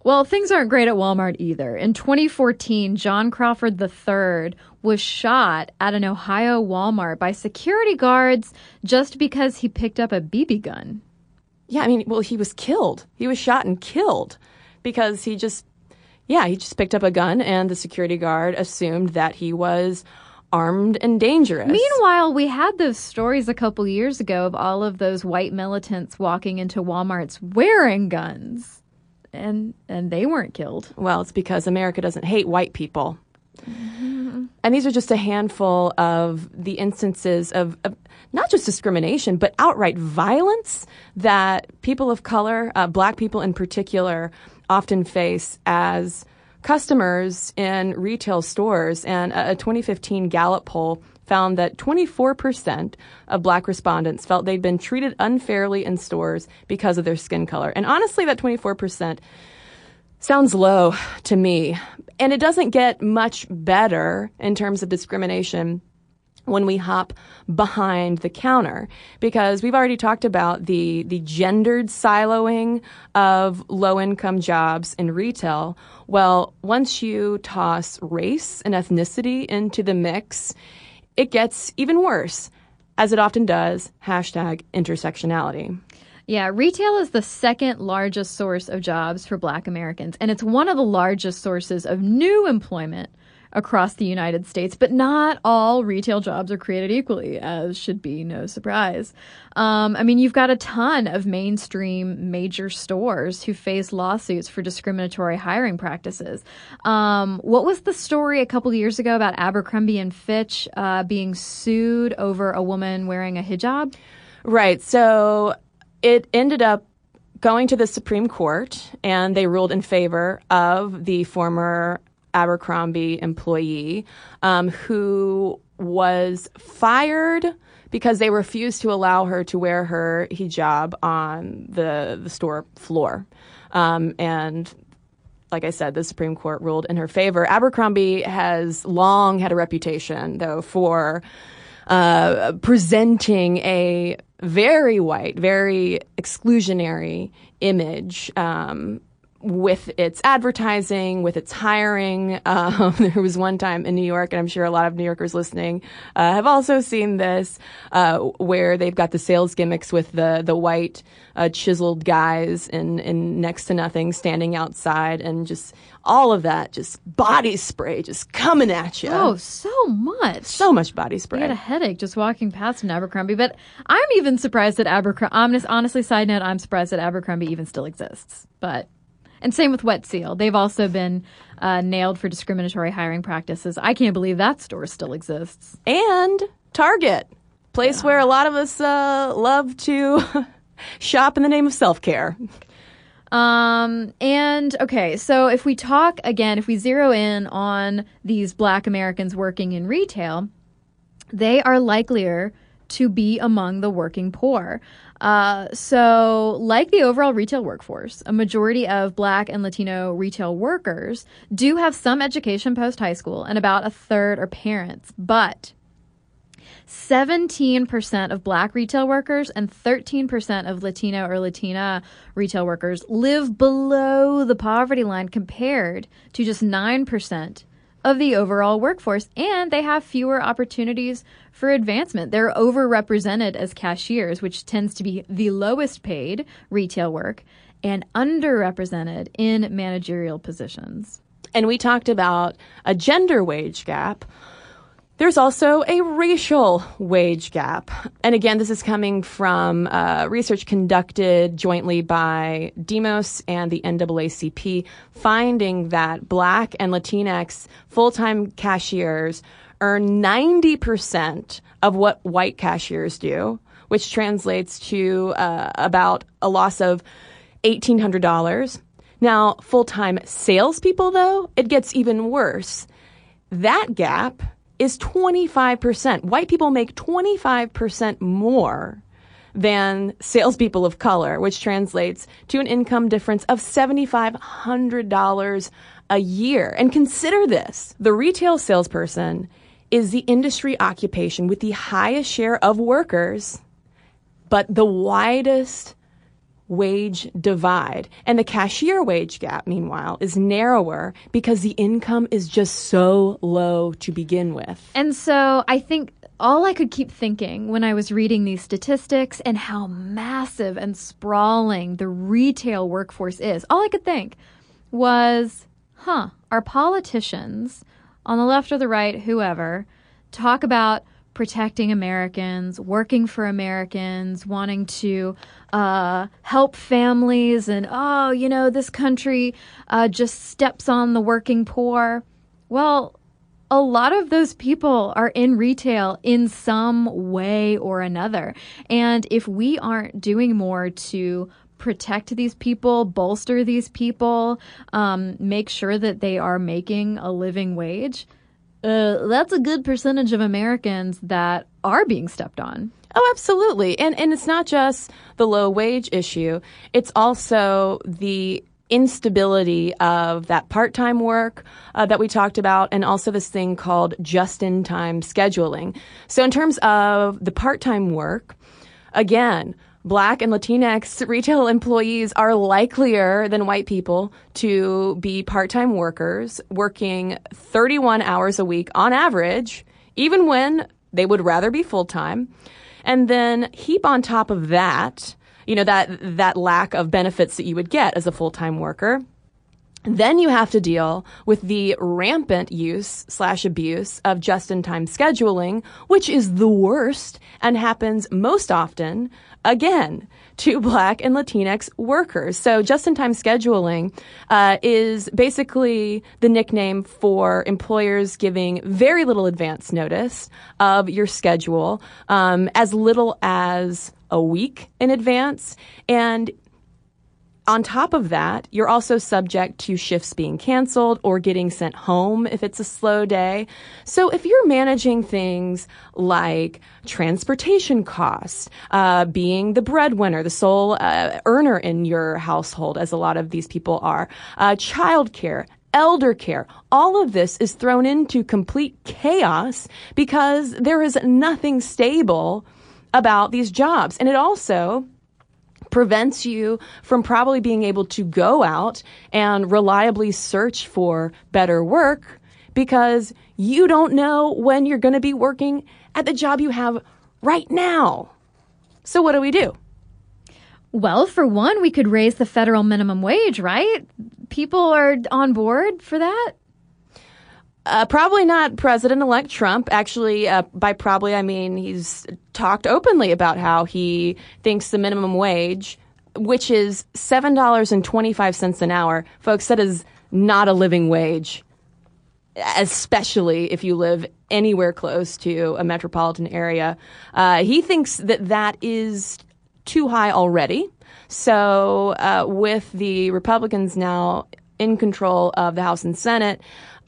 Well, 0.03 0.25
things 0.25 0.51
aren't 0.51 0.71
great 0.71 0.89
at 0.89 0.95
Walmart 0.95 1.37
either. 1.39 1.77
In 1.77 1.93
2014, 1.93 2.97
John 2.97 3.31
Crawford 3.31 3.81
III 3.81 4.55
was 4.83 5.01
shot 5.01 5.73
at 5.79 5.93
an 5.93 6.05
Ohio 6.05 6.65
Walmart 6.65 7.19
by 7.19 7.33
security 7.33 7.97
guards 7.97 8.55
just 8.83 9.19
because 9.19 9.59
he 9.59 9.69
picked 9.69 10.01
up 10.01 10.11
a 10.11 10.21
BB 10.21 10.63
gun. 10.63 11.03
Yeah, 11.69 11.83
I 11.83 11.87
mean, 11.87 12.05
well, 12.07 12.21
he 12.21 12.39
was 12.39 12.55
killed. 12.55 13.05
He 13.15 13.29
was 13.29 13.39
shot 13.39 13.67
and 13.67 13.79
killed 13.79 14.39
because 14.83 15.25
he 15.25 15.37
just, 15.37 15.67
yeah, 16.31 16.47
he 16.47 16.57
just 16.57 16.77
picked 16.77 16.95
up 16.95 17.03
a 17.03 17.11
gun 17.11 17.41
and 17.41 17.69
the 17.69 17.75
security 17.75 18.17
guard 18.17 18.55
assumed 18.55 19.11
that 19.11 19.35
he 19.35 19.53
was 19.53 20.05
armed 20.53 20.97
and 21.01 21.19
dangerous. 21.19 21.69
Meanwhile, 21.69 22.33
we 22.33 22.47
had 22.47 22.79
those 22.79 22.99
stories 22.99 23.49
a 23.49 23.55
couple 23.55 23.85
years 23.87 24.21
ago 24.21 24.47
of 24.47 24.55
all 24.55 24.85
of 24.85 24.99
those 24.99 25.25
white 25.25 25.53
militants 25.53 26.21
walking 26.21 26.59
into 26.59 26.85
Walmarts 26.85 27.43
wearing 27.43 28.09
guns. 28.09 28.81
And 29.33 29.75
and 29.89 30.13
they 30.13 30.25
weren't 30.25 30.55
killed. 30.55 30.93
Well, 30.97 31.21
it's 31.21 31.33
because 31.33 31.67
America 31.67 32.01
doesn't 32.01 32.25
hate 32.25 32.47
white 32.47 32.75
people. 32.75 33.19
Mm-hmm. 33.69 34.47
And 34.63 34.75
these 34.75 34.87
are 34.87 34.91
just 34.93 35.11
a 35.11 35.17
handful 35.17 35.93
of 35.99 36.49
the 36.53 36.75
instances 36.75 37.51
of, 37.53 37.77
of, 37.85 37.97
not 38.33 38.51
just 38.51 38.67
discrimination, 38.67 39.37
but 39.37 39.55
outright 39.59 39.99
violence 39.99 40.87
that 41.17 41.67
people 41.83 42.11
of 42.11 42.23
color, 42.23 42.71
uh, 42.75 42.87
black 42.87 43.17
people 43.17 43.41
in 43.41 43.53
particular, 43.53 44.31
often 44.71 45.05
face 45.05 45.59
as 45.67 46.25
customers 46.63 47.53
in 47.57 47.93
retail 48.01 48.41
stores. 48.41 49.05
And 49.05 49.33
a 49.33 49.55
2015 49.55 50.29
Gallup 50.29 50.65
poll 50.65 51.03
found 51.27 51.59
that 51.59 51.77
24% 51.77 52.95
of 53.29 53.43
black 53.43 53.69
respondents 53.69 54.27
felt 54.27 54.45
they'd 54.45 54.63
been 54.63 54.79
treated 54.79 55.15
unfairly 55.19 55.85
in 55.85 55.97
stores 55.97 56.49
because 56.67 56.99
of 56.99 57.05
their 57.05 57.17
skin 57.17 57.47
color. 57.47 57.71
And 57.71 57.87
honestly, 57.87 58.25
that 58.25 58.39
24% 58.39 59.19
sounds 60.19 60.55
low 60.55 60.95
to 61.25 61.37
me. 61.37 61.79
And 62.19 62.33
it 62.33 62.41
doesn't 62.41 62.71
get 62.71 63.01
much 63.01 63.47
better 63.51 64.31
in 64.39 64.55
terms 64.55 64.83
of 64.83 64.89
discrimination 64.89 65.83
when 66.51 66.67
we 66.67 66.77
hop 66.77 67.13
behind 67.55 68.19
the 68.19 68.29
counter. 68.29 68.89
Because 69.21 69.63
we've 69.63 69.75
already 69.75 69.97
talked 69.97 70.25
about 70.25 70.67
the 70.67 71.05
the 71.05 71.21
gendered 71.21 71.87
siloing 71.87 72.83
of 73.15 73.65
low 73.69 74.01
income 74.01 74.41
jobs 74.41 74.95
in 74.99 75.13
retail. 75.13 75.79
Well 76.07 76.55
once 76.63 77.03
you 77.03 77.39
toss 77.39 77.99
race 78.03 78.61
and 78.63 78.75
ethnicity 78.75 79.47
into 79.47 79.83
the 79.83 79.95
mix 79.95 80.55
it 81.17 81.31
gets 81.31 81.73
even 81.77 82.03
worse 82.03 82.51
as 82.97 83.13
it 83.13 83.19
often 83.19 83.47
does 83.47 83.93
hashtag 84.05 84.63
intersectionality. 84.73 85.79
Yeah, 86.27 86.51
retail 86.53 86.97
is 86.99 87.11
the 87.11 87.23
second 87.23 87.81
largest 87.81 88.37
source 88.37 88.69
of 88.69 88.81
jobs 88.81 89.27
for 89.27 89.37
black 89.37 89.67
Americans, 89.67 90.17
and 90.21 90.31
it's 90.31 90.43
one 90.43 90.69
of 90.69 90.77
the 90.77 90.83
largest 90.85 91.43
sources 91.43 91.85
of 91.85 92.01
new 92.01 92.47
employment 92.47 93.11
across 93.53 93.95
the 93.95 94.05
United 94.05 94.47
States, 94.47 94.77
but 94.77 94.93
not 94.93 95.39
all 95.45 95.85
retail 95.85 96.21
jobs 96.21 96.53
are 96.53 96.59
created 96.59 96.91
equally, 96.91 97.39
as 97.39 97.77
should 97.77 98.01
be 98.01 98.23
no 98.23 98.47
surprise. 98.47 99.13
Um, 99.57 99.97
I 99.97 100.05
mean, 100.05 100.19
you've 100.19 100.33
got 100.33 100.51
a 100.51 100.57
ton 100.57 101.07
of 101.07 101.27
mainstream 101.27 102.31
major 102.31 102.71
stores 102.71 103.43
who 103.43 103.55
face 103.55 103.93
lawsuits 103.93 104.49
for 104.49 104.63
discriminatory 104.63 105.37
hiring 105.37 105.79
practices. 105.79 106.45
Um, 106.85 107.41
what 107.43 107.65
was 107.65 107.81
the 107.81 107.93
story 107.93 108.41
a 108.41 108.47
couple 108.47 108.73
years 108.73 108.99
ago 108.99 109.17
about 109.17 109.35
Abercrombie 109.37 109.99
and 109.99 110.15
Fitch 110.15 110.69
uh, 110.77 111.03
being 111.03 111.35
sued 111.35 112.15
over 112.15 112.53
a 112.53 112.63
woman 112.63 113.07
wearing 113.07 113.39
a 113.39 113.43
hijab? 113.43 113.95
Right. 114.45 114.81
So 114.81 115.55
it 116.03 116.29
ended 116.33 116.63
up 116.63 116.87
going 117.41 117.69
to 117.69 117.77
the 117.77 117.87
Supreme 117.87 118.29
Court, 118.29 118.91
and 119.03 119.35
they 119.35 119.47
ruled 119.47 119.73
in 119.73 119.81
favor 119.81 120.41
of 120.51 121.05
the 121.05 121.25
former 121.25 122.01
Abercrombie 122.35 123.21
employee 123.21 124.07
um, 124.43 124.69
who 124.69 125.61
was 125.79 126.49
fired 126.59 127.47
because 127.91 128.19
they 128.19 128.31
refused 128.31 128.83
to 128.83 128.93
allow 128.93 129.25
her 129.25 129.43
to 129.45 129.59
wear 129.59 129.85
her 129.85 130.29
hijab 130.31 130.95
on 131.03 131.67
the 131.69 132.21
the 132.23 132.31
store 132.31 132.65
floor. 132.77 133.27
Um, 133.73 134.15
and 134.19 134.73
like 135.53 135.65
I 135.65 135.71
said, 135.71 135.95
the 135.95 136.05
Supreme 136.05 136.37
Court 136.37 136.63
ruled 136.63 136.87
in 136.89 136.97
her 136.97 137.09
favor. 137.09 137.49
Abercrombie 137.49 138.23
has 138.23 138.85
long 138.85 139.39
had 139.39 139.51
a 139.51 139.57
reputation, 139.57 140.39
though, 140.39 140.63
for 140.63 141.23
uh, 141.89 142.53
presenting 142.63 143.59
a 143.59 144.17
very 144.43 145.01
white, 145.01 145.39
very 145.39 146.01
exclusionary 146.17 147.33
image 147.61 148.31
um, 148.37 149.01
with 149.41 149.91
its 149.97 150.21
advertising, 150.23 151.23
with 151.23 151.37
its 151.37 151.53
hiring. 151.53 152.41
Um, 152.51 152.95
there 152.99 153.23
was 153.23 153.39
one 153.39 153.59
time 153.59 153.87
in 153.87 153.95
New 153.95 154.05
York, 154.05 154.33
and 154.33 154.41
I'm 154.41 154.49
sure 154.49 154.65
a 154.65 154.71
lot 154.71 154.87
of 154.87 154.97
New 154.97 155.05
Yorkers 155.05 155.35
listening 155.35 155.83
uh, 156.17 156.33
have 156.33 156.47
also 156.47 156.81
seen 156.81 157.17
this, 157.17 157.59
uh, 157.93 158.19
where 158.19 158.77
they've 158.77 158.95
got 158.95 159.13
the 159.13 159.19
sales 159.19 159.55
gimmicks 159.55 159.93
with 159.93 160.11
the 160.13 160.43
the 160.45 160.57
white 160.57 161.03
uh, 161.37 161.49
chiseled 161.49 162.05
guys 162.05 162.67
in 162.69 162.99
in 162.99 163.41
next 163.41 163.67
to 163.67 163.75
nothing 163.75 164.13
standing 164.13 164.57
outside, 164.57 165.21
and 165.21 165.47
just 165.47 165.75
all 166.05 166.33
of 166.33 166.43
that, 166.43 166.73
just 166.73 166.99
body 167.17 167.57
spray, 167.57 168.03
just 168.03 168.33
coming 168.33 168.71
at 168.71 169.03
you. 169.03 169.11
Oh, 169.11 169.37
so 169.37 169.87
much. 169.87 170.45
so 170.45 170.73
much 170.73 170.95
body 170.95 171.19
spray. 171.19 171.39
I 171.39 171.43
had 171.43 171.51
a 171.51 171.55
headache 171.55 171.99
just 171.99 172.17
walking 172.17 172.51
past 172.51 172.83
an 172.83 172.91
Abercrombie, 172.91 173.37
but 173.37 173.55
I'm 173.87 174.09
even 174.17 174.39
surprised 174.39 174.79
that 174.79 174.87
Abercrombie. 174.87 175.35
Honest, 175.35 175.67
honestly, 175.69 176.03
side 176.03 176.29
note, 176.29 176.43
I'm 176.43 176.59
surprised 176.59 176.93
that 176.93 177.01
Abercrombie 177.01 177.47
even 177.47 177.67
still 177.67 177.85
exists. 177.85 178.47
But 178.61 178.89
and 179.41 179.55
same 179.55 179.71
with 179.71 179.85
Wet 179.85 180.07
Seal. 180.07 180.35
They've 180.35 180.55
also 180.55 180.89
been 180.89 181.25
uh, 181.59 181.81
nailed 181.81 182.19
for 182.19 182.29
discriminatory 182.29 182.91
hiring 182.91 183.23
practices. 183.23 183.79
I 183.79 183.95
can't 183.95 184.15
believe 184.15 184.39
that 184.39 184.61
store 184.61 184.87
still 184.87 185.13
exists. 185.13 185.79
and 185.87 186.41
Target, 186.73 187.27
place 187.73 188.05
where 188.05 188.19
a 188.19 188.27
lot 188.27 188.47
of 188.47 188.55
us 188.55 188.81
uh, 188.81 189.33
love 189.37 189.77
to 189.79 190.23
shop 190.99 191.37
in 191.37 191.43
the 191.43 191.49
name 191.49 191.67
of 191.67 191.75
self 191.75 192.01
care. 192.01 192.37
Um, 193.33 194.13
and 194.21 194.75
okay, 194.81 195.17
so 195.17 195.47
if 195.47 195.65
we 195.65 195.77
talk 195.77 196.21
again, 196.25 196.59
if 196.59 196.67
we 196.67 196.77
zero 196.77 197.13
in 197.13 197.47
on 197.47 198.05
these 198.25 198.55
black 198.55 198.87
Americans 198.87 199.37
working 199.37 199.73
in 199.73 199.87
retail, 199.87 200.49
they 201.33 201.63
are 201.63 201.79
likelier 201.79 202.53
to 202.89 203.09
be 203.09 203.39
among 203.39 203.81
the 203.81 203.91
working 203.91 204.33
poor. 204.33 204.81
Uh, 205.21 205.69
so, 205.75 206.57
like 206.61 206.91
the 206.91 207.03
overall 207.03 207.35
retail 207.35 207.63
workforce, 207.63 208.23
a 208.25 208.33
majority 208.33 208.89
of 208.89 209.15
black 209.15 209.51
and 209.51 209.63
Latino 209.63 210.13
retail 210.13 210.57
workers 210.57 211.27
do 211.55 211.77
have 211.77 211.95
some 211.95 212.23
education 212.23 212.75
post 212.75 212.99
high 212.99 213.13
school, 213.13 213.45
and 213.45 213.59
about 213.59 213.87
a 213.87 213.91
third 213.91 214.39
are 214.39 214.47
parents. 214.47 215.13
But 215.19 215.75
17% 216.87 218.33
of 218.33 218.43
black 218.43 218.75
retail 218.75 219.07
workers 219.07 219.51
and 219.51 219.71
13% 219.71 220.69
of 220.69 220.83
Latino 220.83 221.29
or 221.29 221.39
Latina 221.39 222.03
retail 222.35 222.67
workers 222.67 223.05
live 223.09 223.57
below 223.57 224.45
the 224.45 224.57
poverty 224.57 225.05
line 225.05 225.29
compared 225.29 226.09
to 226.33 226.45
just 226.45 226.63
9% 226.63 227.65
of 228.05 228.19
the 228.19 228.35
overall 228.35 228.81
workforce, 228.81 229.29
and 229.37 229.71
they 229.71 229.83
have 229.83 230.03
fewer 230.05 230.43
opportunities 230.43 231.25
for 231.53 231.71
advancement. 231.71 232.31
They're 232.31 232.53
overrepresented 232.55 233.57
as 233.57 233.75
cashiers, 233.75 234.41
which 234.41 234.65
tends 234.65 234.95
to 234.95 235.03
be 235.03 235.25
the 235.29 235.51
lowest 235.51 236.03
paid 236.03 236.47
retail 236.71 237.13
work, 237.13 237.45
and 237.83 238.05
underrepresented 238.15 239.29
in 239.37 239.75
managerial 239.75 240.39
positions. 240.39 241.23
And 241.53 241.67
we 241.67 241.79
talked 241.79 242.09
about 242.09 242.57
a 242.85 242.95
gender 242.95 243.43
wage 243.43 243.85
gap. 243.85 244.25
There's 245.21 245.37
also 245.37 245.85
a 245.87 246.01
racial 246.01 246.83
wage 246.99 247.51
gap. 247.51 247.91
And 248.25 248.35
again, 248.35 248.57
this 248.57 248.71
is 248.71 248.83
coming 248.83 249.23
from 249.23 249.87
uh, 249.89 250.27
research 250.31 250.65
conducted 250.65 251.59
jointly 251.59 252.01
by 252.01 252.73
Demos 252.83 253.43
and 253.47 253.71
the 253.71 253.83
NAACP, 253.85 254.87
finding 255.13 255.91
that 255.91 256.27
Black 256.27 256.75
and 256.81 256.91
Latinx 256.91 257.67
full 257.89 258.11
time 258.11 258.51
cashiers 258.53 259.43
earn 259.83 260.23
90% 260.23 261.61
of 261.83 261.95
what 261.95 262.25
white 262.25 262.57
cashiers 262.57 263.19
do, 263.19 263.61
which 263.89 264.11
translates 264.11 264.79
to 264.89 265.35
uh, 265.37 265.71
about 265.75 266.25
a 266.41 266.49
loss 266.49 266.81
of 266.81 267.03
$1,800. 267.65 268.81
Now, 269.21 269.57
full 269.61 269.85
time 269.85 270.19
salespeople, 270.25 271.11
though, 271.11 271.51
it 271.57 271.69
gets 271.69 271.95
even 271.95 272.31
worse. 272.31 272.87
That 273.51 273.95
gap 273.95 274.43
is 274.81 274.99
25%. 274.99 276.25
White 276.25 276.49
people 276.49 276.71
make 276.71 276.97
25% 276.97 278.21
more 278.21 279.01
than 279.55 280.13
salespeople 280.21 280.85
of 280.87 280.99
color, 280.99 281.39
which 281.39 281.61
translates 281.61 282.27
to 282.49 282.59
an 282.59 282.67
income 282.67 283.09
difference 283.09 283.45
of 283.45 283.61
$7,500 283.61 285.71
a 286.09 286.19
year. 286.19 286.75
And 286.79 286.91
consider 286.93 287.47
this 287.47 287.95
the 288.01 288.13
retail 288.13 288.59
salesperson 288.59 289.49
is 289.91 290.11
the 290.11 290.19
industry 290.21 290.81
occupation 290.81 291.47
with 291.47 291.61
the 291.61 291.73
highest 291.73 292.31
share 292.31 292.65
of 292.65 292.79
workers, 292.79 293.61
but 294.49 294.73
the 294.73 294.85
widest 294.85 295.97
wage 296.71 297.29
divide. 297.39 298.09
And 298.25 298.39
the 298.39 298.45
cashier 298.45 299.03
wage 299.03 299.41
gap, 299.41 299.67
meanwhile, 299.67 300.17
is 300.21 300.37
narrower 300.37 301.13
because 301.33 301.61
the 301.61 301.73
income 301.73 302.29
is 302.31 302.49
just 302.49 302.87
so 302.87 303.39
low 303.43 303.93
to 303.95 304.13
begin 304.13 304.55
with. 304.55 304.91
And 304.95 305.15
so 305.15 305.65
I 305.69 305.81
think 305.81 306.15
all 306.39 306.65
I 306.65 306.73
could 306.73 306.91
keep 306.91 307.11
thinking 307.11 307.69
when 307.69 307.85
I 307.85 307.93
was 307.93 308.11
reading 308.11 308.45
these 308.45 308.63
statistics 308.63 309.41
and 309.41 309.59
how 309.59 309.89
massive 309.89 310.79
and 310.79 310.97
sprawling 310.97 311.97
the 311.97 312.09
retail 312.09 312.89
workforce 312.89 313.41
is, 313.41 313.67
all 313.69 313.85
I 313.85 313.89
could 313.89 314.05
think 314.05 314.37
was, 314.91 315.67
huh, 315.95 316.31
our 316.51 316.63
politicians 316.63 317.85
on 318.25 318.39
the 318.39 318.45
left 318.45 318.71
or 318.73 318.79
the 318.79 318.89
right, 318.89 319.21
whoever, 319.21 319.87
talk 320.31 320.63
about 320.63 321.03
protecting 321.35 321.93
Americans, 321.93 322.81
working 322.81 323.27
for 323.27 323.47
Americans, 323.47 324.47
wanting 324.47 324.87
to 324.87 325.37
uh, 325.73 326.27
help 326.43 326.77
families, 326.77 327.69
and 327.69 327.87
oh, 327.91 328.31
you 328.31 328.49
know, 328.49 328.71
this 328.71 328.91
country 328.91 329.55
uh, 329.89 330.09
just 330.09 330.47
steps 330.47 330.89
on 330.89 331.15
the 331.15 331.21
working 331.21 331.65
poor. 331.65 332.23
Well, 332.69 333.19
a 333.71 333.81
lot 333.81 334.13
of 334.13 334.31
those 334.31 334.55
people 334.55 335.13
are 335.15 335.29
in 335.29 335.57
retail 335.57 336.19
in 336.25 336.49
some 336.49 337.31
way 337.31 337.77
or 337.77 338.01
another. 338.01 338.55
And 338.89 339.27
if 339.31 339.47
we 339.47 339.79
aren't 339.79 340.21
doing 340.21 340.57
more 340.57 340.91
to 340.91 341.49
protect 341.79 342.35
these 342.37 342.55
people, 342.57 343.05
bolster 343.05 343.65
these 343.65 343.89
people, 343.89 344.61
um, 344.93 345.37
make 345.39 345.69
sure 345.69 345.99
that 345.99 346.21
they 346.21 346.37
are 346.37 346.59
making 346.59 347.19
a 347.19 347.31
living 347.31 347.77
wage, 347.77 348.27
uh, 348.83 349.27
that's 349.27 349.53
a 349.53 349.59
good 349.59 349.85
percentage 349.85 350.33
of 350.33 350.41
Americans 350.41 351.19
that 351.23 351.67
are 351.85 352.05
being 352.07 352.29
stepped 352.29 352.61
on. 352.61 352.91
Oh, 353.15 353.29
absolutely. 353.33 353.99
And 353.99 354.19
and 354.19 354.33
it's 354.33 354.47
not 354.47 354.67
just 354.67 355.11
the 355.37 355.47
low 355.47 355.69
wage 355.69 356.09
issue. 356.13 356.61
It's 356.93 357.11
also 357.17 357.99
the 358.05 358.63
instability 358.89 359.95
of 359.95 360.47
that 360.49 360.69
part-time 360.69 361.21
work 361.21 361.65
uh, 361.95 362.07
that 362.07 362.19
we 362.19 362.27
talked 362.27 362.59
about 362.59 362.89
and 362.91 363.05
also 363.05 363.31
this 363.31 363.49
thing 363.49 363.77
called 363.77 364.15
just-in-time 364.21 365.21
scheduling. 365.21 365.97
So 366.27 366.43
in 366.43 366.51
terms 366.51 366.77
of 366.79 367.39
the 367.45 367.53
part-time 367.53 368.11
work, 368.11 368.57
again, 369.13 369.77
Black 370.05 370.41
and 370.41 370.51
Latinx 370.51 371.29
retail 371.29 371.67
employees 371.67 372.33
are 372.33 372.55
likelier 372.55 373.49
than 373.49 373.67
white 373.67 373.85
people 373.85 374.33
to 374.55 375.17
be 375.17 375.43
part-time 375.43 375.95
workers 375.95 376.59
working 376.71 377.37
31 377.53 378.23
hours 378.23 378.59
a 378.59 378.65
week 378.65 378.89
on 378.95 379.13
average, 379.13 379.85
even 380.17 380.47
when 380.47 380.89
they 381.13 381.27
would 381.27 381.43
rather 381.43 381.71
be 381.71 381.83
full-time. 381.83 382.49
And 383.05 383.29
then 383.29 383.71
heap 383.73 384.07
on 384.07 384.23
top 384.23 384.51
of 384.51 384.69
that, 384.69 385.35
you 385.67 385.75
know, 385.75 385.85
that, 385.85 386.09
that 386.37 386.57
lack 386.57 386.95
of 386.95 387.11
benefits 387.11 387.59
that 387.59 387.65
you 387.65 387.75
would 387.75 387.91
get 387.91 388.17
as 388.17 388.27
a 388.27 388.33
full-time 388.33 388.79
worker. 388.81 389.21
Then 390.05 390.39
you 390.39 390.49
have 390.49 390.71
to 390.71 390.81
deal 390.81 391.27
with 391.45 391.61
the 391.61 391.95
rampant 391.99 392.73
use 392.73 393.27
slash 393.29 393.67
abuse 393.67 394.19
of 394.25 394.41
just 394.41 394.71
in 394.71 394.83
time 394.83 395.05
scheduling, 395.05 395.85
which 396.07 396.31
is 396.31 396.55
the 396.55 396.69
worst 396.69 397.39
and 397.61 397.77
happens 397.77 398.27
most 398.31 398.73
often, 398.73 399.31
again, 399.65 400.29
to 400.59 400.81
Black 400.81 401.25
and 401.25 401.35
Latinx 401.35 401.89
workers. 401.97 402.57
So 402.57 402.83
just 402.83 403.07
in 403.07 403.15
time 403.15 403.33
scheduling 403.33 404.17
uh, 404.51 404.79
is 404.83 405.29
basically 405.35 406.23
the 406.41 406.49
nickname 406.49 407.03
for 407.03 407.65
employers 407.67 408.37
giving 408.37 408.81
very 408.85 409.25
little 409.25 409.47
advance 409.47 409.93
notice 409.93 410.51
of 410.79 411.09
your 411.09 411.27
schedule, 411.27 412.03
um, 412.29 412.69
as 412.75 412.93
little 412.93 413.39
as 413.43 414.13
a 414.31 414.41
week 414.41 414.91
in 415.01 415.11
advance. 415.11 415.77
And 416.09 416.51
on 417.71 417.85
top 417.85 418.15
of 418.15 418.31
that, 418.31 418.67
you're 418.73 418.89
also 418.89 419.17
subject 419.17 419.79
to 419.79 419.97
shifts 419.97 420.33
being 420.33 420.59
canceled 420.59 421.21
or 421.23 421.39
getting 421.39 421.71
sent 421.71 421.95
home 421.95 422.49
if 422.49 422.65
it's 422.65 422.81
a 422.81 422.85
slow 422.85 423.25
day. 423.25 423.69
So 424.05 424.29
if 424.29 424.45
you're 424.45 424.67
managing 424.67 425.23
things 425.23 425.87
like 426.15 426.81
transportation 427.07 428.03
costs, 428.03 428.69
uh, 428.91 429.25
being 429.27 429.75
the 429.75 429.83
breadwinner, 429.83 430.43
the 430.43 430.51
sole 430.51 430.97
uh, 431.01 431.41
earner 431.47 431.79
in 431.79 432.05
your 432.05 432.39
household, 432.39 432.99
as 432.99 433.13
a 433.13 433.17
lot 433.17 433.37
of 433.37 433.51
these 433.51 433.69
people 433.69 434.01
are, 434.03 434.29
uh, 434.59 434.75
childcare, 434.75 435.65
elder 435.95 436.35
care, 436.35 436.67
all 436.91 437.23
of 437.23 437.33
this 437.33 437.57
is 437.59 437.75
thrown 437.75 438.05
into 438.05 438.43
complete 438.43 438.99
chaos 439.05 439.87
because 440.17 440.73
there 440.73 441.03
is 441.03 441.17
nothing 441.23 441.81
stable 441.81 442.67
about 443.15 443.53
these 443.53 443.71
jobs. 443.71 444.17
And 444.19 444.29
it 444.29 444.35
also 444.35 445.07
prevents 445.91 446.47
you 446.47 446.79
from 447.03 447.23
probably 447.23 447.61
being 447.61 447.83
able 447.83 448.05
to 448.07 448.25
go 448.25 448.63
out 448.63 449.03
and 449.33 449.71
reliably 449.71 450.33
search 450.33 450.87
for 450.87 451.33
better 451.53 451.85
work 451.85 452.41
because 452.75 453.35
you 453.57 453.87
don't 453.87 454.13
know 454.13 454.53
when 454.53 454.87
you're 454.87 454.99
going 454.99 455.15
to 455.15 455.21
be 455.21 455.35
working 455.35 455.85
at 456.15 456.27
the 456.27 456.33
job 456.33 456.61
you 456.61 456.71
have 456.71 457.03
right 457.43 457.71
now. 457.71 458.31
So, 459.05 459.23
what 459.23 459.33
do 459.33 459.41
we 459.41 459.51
do? 459.51 459.77
Well, 460.93 461.27
for 461.27 461.47
one, 461.47 461.81
we 461.81 461.91
could 461.91 462.09
raise 462.09 462.35
the 462.35 462.47
federal 462.47 462.83
minimum 462.83 463.23
wage, 463.23 463.61
right? 463.61 464.07
People 464.49 464.81
are 464.81 465.17
on 465.31 465.53
board 465.53 466.03
for 466.03 466.19
that. 466.19 466.53
Uh, 467.87 468.05
probably 468.07 468.45
not 468.45 468.77
President 468.77 469.23
elect 469.23 469.49
Trump. 469.49 469.89
Actually, 469.91 470.49
uh, 470.49 470.63
by 470.75 470.93
probably, 470.93 471.35
I 471.35 471.43
mean 471.43 471.77
he's 471.77 472.27
talked 472.53 472.87
openly 472.87 473.33
about 473.33 473.57
how 473.57 473.85
he 473.85 474.37
thinks 474.63 474.91
the 474.91 474.99
minimum 474.99 475.35
wage, 475.35 475.99
which 476.37 476.71
is 476.71 477.05
$7.25 477.15 478.83
an 478.83 478.91
hour, 478.91 479.25
folks, 479.41 479.69
that 479.69 479.81
is 479.81 480.05
not 480.31 480.69
a 480.69 480.73
living 480.73 481.09
wage, 481.09 481.65
especially 482.77 483.73
if 483.73 483.83
you 483.83 483.97
live 483.97 484.27
anywhere 484.51 484.93
close 484.93 485.37
to 485.39 485.77
a 485.79 485.85
metropolitan 485.85 486.47
area. 486.49 486.97
Uh, 487.35 487.65
he 487.65 487.81
thinks 487.81 488.19
that 488.19 488.49
that 488.49 488.77
is 488.83 489.39
too 489.87 490.09
high 490.09 490.31
already. 490.31 490.89
So, 491.29 492.11
uh, 492.19 492.45
with 492.47 492.91
the 492.93 493.31
Republicans 493.31 493.97
now 493.97 494.49
in 494.79 494.97
control 494.97 495.53
of 495.57 495.75
the 495.75 495.83
House 495.83 496.05
and 496.05 496.17
Senate, 496.17 496.61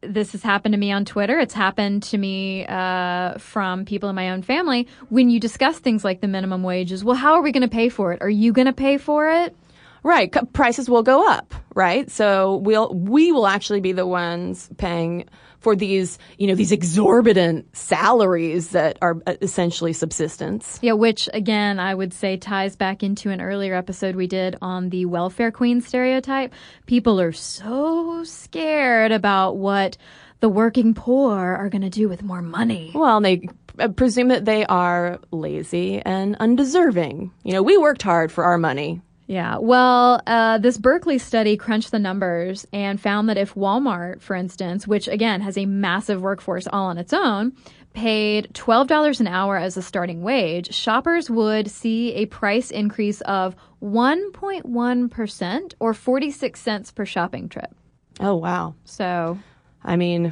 this 0.01 0.31
has 0.31 0.43
happened 0.43 0.73
to 0.73 0.77
me 0.77 0.91
on 0.91 1.05
Twitter. 1.05 1.39
It's 1.39 1.53
happened 1.53 2.03
to 2.03 2.17
me 2.17 2.65
uh, 2.67 3.37
from 3.37 3.85
people 3.85 4.09
in 4.09 4.15
my 4.15 4.29
own 4.29 4.41
family. 4.41 4.87
When 5.09 5.29
you 5.29 5.39
discuss 5.39 5.79
things 5.79 6.03
like 6.03 6.21
the 6.21 6.27
minimum 6.27 6.63
wages, 6.63 7.03
well, 7.03 7.15
how 7.15 7.33
are 7.33 7.41
we 7.41 7.51
going 7.51 7.61
to 7.61 7.67
pay 7.67 7.89
for 7.89 8.13
it? 8.13 8.21
Are 8.21 8.29
you 8.29 8.53
going 8.53 8.67
to 8.67 8.73
pay 8.73 8.97
for 8.97 9.29
it? 9.29 9.55
Right, 10.03 10.33
prices 10.53 10.89
will 10.89 11.03
go 11.03 11.27
up, 11.27 11.53
right? 11.75 12.09
So 12.09 12.57
we'll 12.57 12.93
we 12.93 13.31
will 13.31 13.47
actually 13.47 13.81
be 13.81 13.91
the 13.91 14.05
ones 14.05 14.69
paying 14.77 15.25
for 15.67 15.75
these, 15.75 16.17
you 16.37 16.47
know, 16.47 16.55
these 16.55 16.71
exorbitant 16.71 17.75
salaries 17.75 18.69
that 18.69 18.97
are 19.01 19.17
uh, 19.27 19.35
essentially 19.41 19.91
subsistence. 19.91 20.79
Yeah, 20.81 20.93
which 20.93 21.27
again, 21.33 21.77
I 21.77 21.93
would 21.93 22.13
say 22.13 22.37
ties 22.37 22.77
back 22.77 23.03
into 23.03 23.31
an 23.31 23.41
earlier 23.41 23.73
episode 23.73 24.15
we 24.15 24.27
did 24.27 24.55
on 24.61 24.91
the 24.91 25.03
welfare 25.03 25.51
queen 25.51 25.81
stereotype. 25.81 26.53
People 26.85 27.19
are 27.19 27.33
so 27.33 28.23
scared 28.23 29.11
about 29.11 29.57
what 29.57 29.97
the 30.39 30.47
working 30.47 30.93
poor 30.93 31.35
are 31.37 31.67
going 31.67 31.81
to 31.81 31.89
do 31.89 32.07
with 32.07 32.23
more 32.23 32.41
money. 32.41 32.93
Well, 32.95 33.19
they 33.19 33.49
uh, 33.77 33.89
presume 33.89 34.29
that 34.29 34.45
they 34.45 34.65
are 34.67 35.19
lazy 35.31 36.01
and 36.01 36.37
undeserving. 36.39 37.33
You 37.43 37.51
know, 37.51 37.61
we 37.61 37.75
worked 37.75 38.03
hard 38.03 38.31
for 38.31 38.45
our 38.45 38.57
money. 38.57 39.01
Yeah. 39.27 39.57
Well, 39.57 40.21
uh, 40.25 40.57
this 40.57 40.77
Berkeley 40.77 41.17
study 41.17 41.57
crunched 41.57 41.91
the 41.91 41.99
numbers 41.99 42.65
and 42.71 42.99
found 42.99 43.27
that 43.27 43.37
if 43.37 43.55
Walmart, 43.55 44.21
for 44.21 44.35
instance, 44.35 44.87
which 44.87 45.09
again 45.09 45.41
has 45.41 45.57
a 45.57 45.65
massive 45.65 46.21
workforce 46.21 46.65
all 46.71 46.85
on 46.85 46.97
its 46.97 47.11
own, 47.11 47.51
paid 47.93 48.47
$12 48.53 49.19
an 49.19 49.27
hour 49.27 49.57
as 49.57 49.75
a 49.75 49.81
starting 49.81 50.21
wage, 50.21 50.73
shoppers 50.73 51.29
would 51.29 51.69
see 51.69 52.13
a 52.13 52.25
price 52.27 52.71
increase 52.71 53.19
of 53.21 53.55
1.1% 53.83 55.73
or 55.79 55.93
46 55.93 56.59
cents 56.59 56.91
per 56.91 57.05
shopping 57.05 57.49
trip. 57.49 57.75
Oh, 58.21 58.35
wow. 58.35 58.75
So, 58.85 59.37
I 59.83 59.97
mean, 59.97 60.31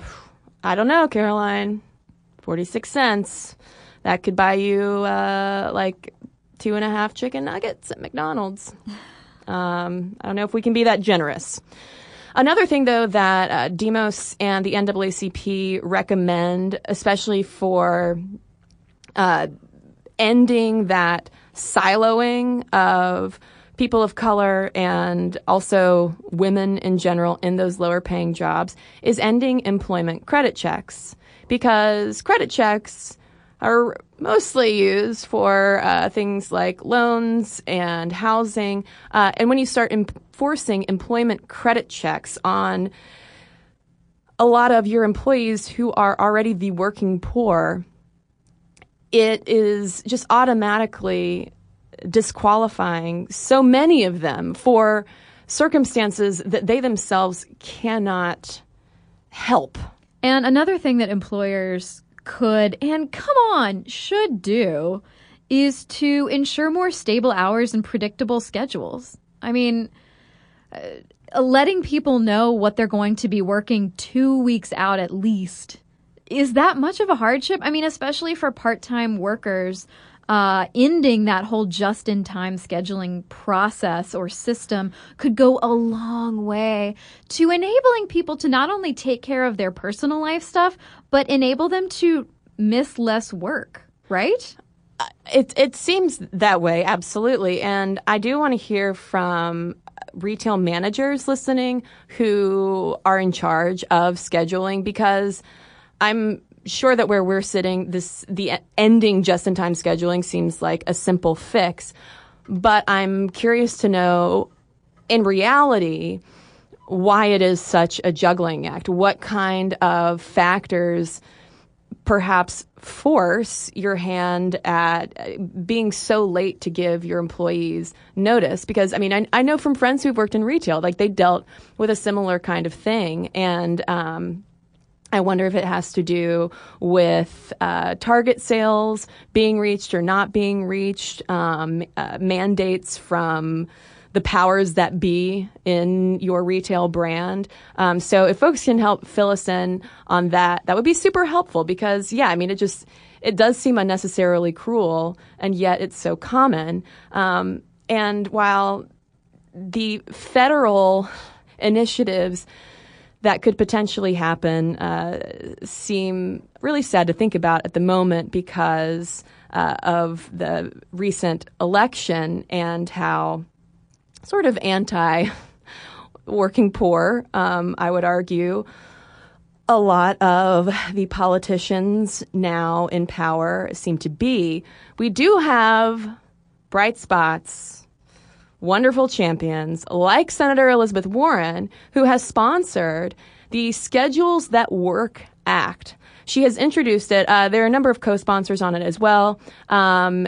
I 0.63 0.75
don't 0.75 0.87
know, 0.87 1.07
Caroline. 1.07 1.81
46 2.43 2.87
cents. 2.87 3.55
That 4.03 4.21
could 4.21 4.35
buy 4.35 4.53
you 4.53 4.81
uh, 4.81 5.71
like 5.73 6.13
two 6.65 6.73
and 6.73 6.83
a 6.83 6.89
half 6.89 7.13
chicken 7.13 7.45
nuggets 7.45 7.91
at 7.91 8.01
McDonald's. 8.01 8.73
Um, 9.45 10.17
I 10.19 10.25
don't 10.25 10.35
know 10.35 10.45
if 10.45 10.51
we 10.55 10.63
can 10.63 10.73
be 10.73 10.85
that 10.85 10.99
generous. 10.99 11.61
Another 12.33 12.65
thing, 12.65 12.85
though, 12.85 13.05
that 13.05 13.51
uh, 13.51 13.67
Demos 13.69 14.35
and 14.39 14.65
the 14.65 14.73
NAACP 14.73 15.81
recommend, 15.83 16.79
especially 16.85 17.43
for 17.43 18.19
uh, 19.15 19.45
ending 20.17 20.87
that 20.87 21.29
siloing 21.53 22.67
of 22.73 23.39
people 23.77 24.01
of 24.01 24.15
color 24.15 24.71
and 24.73 25.37
also 25.47 26.17
women 26.31 26.79
in 26.79 26.97
general 26.97 27.37
in 27.43 27.57
those 27.57 27.79
lower 27.79 28.01
paying 28.01 28.33
jobs, 28.33 28.75
is 29.03 29.19
ending 29.19 29.59
employment 29.67 30.25
credit 30.25 30.55
checks. 30.55 31.15
Because 31.47 32.23
credit 32.23 32.49
checks 32.49 33.19
are 33.65 33.97
mostly 34.19 34.79
used 34.79 35.25
for 35.25 35.81
uh, 35.83 36.09
things 36.09 36.51
like 36.51 36.85
loans 36.85 37.61
and 37.65 38.11
housing. 38.11 38.85
Uh, 39.11 39.31
and 39.37 39.49
when 39.49 39.57
you 39.57 39.65
start 39.65 39.91
enforcing 39.91 40.85
employment 40.87 41.47
credit 41.47 41.89
checks 41.89 42.37
on 42.45 42.91
a 44.37 44.45
lot 44.45 44.71
of 44.71 44.85
your 44.85 45.03
employees 45.03 45.67
who 45.67 45.91
are 45.93 46.15
already 46.19 46.53
the 46.53 46.71
working 46.71 47.19
poor, 47.19 47.85
it 49.11 49.47
is 49.47 50.03
just 50.03 50.25
automatically 50.29 51.51
disqualifying 52.09 53.27
so 53.29 53.63
many 53.63 54.03
of 54.03 54.21
them 54.21 54.53
for 54.53 55.05
circumstances 55.47 56.39
that 56.45 56.67
they 56.67 56.79
themselves 56.81 57.45
cannot 57.59 58.61
help. 59.29 59.77
And 60.21 60.45
another 60.45 60.77
thing 60.77 60.97
that 60.97 61.09
employers 61.09 62.01
could 62.25 62.77
and 62.81 63.11
come 63.11 63.37
on, 63.53 63.85
should 63.85 64.41
do 64.41 65.01
is 65.49 65.85
to 65.85 66.27
ensure 66.27 66.69
more 66.69 66.91
stable 66.91 67.31
hours 67.31 67.73
and 67.73 67.83
predictable 67.83 68.41
schedules. 68.41 69.17
I 69.41 69.51
mean, 69.51 69.89
uh, 70.71 71.41
letting 71.41 71.83
people 71.83 72.19
know 72.19 72.51
what 72.51 72.75
they're 72.75 72.87
going 72.87 73.15
to 73.17 73.27
be 73.27 73.41
working 73.41 73.93
two 73.95 74.41
weeks 74.41 74.73
out 74.73 74.99
at 74.99 75.13
least 75.13 75.77
is 76.27 76.53
that 76.53 76.77
much 76.77 76.99
of 76.99 77.09
a 77.09 77.15
hardship? 77.15 77.59
I 77.63 77.69
mean, 77.69 77.83
especially 77.83 78.35
for 78.35 78.51
part 78.51 78.81
time 78.81 79.17
workers 79.17 79.87
uh, 80.27 80.67
ending 80.73 81.25
that 81.25 81.45
whole 81.45 81.65
just 81.65 82.09
in 82.09 82.23
time 82.23 82.57
scheduling 82.57 83.27
process 83.29 84.15
or 84.15 84.27
system 84.27 84.91
could 85.17 85.35
go 85.35 85.59
a 85.61 85.67
long 85.67 86.45
way 86.45 86.95
to 87.29 87.51
enabling 87.51 88.07
people 88.07 88.35
to 88.37 88.49
not 88.49 88.69
only 88.69 88.93
take 88.93 89.21
care 89.21 89.45
of 89.45 89.57
their 89.57 89.71
personal 89.71 90.19
life 90.19 90.43
stuff, 90.43 90.77
but 91.11 91.29
enable 91.29 91.69
them 91.69 91.89
to 91.89 92.27
miss 92.57 92.97
less 92.97 93.31
work, 93.31 93.83
right? 94.09 94.55
It 95.33 95.53
it 95.57 95.75
seems 95.75 96.19
that 96.31 96.61
way, 96.61 96.83
absolutely. 96.83 97.61
And 97.61 97.99
I 98.07 98.17
do 98.17 98.39
want 98.39 98.53
to 98.53 98.57
hear 98.57 98.93
from 98.93 99.75
retail 100.13 100.57
managers 100.57 101.27
listening 101.27 101.83
who 102.07 102.97
are 103.05 103.19
in 103.19 103.31
charge 103.31 103.83
of 103.91 104.15
scheduling 104.15 104.83
because 104.83 105.43
I'm 105.99 106.41
sure 106.65 106.95
that 106.95 107.07
where 107.07 107.23
we're 107.23 107.41
sitting, 107.41 107.91
this 107.91 108.25
the 108.27 108.53
ending 108.77 109.23
just-in-time 109.23 109.73
scheduling 109.73 110.23
seems 110.23 110.61
like 110.61 110.83
a 110.87 110.93
simple 110.93 111.35
fix, 111.35 111.93
but 112.47 112.83
I'm 112.87 113.29
curious 113.29 113.77
to 113.79 113.89
know, 113.89 114.49
in 115.09 115.23
reality, 115.23 116.19
why 116.87 117.27
it 117.27 117.41
is 117.41 117.61
such 117.61 117.99
a 118.03 118.11
juggling 118.11 118.67
act. 118.67 118.89
What 118.89 119.21
kind 119.21 119.73
of 119.81 120.21
factors 120.21 121.21
perhaps 122.05 122.65
force 122.77 123.71
your 123.73 123.95
hand 123.95 124.59
at 124.63 125.65
being 125.65 125.91
so 125.91 126.25
late 126.25 126.61
to 126.61 126.69
give 126.69 127.03
your 127.03 127.17
employees 127.17 127.95
notice 128.15 128.63
because 128.63 128.93
i 128.93 128.99
mean 128.99 129.11
I, 129.11 129.25
I, 129.33 129.41
know 129.41 129.57
from 129.57 129.73
friends 129.73 130.03
who've 130.03 130.15
worked 130.15 130.35
in 130.35 130.43
retail 130.43 130.81
like 130.81 130.97
they 130.97 131.07
dealt 131.07 131.45
with 131.79 131.89
a 131.89 131.95
similar 131.95 132.37
kind 132.37 132.67
of 132.67 132.73
thing 132.75 133.29
and 133.29 133.83
um, 133.87 134.43
I 135.15 135.21
wonder 135.21 135.45
if 135.45 135.55
it 135.55 135.63
has 135.63 135.93
to 135.93 136.03
do 136.03 136.51
with 136.79 137.53
uh, 137.61 137.95
target 137.95 138.41
sales 138.41 139.07
being 139.33 139.59
reached 139.59 139.93
or 139.93 140.01
not 140.01 140.33
being 140.33 140.65
reached, 140.65 141.21
um, 141.29 141.83
uh, 141.95 142.17
mandates 142.19 142.97
from 142.97 143.67
the 144.11 144.21
powers 144.21 144.75
that 144.75 144.99
be 144.99 145.49
in 145.65 146.19
your 146.21 146.43
retail 146.43 146.87
brand. 146.87 147.47
Um, 147.75 147.99
so 147.99 148.25
if 148.25 148.37
folks 148.37 148.63
can 148.63 148.79
help 148.79 149.05
fill 149.05 149.29
us 149.29 149.47
in 149.47 149.81
on 150.07 150.29
that, 150.29 150.65
that 150.65 150.75
would 150.75 150.85
be 150.85 150.93
super 150.93 151.25
helpful 151.25 151.63
because, 151.65 152.13
yeah, 152.13 152.29
I 152.29 152.35
mean, 152.35 152.49
it 152.49 152.55
just, 152.55 152.85
it 153.21 153.35
does 153.35 153.57
seem 153.57 153.77
unnecessarily 153.77 154.51
cruel 154.53 155.17
and 155.37 155.53
yet 155.53 155.81
it's 155.81 155.97
so 155.97 156.15
common. 156.15 156.83
Um, 157.11 157.61
and 157.89 158.27
while 158.29 158.85
the 159.53 159.99
federal 160.11 161.09
initiatives 161.59 162.45
that 163.25 163.41
could 163.41 163.57
potentially 163.57 164.13
happen 164.13 164.75
uh, 164.77 165.55
seem 165.63 166.47
really 166.61 166.81
sad 166.81 167.07
to 167.07 167.13
think 167.13 167.35
about 167.35 167.61
at 167.65 167.73
the 167.73 167.79
moment 167.79 168.31
because 168.31 169.23
uh, 169.51 169.75
of 169.83 170.29
the 170.31 170.71
recent 170.91 171.49
election 171.59 172.45
and 172.49 172.89
how 172.89 173.43
sort 174.23 174.45
of 174.45 174.57
anti 174.61 175.27
working 176.25 176.71
poor, 176.71 177.25
um, 177.33 177.75
I 177.77 177.89
would 177.89 178.03
argue. 178.03 178.65
A 179.67 179.79
lot 179.79 180.21
of 180.21 180.69
the 180.93 181.07
politicians 181.07 182.23
now 182.33 182.85
in 182.87 183.07
power 183.07 183.69
seem 183.73 183.97
to 183.99 184.09
be. 184.09 184.63
We 184.99 185.09
do 185.09 185.37
have 185.39 186.07
bright 186.69 186.99
spots 186.99 187.84
wonderful 188.61 189.07
champions 189.07 189.85
like 189.89 190.31
Senator 190.31 190.69
Elizabeth 190.69 191.05
Warren, 191.05 191.69
who 191.91 192.03
has 192.03 192.23
sponsored 192.23 193.15
the 193.51 193.71
Schedules 193.71 194.49
That 194.49 194.71
Work 194.71 195.23
Act. 195.45 195.95
She 196.25 196.43
has 196.43 196.57
introduced 196.57 197.11
it. 197.11 197.27
Uh, 197.29 197.49
there 197.49 197.63
are 197.63 197.67
a 197.67 197.69
number 197.69 197.89
of 197.89 197.99
co 197.99 198.17
sponsors 198.17 198.61
on 198.61 198.75
it 198.75 198.81
as 198.81 198.99
well. 198.99 199.39
Um, 199.69 200.27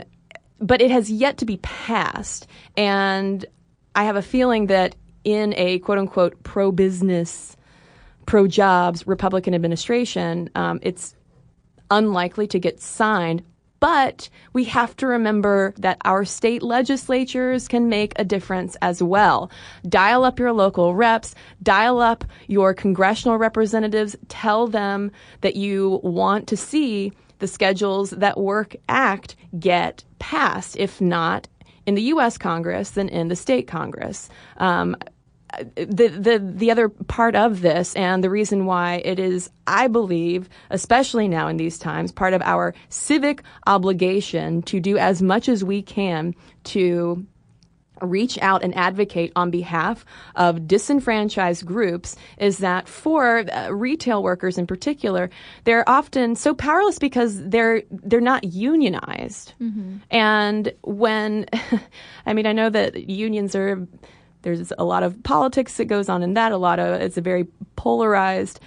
but 0.59 0.81
it 0.81 0.91
has 0.91 1.09
yet 1.09 1.37
to 1.37 1.45
be 1.45 1.57
passed. 1.57 2.47
And 2.75 3.45
I 3.95 4.03
have 4.03 4.15
a 4.15 4.21
feeling 4.21 4.67
that 4.67 4.95
in 5.23 5.53
a 5.57 5.79
quote 5.79 5.97
unquote 5.97 6.41
pro 6.43 6.71
business, 6.71 7.55
pro 8.25 8.47
jobs 8.47 9.05
Republican 9.07 9.53
administration, 9.53 10.49
um, 10.55 10.79
it's 10.81 11.15
unlikely 11.89 12.47
to 12.47 12.59
get 12.59 12.81
signed 12.81 13.43
but 13.79 14.29
we 14.53 14.63
have 14.65 14.95
to 14.97 15.07
remember 15.07 15.73
that 15.77 15.97
our 16.05 16.25
state 16.25 16.63
legislatures 16.63 17.67
can 17.67 17.89
make 17.89 18.13
a 18.15 18.25
difference 18.25 18.75
as 18.81 19.01
well. 19.01 19.51
Dial 19.87 20.23
up 20.23 20.39
your 20.39 20.53
local 20.53 20.95
reps, 20.95 21.35
dial 21.61 21.99
up 21.99 22.25
your 22.47 22.73
congressional 22.73 23.37
representatives, 23.37 24.15
tell 24.27 24.67
them 24.67 25.11
that 25.41 25.55
you 25.55 25.99
want 26.03 26.47
to 26.47 26.57
see 26.57 27.11
the 27.39 27.47
schedules 27.47 28.11
that 28.11 28.39
work 28.39 28.75
act 28.89 29.35
get 29.59 30.03
passed. 30.19 30.75
If 30.77 30.99
not, 30.99 31.47
in 31.85 31.95
the 31.95 32.01
U.S. 32.03 32.37
Congress, 32.37 32.91
then 32.91 33.09
in 33.09 33.27
the 33.29 33.35
state 33.35 33.67
Congress. 33.67 34.29
Um, 34.57 34.97
the, 35.75 36.07
the 36.07 36.39
the 36.39 36.71
other 36.71 36.89
part 36.89 37.35
of 37.35 37.61
this 37.61 37.95
and 37.95 38.23
the 38.23 38.29
reason 38.29 38.65
why 38.65 39.01
it 39.05 39.19
is 39.19 39.49
I 39.65 39.87
believe 39.87 40.49
especially 40.69 41.27
now 41.27 41.47
in 41.47 41.57
these 41.57 41.79
times 41.79 42.11
part 42.11 42.33
of 42.33 42.41
our 42.41 42.73
civic 42.89 43.43
obligation 43.65 44.61
to 44.63 44.79
do 44.79 44.97
as 44.97 45.21
much 45.21 45.47
as 45.47 45.63
we 45.63 45.81
can 45.81 46.35
to 46.65 47.25
reach 48.01 48.37
out 48.39 48.63
and 48.63 48.75
advocate 48.75 49.31
on 49.35 49.49
behalf 49.49 50.05
of 50.35 50.67
disenfranchised 50.67 51.65
groups 51.65 52.15
is 52.37 52.59
that 52.59 52.87
for 52.87 53.39
uh, 53.51 53.69
retail 53.69 54.21
workers 54.21 54.57
in 54.57 54.67
particular 54.67 55.29
they're 55.63 55.87
often 55.89 56.35
so 56.35 56.53
powerless 56.53 56.99
because 56.99 57.43
they're 57.47 57.81
they're 57.89 58.21
not 58.21 58.43
unionized 58.43 59.53
mm-hmm. 59.59 59.97
and 60.11 60.73
when 60.83 61.45
i 62.25 62.33
mean 62.33 62.45
i 62.45 62.51
know 62.51 62.69
that 62.69 63.09
unions 63.09 63.55
are 63.55 63.87
there's 64.41 64.71
a 64.77 64.85
lot 64.85 65.03
of 65.03 65.21
politics 65.23 65.77
that 65.77 65.85
goes 65.85 66.09
on 66.09 66.23
in 66.23 66.33
that. 66.35 66.51
A 66.51 66.57
lot 66.57 66.79
of 66.79 67.01
it's 67.01 67.17
a 67.17 67.21
very 67.21 67.45
polarized 67.75 68.59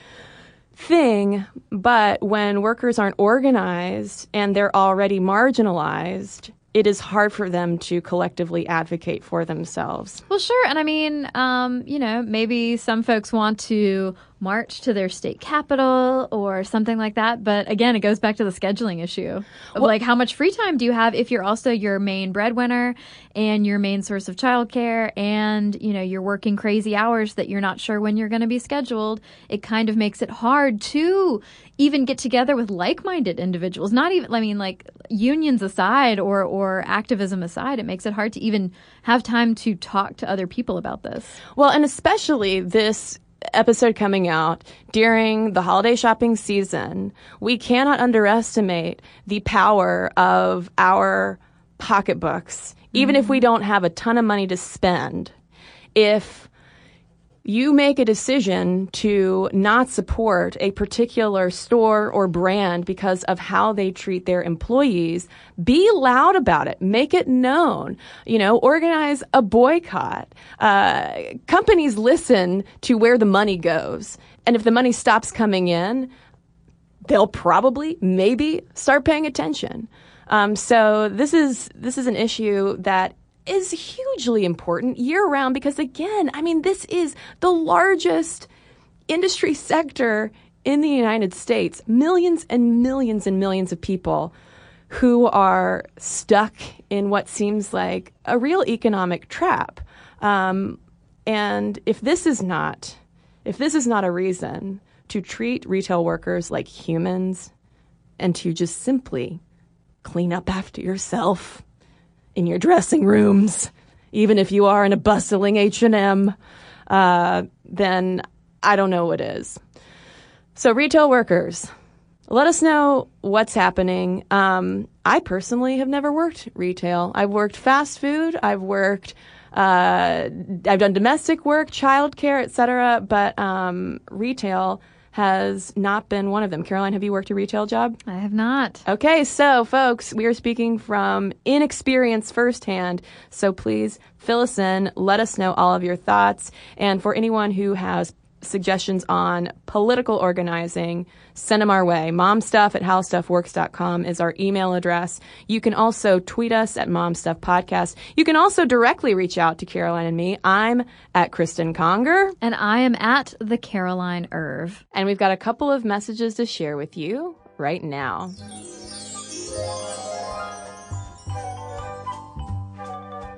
thing. 0.75 1.45
But 1.71 2.23
when 2.23 2.63
workers 2.63 2.99
aren't 2.99 3.17
organized 3.19 4.29
and 4.33 4.57
they're 4.57 4.75
already 4.75 5.21
marginalized, 5.21 6.51
it 6.73 6.87
is 6.87 7.01
hard 7.01 7.33
for 7.33 7.51
them 7.51 7.79
to 7.79 8.01
collectively 8.01 8.67
advocate 8.67 9.25
for 9.25 9.45
themselves. 9.45 10.23
Well, 10.29 10.39
sure. 10.39 10.67
And 10.67 10.79
I 10.79 10.83
mean, 10.83 11.29
um, 11.35 11.83
you 11.87 11.99
know, 11.99 12.23
maybe 12.23 12.77
some 12.77 13.03
folks 13.03 13.33
want 13.33 13.59
to 13.61 14.15
march 14.41 14.81
to 14.83 14.93
their 14.93 15.09
state 15.09 15.41
capital 15.41 16.29
or 16.33 16.65
something 16.65 16.99
like 16.99 17.15
that. 17.15 17.45
But 17.45 17.71
again, 17.71 17.95
it 17.97 18.01
goes 18.01 18.19
back 18.19 18.37
to 18.37 18.45
the 18.45 18.51
scheduling 18.51 19.03
issue 19.03 19.43
well, 19.75 19.85
like 19.85 20.03
how 20.03 20.15
much 20.15 20.35
free 20.35 20.51
time 20.51 20.77
do 20.77 20.85
you 20.85 20.93
have 20.93 21.15
if 21.15 21.31
you're 21.31 21.43
also 21.43 21.71
your 21.71 21.99
main 21.99 22.33
breadwinner 22.33 22.95
and 23.35 23.67
your 23.67 23.79
main 23.79 24.03
source 24.03 24.29
of 24.29 24.37
childcare 24.37 25.13
and, 25.17 25.81
you 25.81 25.93
know, 25.93 26.03
you're 26.03 26.23
working 26.23 26.57
crazy 26.57 26.97
hours 26.97 27.35
that 27.35 27.49
you're 27.49 27.61
not 27.61 27.79
sure 27.79 28.01
when 28.01 28.17
you're 28.17 28.29
going 28.29 28.41
to 28.41 28.47
be 28.47 28.59
scheduled. 28.59 29.21
It 29.49 29.63
kind 29.63 29.89
of 29.89 29.97
makes 29.97 30.23
it 30.23 30.31
hard 30.31 30.81
to 30.83 31.43
even 31.79 32.05
get 32.05 32.19
together 32.19 32.57
with 32.57 32.71
like-minded 32.71 33.39
individuals. 33.39 33.93
Not 33.93 34.13
even, 34.13 34.35
I 34.35 34.41
mean, 34.41 34.59
like 34.59 34.89
unions 35.09 35.63
aside 35.63 36.19
or, 36.19 36.43
or 36.43 36.83
activism 36.87 37.43
aside, 37.43 37.79
it 37.79 37.87
makes 37.87 38.07
it 38.07 38.13
hard 38.13 38.33
to 38.35 38.41
even 38.41 38.73
have 39.03 39.23
time 39.23 39.55
to 39.57 39.75
talk 39.75 40.17
to 40.19 40.29
other 40.29 40.47
people 40.47 40.77
about 40.77 41.03
this. 41.03 41.27
Well, 41.57 41.71
and 41.71 41.85
especially 41.85 42.61
this 42.61 43.19
episode 43.55 43.97
coming 43.97 44.29
out 44.29 44.65
during 44.93 45.53
the 45.53 45.63
holiday 45.63 45.97
shopping 45.97 46.37
season, 46.37 47.13
we 47.41 47.57
cannot 47.57 48.01
underestimate 48.01 49.01
the 49.27 49.41
power 49.41 50.11
of 50.17 50.71
our 50.79 51.39
pocketbooks. 51.79 52.75
Even 52.93 53.15
mm-hmm. 53.15 53.21
if 53.21 53.29
we 53.29 53.39
mm-hmm. 53.39 53.43
don't 53.43 53.63
have 53.63 53.85
a 53.85 53.91
ton 53.91 54.19
of 54.19 54.25
money 54.25 54.47
to 54.47 54.57
spend, 54.57 55.33
if 55.95 56.50
you 57.45 57.73
make 57.73 57.99
a 57.99 58.05
decision 58.05 58.89
to 58.89 59.49
not 59.53 59.89
support 59.89 60.57
a 60.61 60.71
particular 60.73 61.51
store 61.51 62.11
or 62.11 62.29
brand 62.29 62.85
because 62.85 63.25
of 63.25 63.39
how 63.39 63.73
they 63.73 63.91
treat 63.91 64.27
their 64.27 64.43
employees, 64.43 65.27
be 65.63 65.91
loud 65.95 66.37
about 66.37 66.69
it. 66.69 66.81
Make 66.83 67.15
it 67.15 67.29
known. 67.29 67.97
You 68.27 68.39
know, 68.39 68.59
organize 68.59 69.23
a 69.33 69.41
boycott. 69.41 70.35
Uh, 70.59 71.23
companies 71.47 71.97
listen 71.97 72.63
to 72.83 72.99
where 72.99 73.17
the 73.17 73.25
money 73.25 73.57
goes. 73.57 74.19
And 74.47 74.55
if 74.55 74.65
the 74.65 74.71
money 74.71 74.93
stops 74.93 75.33
coming 75.33 75.69
in, 75.69 76.11
they'll 77.09 77.27
probably, 77.27 77.97
maybe 78.01 78.63
start 78.75 79.05
paying 79.05 79.27
attention. 79.27 79.89
Um, 80.29 80.55
so 80.55 81.09
this 81.09 81.35
is 81.35 81.69
this 81.75 81.99
is 81.99 82.07
an 82.07 82.15
issue 82.15 82.77
that 82.79 83.17
is 83.51 83.71
hugely 83.73 84.45
important 84.45 84.99
year 84.99 85.27
round 85.27 85.55
because, 85.55 85.79
again, 85.79 86.31
I 86.33 86.41
mean, 86.41 86.63
this 86.63 86.85
is 86.87 87.17
the 87.41 87.51
largest 87.51 88.47
industry 89.09 89.55
sector 89.55 90.31
in 90.65 90.81
the 90.81 90.89
United 90.89 91.35
States. 91.35 91.83
Millions 91.87 92.47
and 92.49 92.83
millions 92.83 93.27
and 93.27 93.41
millions 93.41 93.73
of 93.73 93.81
people 93.81 94.33
who 94.89 95.27
are 95.27 95.85
stuck 95.99 96.55
in 96.91 97.11
what 97.11 97.29
seems 97.29 97.73
like 97.73 98.13
a 98.25 98.39
real 98.39 98.65
economic 98.67 99.29
trap. 99.29 99.81
Um, 100.21 100.79
and 101.27 101.79
if 101.87 102.01
this 102.01 102.27
is 102.27 102.43
not, 102.43 102.97
if 103.45 103.59
this 103.59 103.75
is 103.75 103.87
not 103.87 104.05
a 104.05 104.11
reason 104.11 104.81
to 105.09 105.21
treat 105.21 105.67
retail 105.67 106.05
workers 106.05 106.51
like 106.51 106.69
humans 106.69 107.53
and 108.19 108.35
to 108.37 108.53
just 108.53 108.83
simply 108.83 109.41
clean 110.03 110.33
up 110.33 110.49
after 110.49 110.81
yourself 110.81 111.63
in 112.35 112.47
your 112.47 112.59
dressing 112.59 113.05
rooms, 113.05 113.71
even 114.13 114.39
if 114.39 114.53
you 114.53 114.67
are 114.67 114.85
in 114.85 114.93
a 114.93 114.97
bustling 114.97 115.57
H&M, 115.57 116.35
uh, 116.89 117.43
then 117.65 118.23
I 118.63 118.77
don't 118.77 118.91
know 118.91 119.07
what 119.07 119.21
is. 119.21 119.59
So 120.55 120.73
retail 120.73 121.09
workers, 121.09 121.71
let 122.29 122.47
us 122.47 122.63
know 122.63 123.09
what's 123.23 123.55
happening. 123.55 124.25
Um, 124.31 124.89
I 125.05 125.21
personally 125.21 125.79
have 125.79 125.89
never 125.89 126.13
worked 126.13 126.49
retail. 126.55 127.13
I've 127.15 127.31
worked 127.31 127.57
fast 127.57 127.99
food. 127.99 128.39
I've 128.43 128.61
worked. 128.61 129.15
Uh, 129.53 130.29
I've 130.67 130.79
done 130.79 130.93
domestic 130.93 131.45
work, 131.45 131.71
childcare, 131.71 132.43
etc. 132.43 133.01
But 133.01 133.37
um, 133.39 134.01
retail 134.11 134.81
has 135.13 135.77
not 135.77 136.09
been 136.09 136.31
one 136.31 136.43
of 136.43 136.51
them. 136.51 136.63
Caroline, 136.63 136.93
have 136.93 137.03
you 137.03 137.13
worked 137.13 137.31
a 137.31 137.35
retail 137.35 137.67
job? 137.67 138.01
I 138.07 138.19
have 138.19 138.33
not. 138.33 138.83
Okay, 138.87 139.25
so 139.25 139.65
folks, 139.65 140.15
we 140.15 140.27
are 140.27 140.35
speaking 140.35 140.79
from 140.79 141.33
inexperience 141.45 142.31
firsthand. 142.31 143.03
So 143.31 143.53
please 143.53 143.99
fill 144.19 144.41
us 144.41 144.59
in. 144.59 144.93
Let 144.95 145.21
us 145.21 145.39
know 145.39 145.53
all 145.55 145.75
of 145.75 145.83
your 145.83 145.97
thoughts. 145.97 146.51
And 146.77 147.03
for 147.03 147.15
anyone 147.15 147.51
who 147.51 147.75
has 147.75 148.15
suggestions 148.43 149.05
on 149.09 149.53
political 149.67 150.17
organizing, 150.17 151.07
send 151.35 151.63
them 151.63 151.71
our 151.71 151.85
way. 151.85 152.11
Momstuff 152.11 152.75
at 152.75 152.83
howstuffworks.com 152.83 154.05
is 154.05 154.21
our 154.21 154.35
email 154.39 154.75
address. 154.75 155.21
You 155.47 155.61
can 155.61 155.75
also 155.75 156.19
tweet 156.21 156.53
us 156.53 156.77
at 156.77 156.89
momstuffpodcast. 156.89 157.97
You 158.17 158.25
can 158.25 158.37
also 158.37 158.65
directly 158.65 159.15
reach 159.15 159.39
out 159.39 159.59
to 159.59 159.67
Caroline 159.67 160.07
and 160.07 160.17
me. 160.17 160.39
I'm 160.45 160.85
at 161.15 161.33
Cristen 161.33 161.75
Conger. 161.75 162.33
And 162.41 162.55
I 162.55 162.81
am 162.81 162.95
at 162.97 163.35
the 163.41 163.59
Caroline 163.59 164.29
Irv. 164.33 164.85
And 164.93 165.07
we've 165.07 165.19
got 165.19 165.33
a 165.33 165.37
couple 165.37 165.71
of 165.71 165.85
messages 165.85 166.35
to 166.35 166.47
share 166.47 166.77
with 166.77 166.97
you 166.97 167.37
right 167.59 167.83
now. 167.83 168.33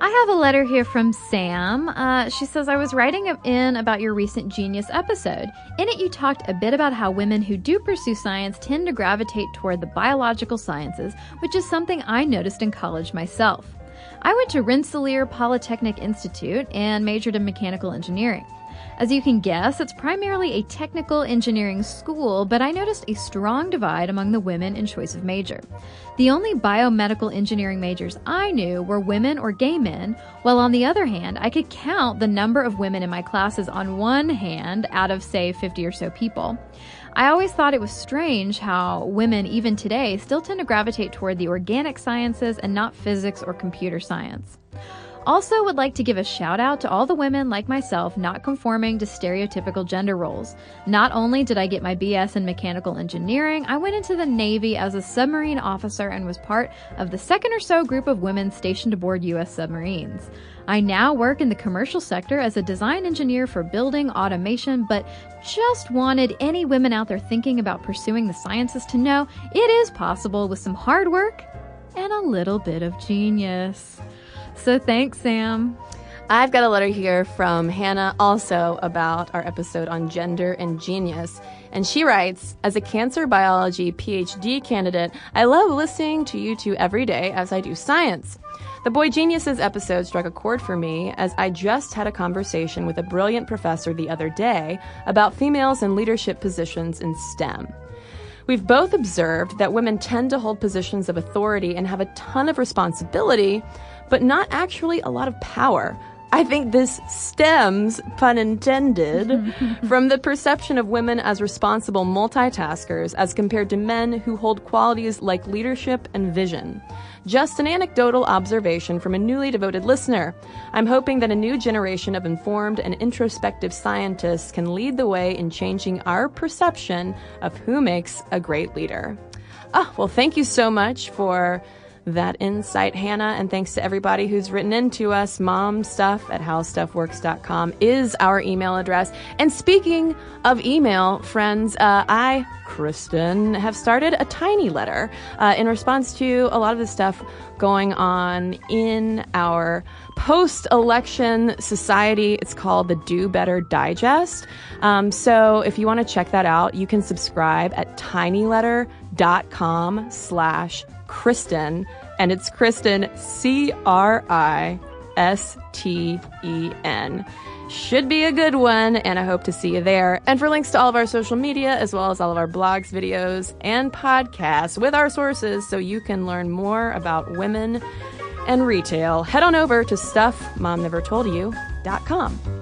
I 0.03 0.09
have 0.09 0.31
a 0.31 0.41
letter 0.41 0.65
here 0.65 0.83
from 0.83 1.13
Sam. 1.13 1.89
Uh, 1.89 2.29
she 2.29 2.45
says, 2.45 2.69
I 2.69 2.75
was 2.75 2.93
writing 2.93 3.33
in 3.45 3.77
about 3.77 4.01
your 4.01 4.15
recent 4.15 4.53
Genius 4.53 4.87
episode. 4.91 5.49
In 5.79 5.89
it, 5.89 6.01
you 6.01 6.09
talked 6.09 6.43
a 6.49 6.55
bit 6.55 6.75
about 6.75 6.93
how 6.93 7.13
women 7.13 7.41
who 7.41 7.57
do 7.57 7.79
pursue 7.79 8.17
science 8.17 8.59
tend 8.61 8.89
to 8.89 8.93
gravitate 8.93 9.47
toward 9.55 9.81
the 9.81 9.87
biological 9.87 10.59
sciences, 10.59 11.15
which 11.39 11.55
is 11.55 11.71
something 11.71 12.03
I 12.05 12.25
noticed 12.25 12.63
in 12.63 12.73
college 12.73 13.15
myself. 13.15 13.65
I 14.23 14.35
went 14.35 14.51
to 14.51 14.63
Rensselaer 14.63 15.25
Polytechnic 15.25 15.99
Institute 15.99 16.67
and 16.73 17.05
majored 17.05 17.37
in 17.37 17.45
mechanical 17.45 17.93
engineering. 17.93 18.45
As 18.99 19.11
you 19.11 19.23
can 19.23 19.41
guess, 19.41 19.81
it's 19.81 19.93
primarily 19.93 20.53
a 20.55 20.63
technical 20.65 21.23
engineering 21.23 21.83
school, 21.83 22.45
but 22.45 22.61
I 22.61 22.73
noticed 22.73 23.05
a 23.09 23.15
strong 23.15 23.71
divide 23.71 24.11
among 24.11 24.33
the 24.33 24.41
women 24.41 24.77
in 24.77 24.87
choice 24.87 25.15
of 25.15 25.25
major. 25.25 25.61
The 26.19 26.29
only 26.29 26.53
biomedical 26.53 27.35
engineering 27.35 27.81
majors 27.81 28.19
I 28.27 28.51
knew 28.51 28.83
were 28.83 29.01
women 29.01 29.39
or 29.39 29.51
gay 29.51 29.79
men, 29.79 30.15
while 30.43 30.59
on 30.59 30.71
the 30.71 30.85
other 30.85 31.07
hand, 31.07 31.39
I 31.41 31.49
could 31.49 31.71
count 31.71 32.21
the 32.21 32.27
number 32.27 32.61
of 32.61 32.79
women 32.79 33.03
in 33.03 33.09
my 33.09 33.23
classes 33.23 33.67
on 33.67 33.97
one 33.97 34.29
hand 34.29 34.87
out 34.91 35.11
of, 35.11 35.23
say, 35.23 35.53
50 35.53 35.87
or 35.87 35.93
so 35.93 36.11
people. 36.11 36.59
I 37.15 37.29
always 37.29 37.53
thought 37.53 37.73
it 37.73 37.81
was 37.81 37.93
strange 37.93 38.59
how 38.59 39.07
women, 39.07 39.47
even 39.47 39.75
today, 39.75 40.19
still 40.19 40.43
tend 40.43 40.61
to 40.61 40.67
gravitate 40.67 41.13
toward 41.13 41.39
the 41.39 41.49
organic 41.49 41.99
sciences 41.99 42.59
and 42.59 42.75
not 42.75 42.95
physics 42.95 43.43
or 43.43 43.55
computer 43.55 43.99
science. 43.99 44.59
Also, 45.25 45.63
would 45.63 45.77
like 45.77 45.95
to 45.95 46.03
give 46.03 46.17
a 46.17 46.25
shout 46.25 46.59
out 46.59 46.81
to 46.81 46.91
all 46.91 47.07
the 47.07 47.15
women 47.15 47.49
like 47.49 47.69
myself 47.69 48.17
not 48.17 48.43
conforming 48.43 48.99
to 48.99 49.07
stereotypical 49.07 49.87
gender 49.87 50.17
roles. 50.17 50.57
Not 50.85 51.13
only 51.13 51.45
did 51.45 51.57
I 51.57 51.69
get 51.69 51.81
my 51.81 51.95
BS 51.95 52.35
in 52.35 52.45
mechanical 52.45 52.99
engineering, 52.99 53.65
I 53.67 53.77
went 53.77 53.95
into 53.95 54.17
the 54.17 54.27
Navy 54.27 54.77
as 54.77 54.97
a 54.97 55.03
submarine 55.03 55.61
officer 55.61 56.09
and 56.09 56.27
was 56.27 56.39
part 56.39 56.73
of 56.97 57.13
the 57.13 57.19
second 57.19 57.53
or 57.53 57.61
so 57.61 57.85
group 57.85 58.09
of 58.09 58.23
women 58.23 58.51
stationed 58.51 58.95
aboard 58.95 59.23
U.S. 59.23 59.55
submarines. 59.55 60.29
I 60.67 60.81
now 60.81 61.15
work 61.15 61.41
in 61.41 61.49
the 61.49 61.55
commercial 61.55 62.01
sector 62.01 62.41
as 62.41 62.57
a 62.57 62.63
design 62.63 63.07
engineer 63.07 63.47
for 63.47 63.63
building 63.63 64.11
automation, 64.11 64.85
but 64.89 65.07
just 65.45 65.89
wanted 65.93 66.37
any 66.41 66.65
women 66.65 66.93
out 66.93 67.07
there 67.07 67.21
thinking 67.21 67.61
about 67.61 67.85
pursuing 67.85 68.27
the 68.27 68.35
sciences 68.35 68.85
to 68.87 68.99
know 68.99 69.29
it 69.55 69.59
is 69.59 69.91
possible 69.91 70.49
with 70.49 70.59
some 70.59 70.75
hard 70.75 71.13
work 71.13 71.45
and 71.95 72.13
a 72.13 72.21
little 72.21 72.59
bit 72.59 72.83
of 72.83 72.99
genius. 72.99 74.01
So 74.63 74.79
thanks, 74.79 75.19
Sam. 75.19 75.77
I've 76.31 76.53
got 76.53 76.63
a 76.63 76.69
letter 76.69 76.87
here 76.87 77.25
from 77.25 77.69
Hannah 77.69 78.15
also 78.21 78.79
about 78.81 79.35
our 79.35 79.45
episode 79.45 79.89
on 79.89 80.09
gender 80.09 80.53
and 80.53 80.81
genius. 80.81 81.41
And 81.73 81.85
she 81.85 82.05
writes 82.05 82.55
As 82.63 82.77
a 82.77 82.81
cancer 82.81 83.27
biology 83.27 83.91
PhD 83.91 84.63
candidate, 84.63 85.11
I 85.35 85.45
love 85.45 85.73
listening 85.73 86.25
to 86.27 86.39
you 86.39 86.55
two 86.55 86.77
every 86.77 87.05
day 87.05 87.33
as 87.33 87.51
I 87.51 87.61
do 87.61 87.75
science. 87.75 88.39
The 88.85 88.91
Boy 88.91 89.11
Geniuses 89.11 89.59
episode 89.59 90.07
struck 90.07 90.27
a 90.27 90.31
chord 90.31 90.63
for 90.63 90.77
me 90.77 91.13
as 91.17 91.35
I 91.39 91.51
just 91.51 91.93
had 91.93 92.07
a 92.07 92.13
conversation 92.13 92.87
with 92.87 92.99
a 92.99 93.03
brilliant 93.03 93.49
professor 93.49 93.93
the 93.93 94.11
other 94.11 94.31
day 94.31 94.79
about 95.07 95.35
females 95.35 95.83
in 95.83 95.97
leadership 95.97 96.41
positions 96.41 97.01
in 97.01 97.17
STEM. 97.33 97.67
We've 98.47 98.67
both 98.67 98.93
observed 98.93 99.59
that 99.59 99.73
women 99.73 99.99
tend 99.99 100.31
to 100.31 100.39
hold 100.39 100.61
positions 100.61 101.09
of 101.09 101.17
authority 101.17 101.77
and 101.77 101.87
have 101.87 102.01
a 102.01 102.13
ton 102.17 102.49
of 102.49 102.59
responsibility, 102.59 103.63
but 104.13 104.23
not 104.23 104.47
actually 104.51 105.01
a 105.01 105.09
lot 105.09 105.27
of 105.27 105.41
power. 105.41 105.97
I 106.33 106.45
think 106.45 106.71
this 106.71 107.01
stems, 107.09 107.99
pun 108.19 108.37
intended, 108.37 109.55
from 109.89 110.09
the 110.09 110.19
perception 110.19 110.77
of 110.77 110.89
women 110.89 111.19
as 111.19 111.41
responsible 111.41 112.05
multitaskers 112.05 113.15
as 113.15 113.33
compared 113.33 113.71
to 113.71 113.79
men 113.79 114.13
who 114.13 114.37
hold 114.37 114.67
qualities 114.67 115.23
like 115.23 115.47
leadership 115.47 116.09
and 116.13 116.35
vision. 116.35 116.83
Just 117.25 117.59
an 117.59 117.67
anecdotal 117.67 118.25
observation 118.25 119.01
from 119.01 119.15
a 119.15 119.19
newly 119.19 119.51
devoted 119.51 119.87
listener. 119.87 120.35
I'm 120.75 120.87
hoping 120.87 121.21
that 121.21 121.31
a 121.31 121.35
new 121.35 121.59
generation 121.59 122.15
of 122.15 122.27
informed 122.27 122.81
and 122.81 122.93
introspective 122.97 123.73
scientists 123.73 124.53
can 124.53 124.75
lead 124.75 124.99
the 124.99 125.09
way 125.09 125.35
in 125.35 125.49
changing 125.49 126.03
our 126.03 126.29
perception 126.29 127.15
of 127.41 127.57
who 127.57 127.81
makes 127.81 128.23
a 128.31 128.39
great 128.39 128.77
leader. 128.77 129.17
Ah, 129.73 129.91
well, 129.97 130.09
thank 130.09 130.37
you 130.37 130.45
so 130.45 130.71
much 130.71 131.09
for 131.09 131.63
that 132.05 132.37
insight, 132.41 132.95
Hannah. 132.95 133.37
And 133.39 133.51
thanks 133.51 133.75
to 133.75 133.85
everybody 133.85 134.27
who's 134.27 134.51
written 134.51 134.73
into 134.73 135.13
us. 135.13 135.39
Momstuff 135.39 136.29
at 136.31 136.41
howstuffworks.com 136.41 137.75
is 137.81 138.17
our 138.21 138.41
email 138.41 138.77
address. 138.77 139.13
And 139.39 139.53
speaking 139.53 140.15
of 140.45 140.65
email, 140.65 141.19
friends, 141.21 141.77
uh, 141.77 142.05
I, 142.09 142.47
Cristen, 142.67 143.55
have 143.55 143.77
started 143.77 144.15
a 144.19 144.25
tiny 144.27 144.71
letter 144.71 145.11
uh, 145.39 145.55
in 145.57 145.67
response 145.67 146.15
to 146.15 146.49
a 146.53 146.59
lot 146.59 146.73
of 146.73 146.79
the 146.79 146.87
stuff 146.87 147.23
going 147.59 147.93
on 147.93 148.55
in 148.69 149.25
our 149.35 149.85
post 150.17 150.67
election 150.73 151.55
society. 151.61 152.35
It's 152.35 152.55
called 152.55 152.89
the 152.89 152.97
Do 152.97 153.29
Better 153.29 153.61
Digest. 153.61 154.47
Um, 154.81 155.13
so 155.13 155.61
if 155.61 155.79
you 155.79 155.87
want 155.87 156.07
to 156.07 156.15
check 156.15 156.33
that 156.33 156.47
out, 156.47 156.75
you 156.75 156.87
can 156.87 157.03
subscribe 157.03 157.73
at 157.75 157.99
tinyletter.com 157.99 160.11
slash 160.11 160.85
Cristen, 161.13 161.87
and 162.19 162.33
it's 162.33 162.49
Cristen, 162.49 163.07
C 163.17 163.71
R 163.85 164.25
I 164.31 164.81
S 165.17 165.59
T 165.73 166.19
E 166.43 166.73
N. 166.85 167.27
Should 167.69 168.09
be 168.09 168.25
a 168.25 168.33
good 168.33 168.55
one, 168.55 168.97
and 168.97 169.19
I 169.19 169.25
hope 169.25 169.45
to 169.45 169.53
see 169.53 169.75
you 169.75 169.83
there. 169.83 170.23
And 170.27 170.39
for 170.39 170.49
links 170.49 170.71
to 170.71 170.81
all 170.81 170.89
of 170.89 170.97
our 170.97 171.05
social 171.07 171.37
media, 171.37 171.77
as 171.77 171.93
well 171.93 172.11
as 172.11 172.19
all 172.19 172.31
of 172.31 172.39
our 172.39 172.49
blogs, 172.49 172.91
videos, 172.91 173.55
and 173.61 173.93
podcasts 173.93 174.79
with 174.79 174.95
our 174.95 175.11
sources, 175.11 175.69
so 175.69 175.77
you 175.77 176.01
can 176.01 176.25
learn 176.27 176.49
more 176.51 176.93
about 176.93 177.31
women 177.33 177.83
and 178.49 178.67
retail, 178.67 179.23
head 179.23 179.43
on 179.43 179.55
over 179.55 179.85
to 179.85 179.95
stuffmomnevertoldyou.com. 179.95 182.62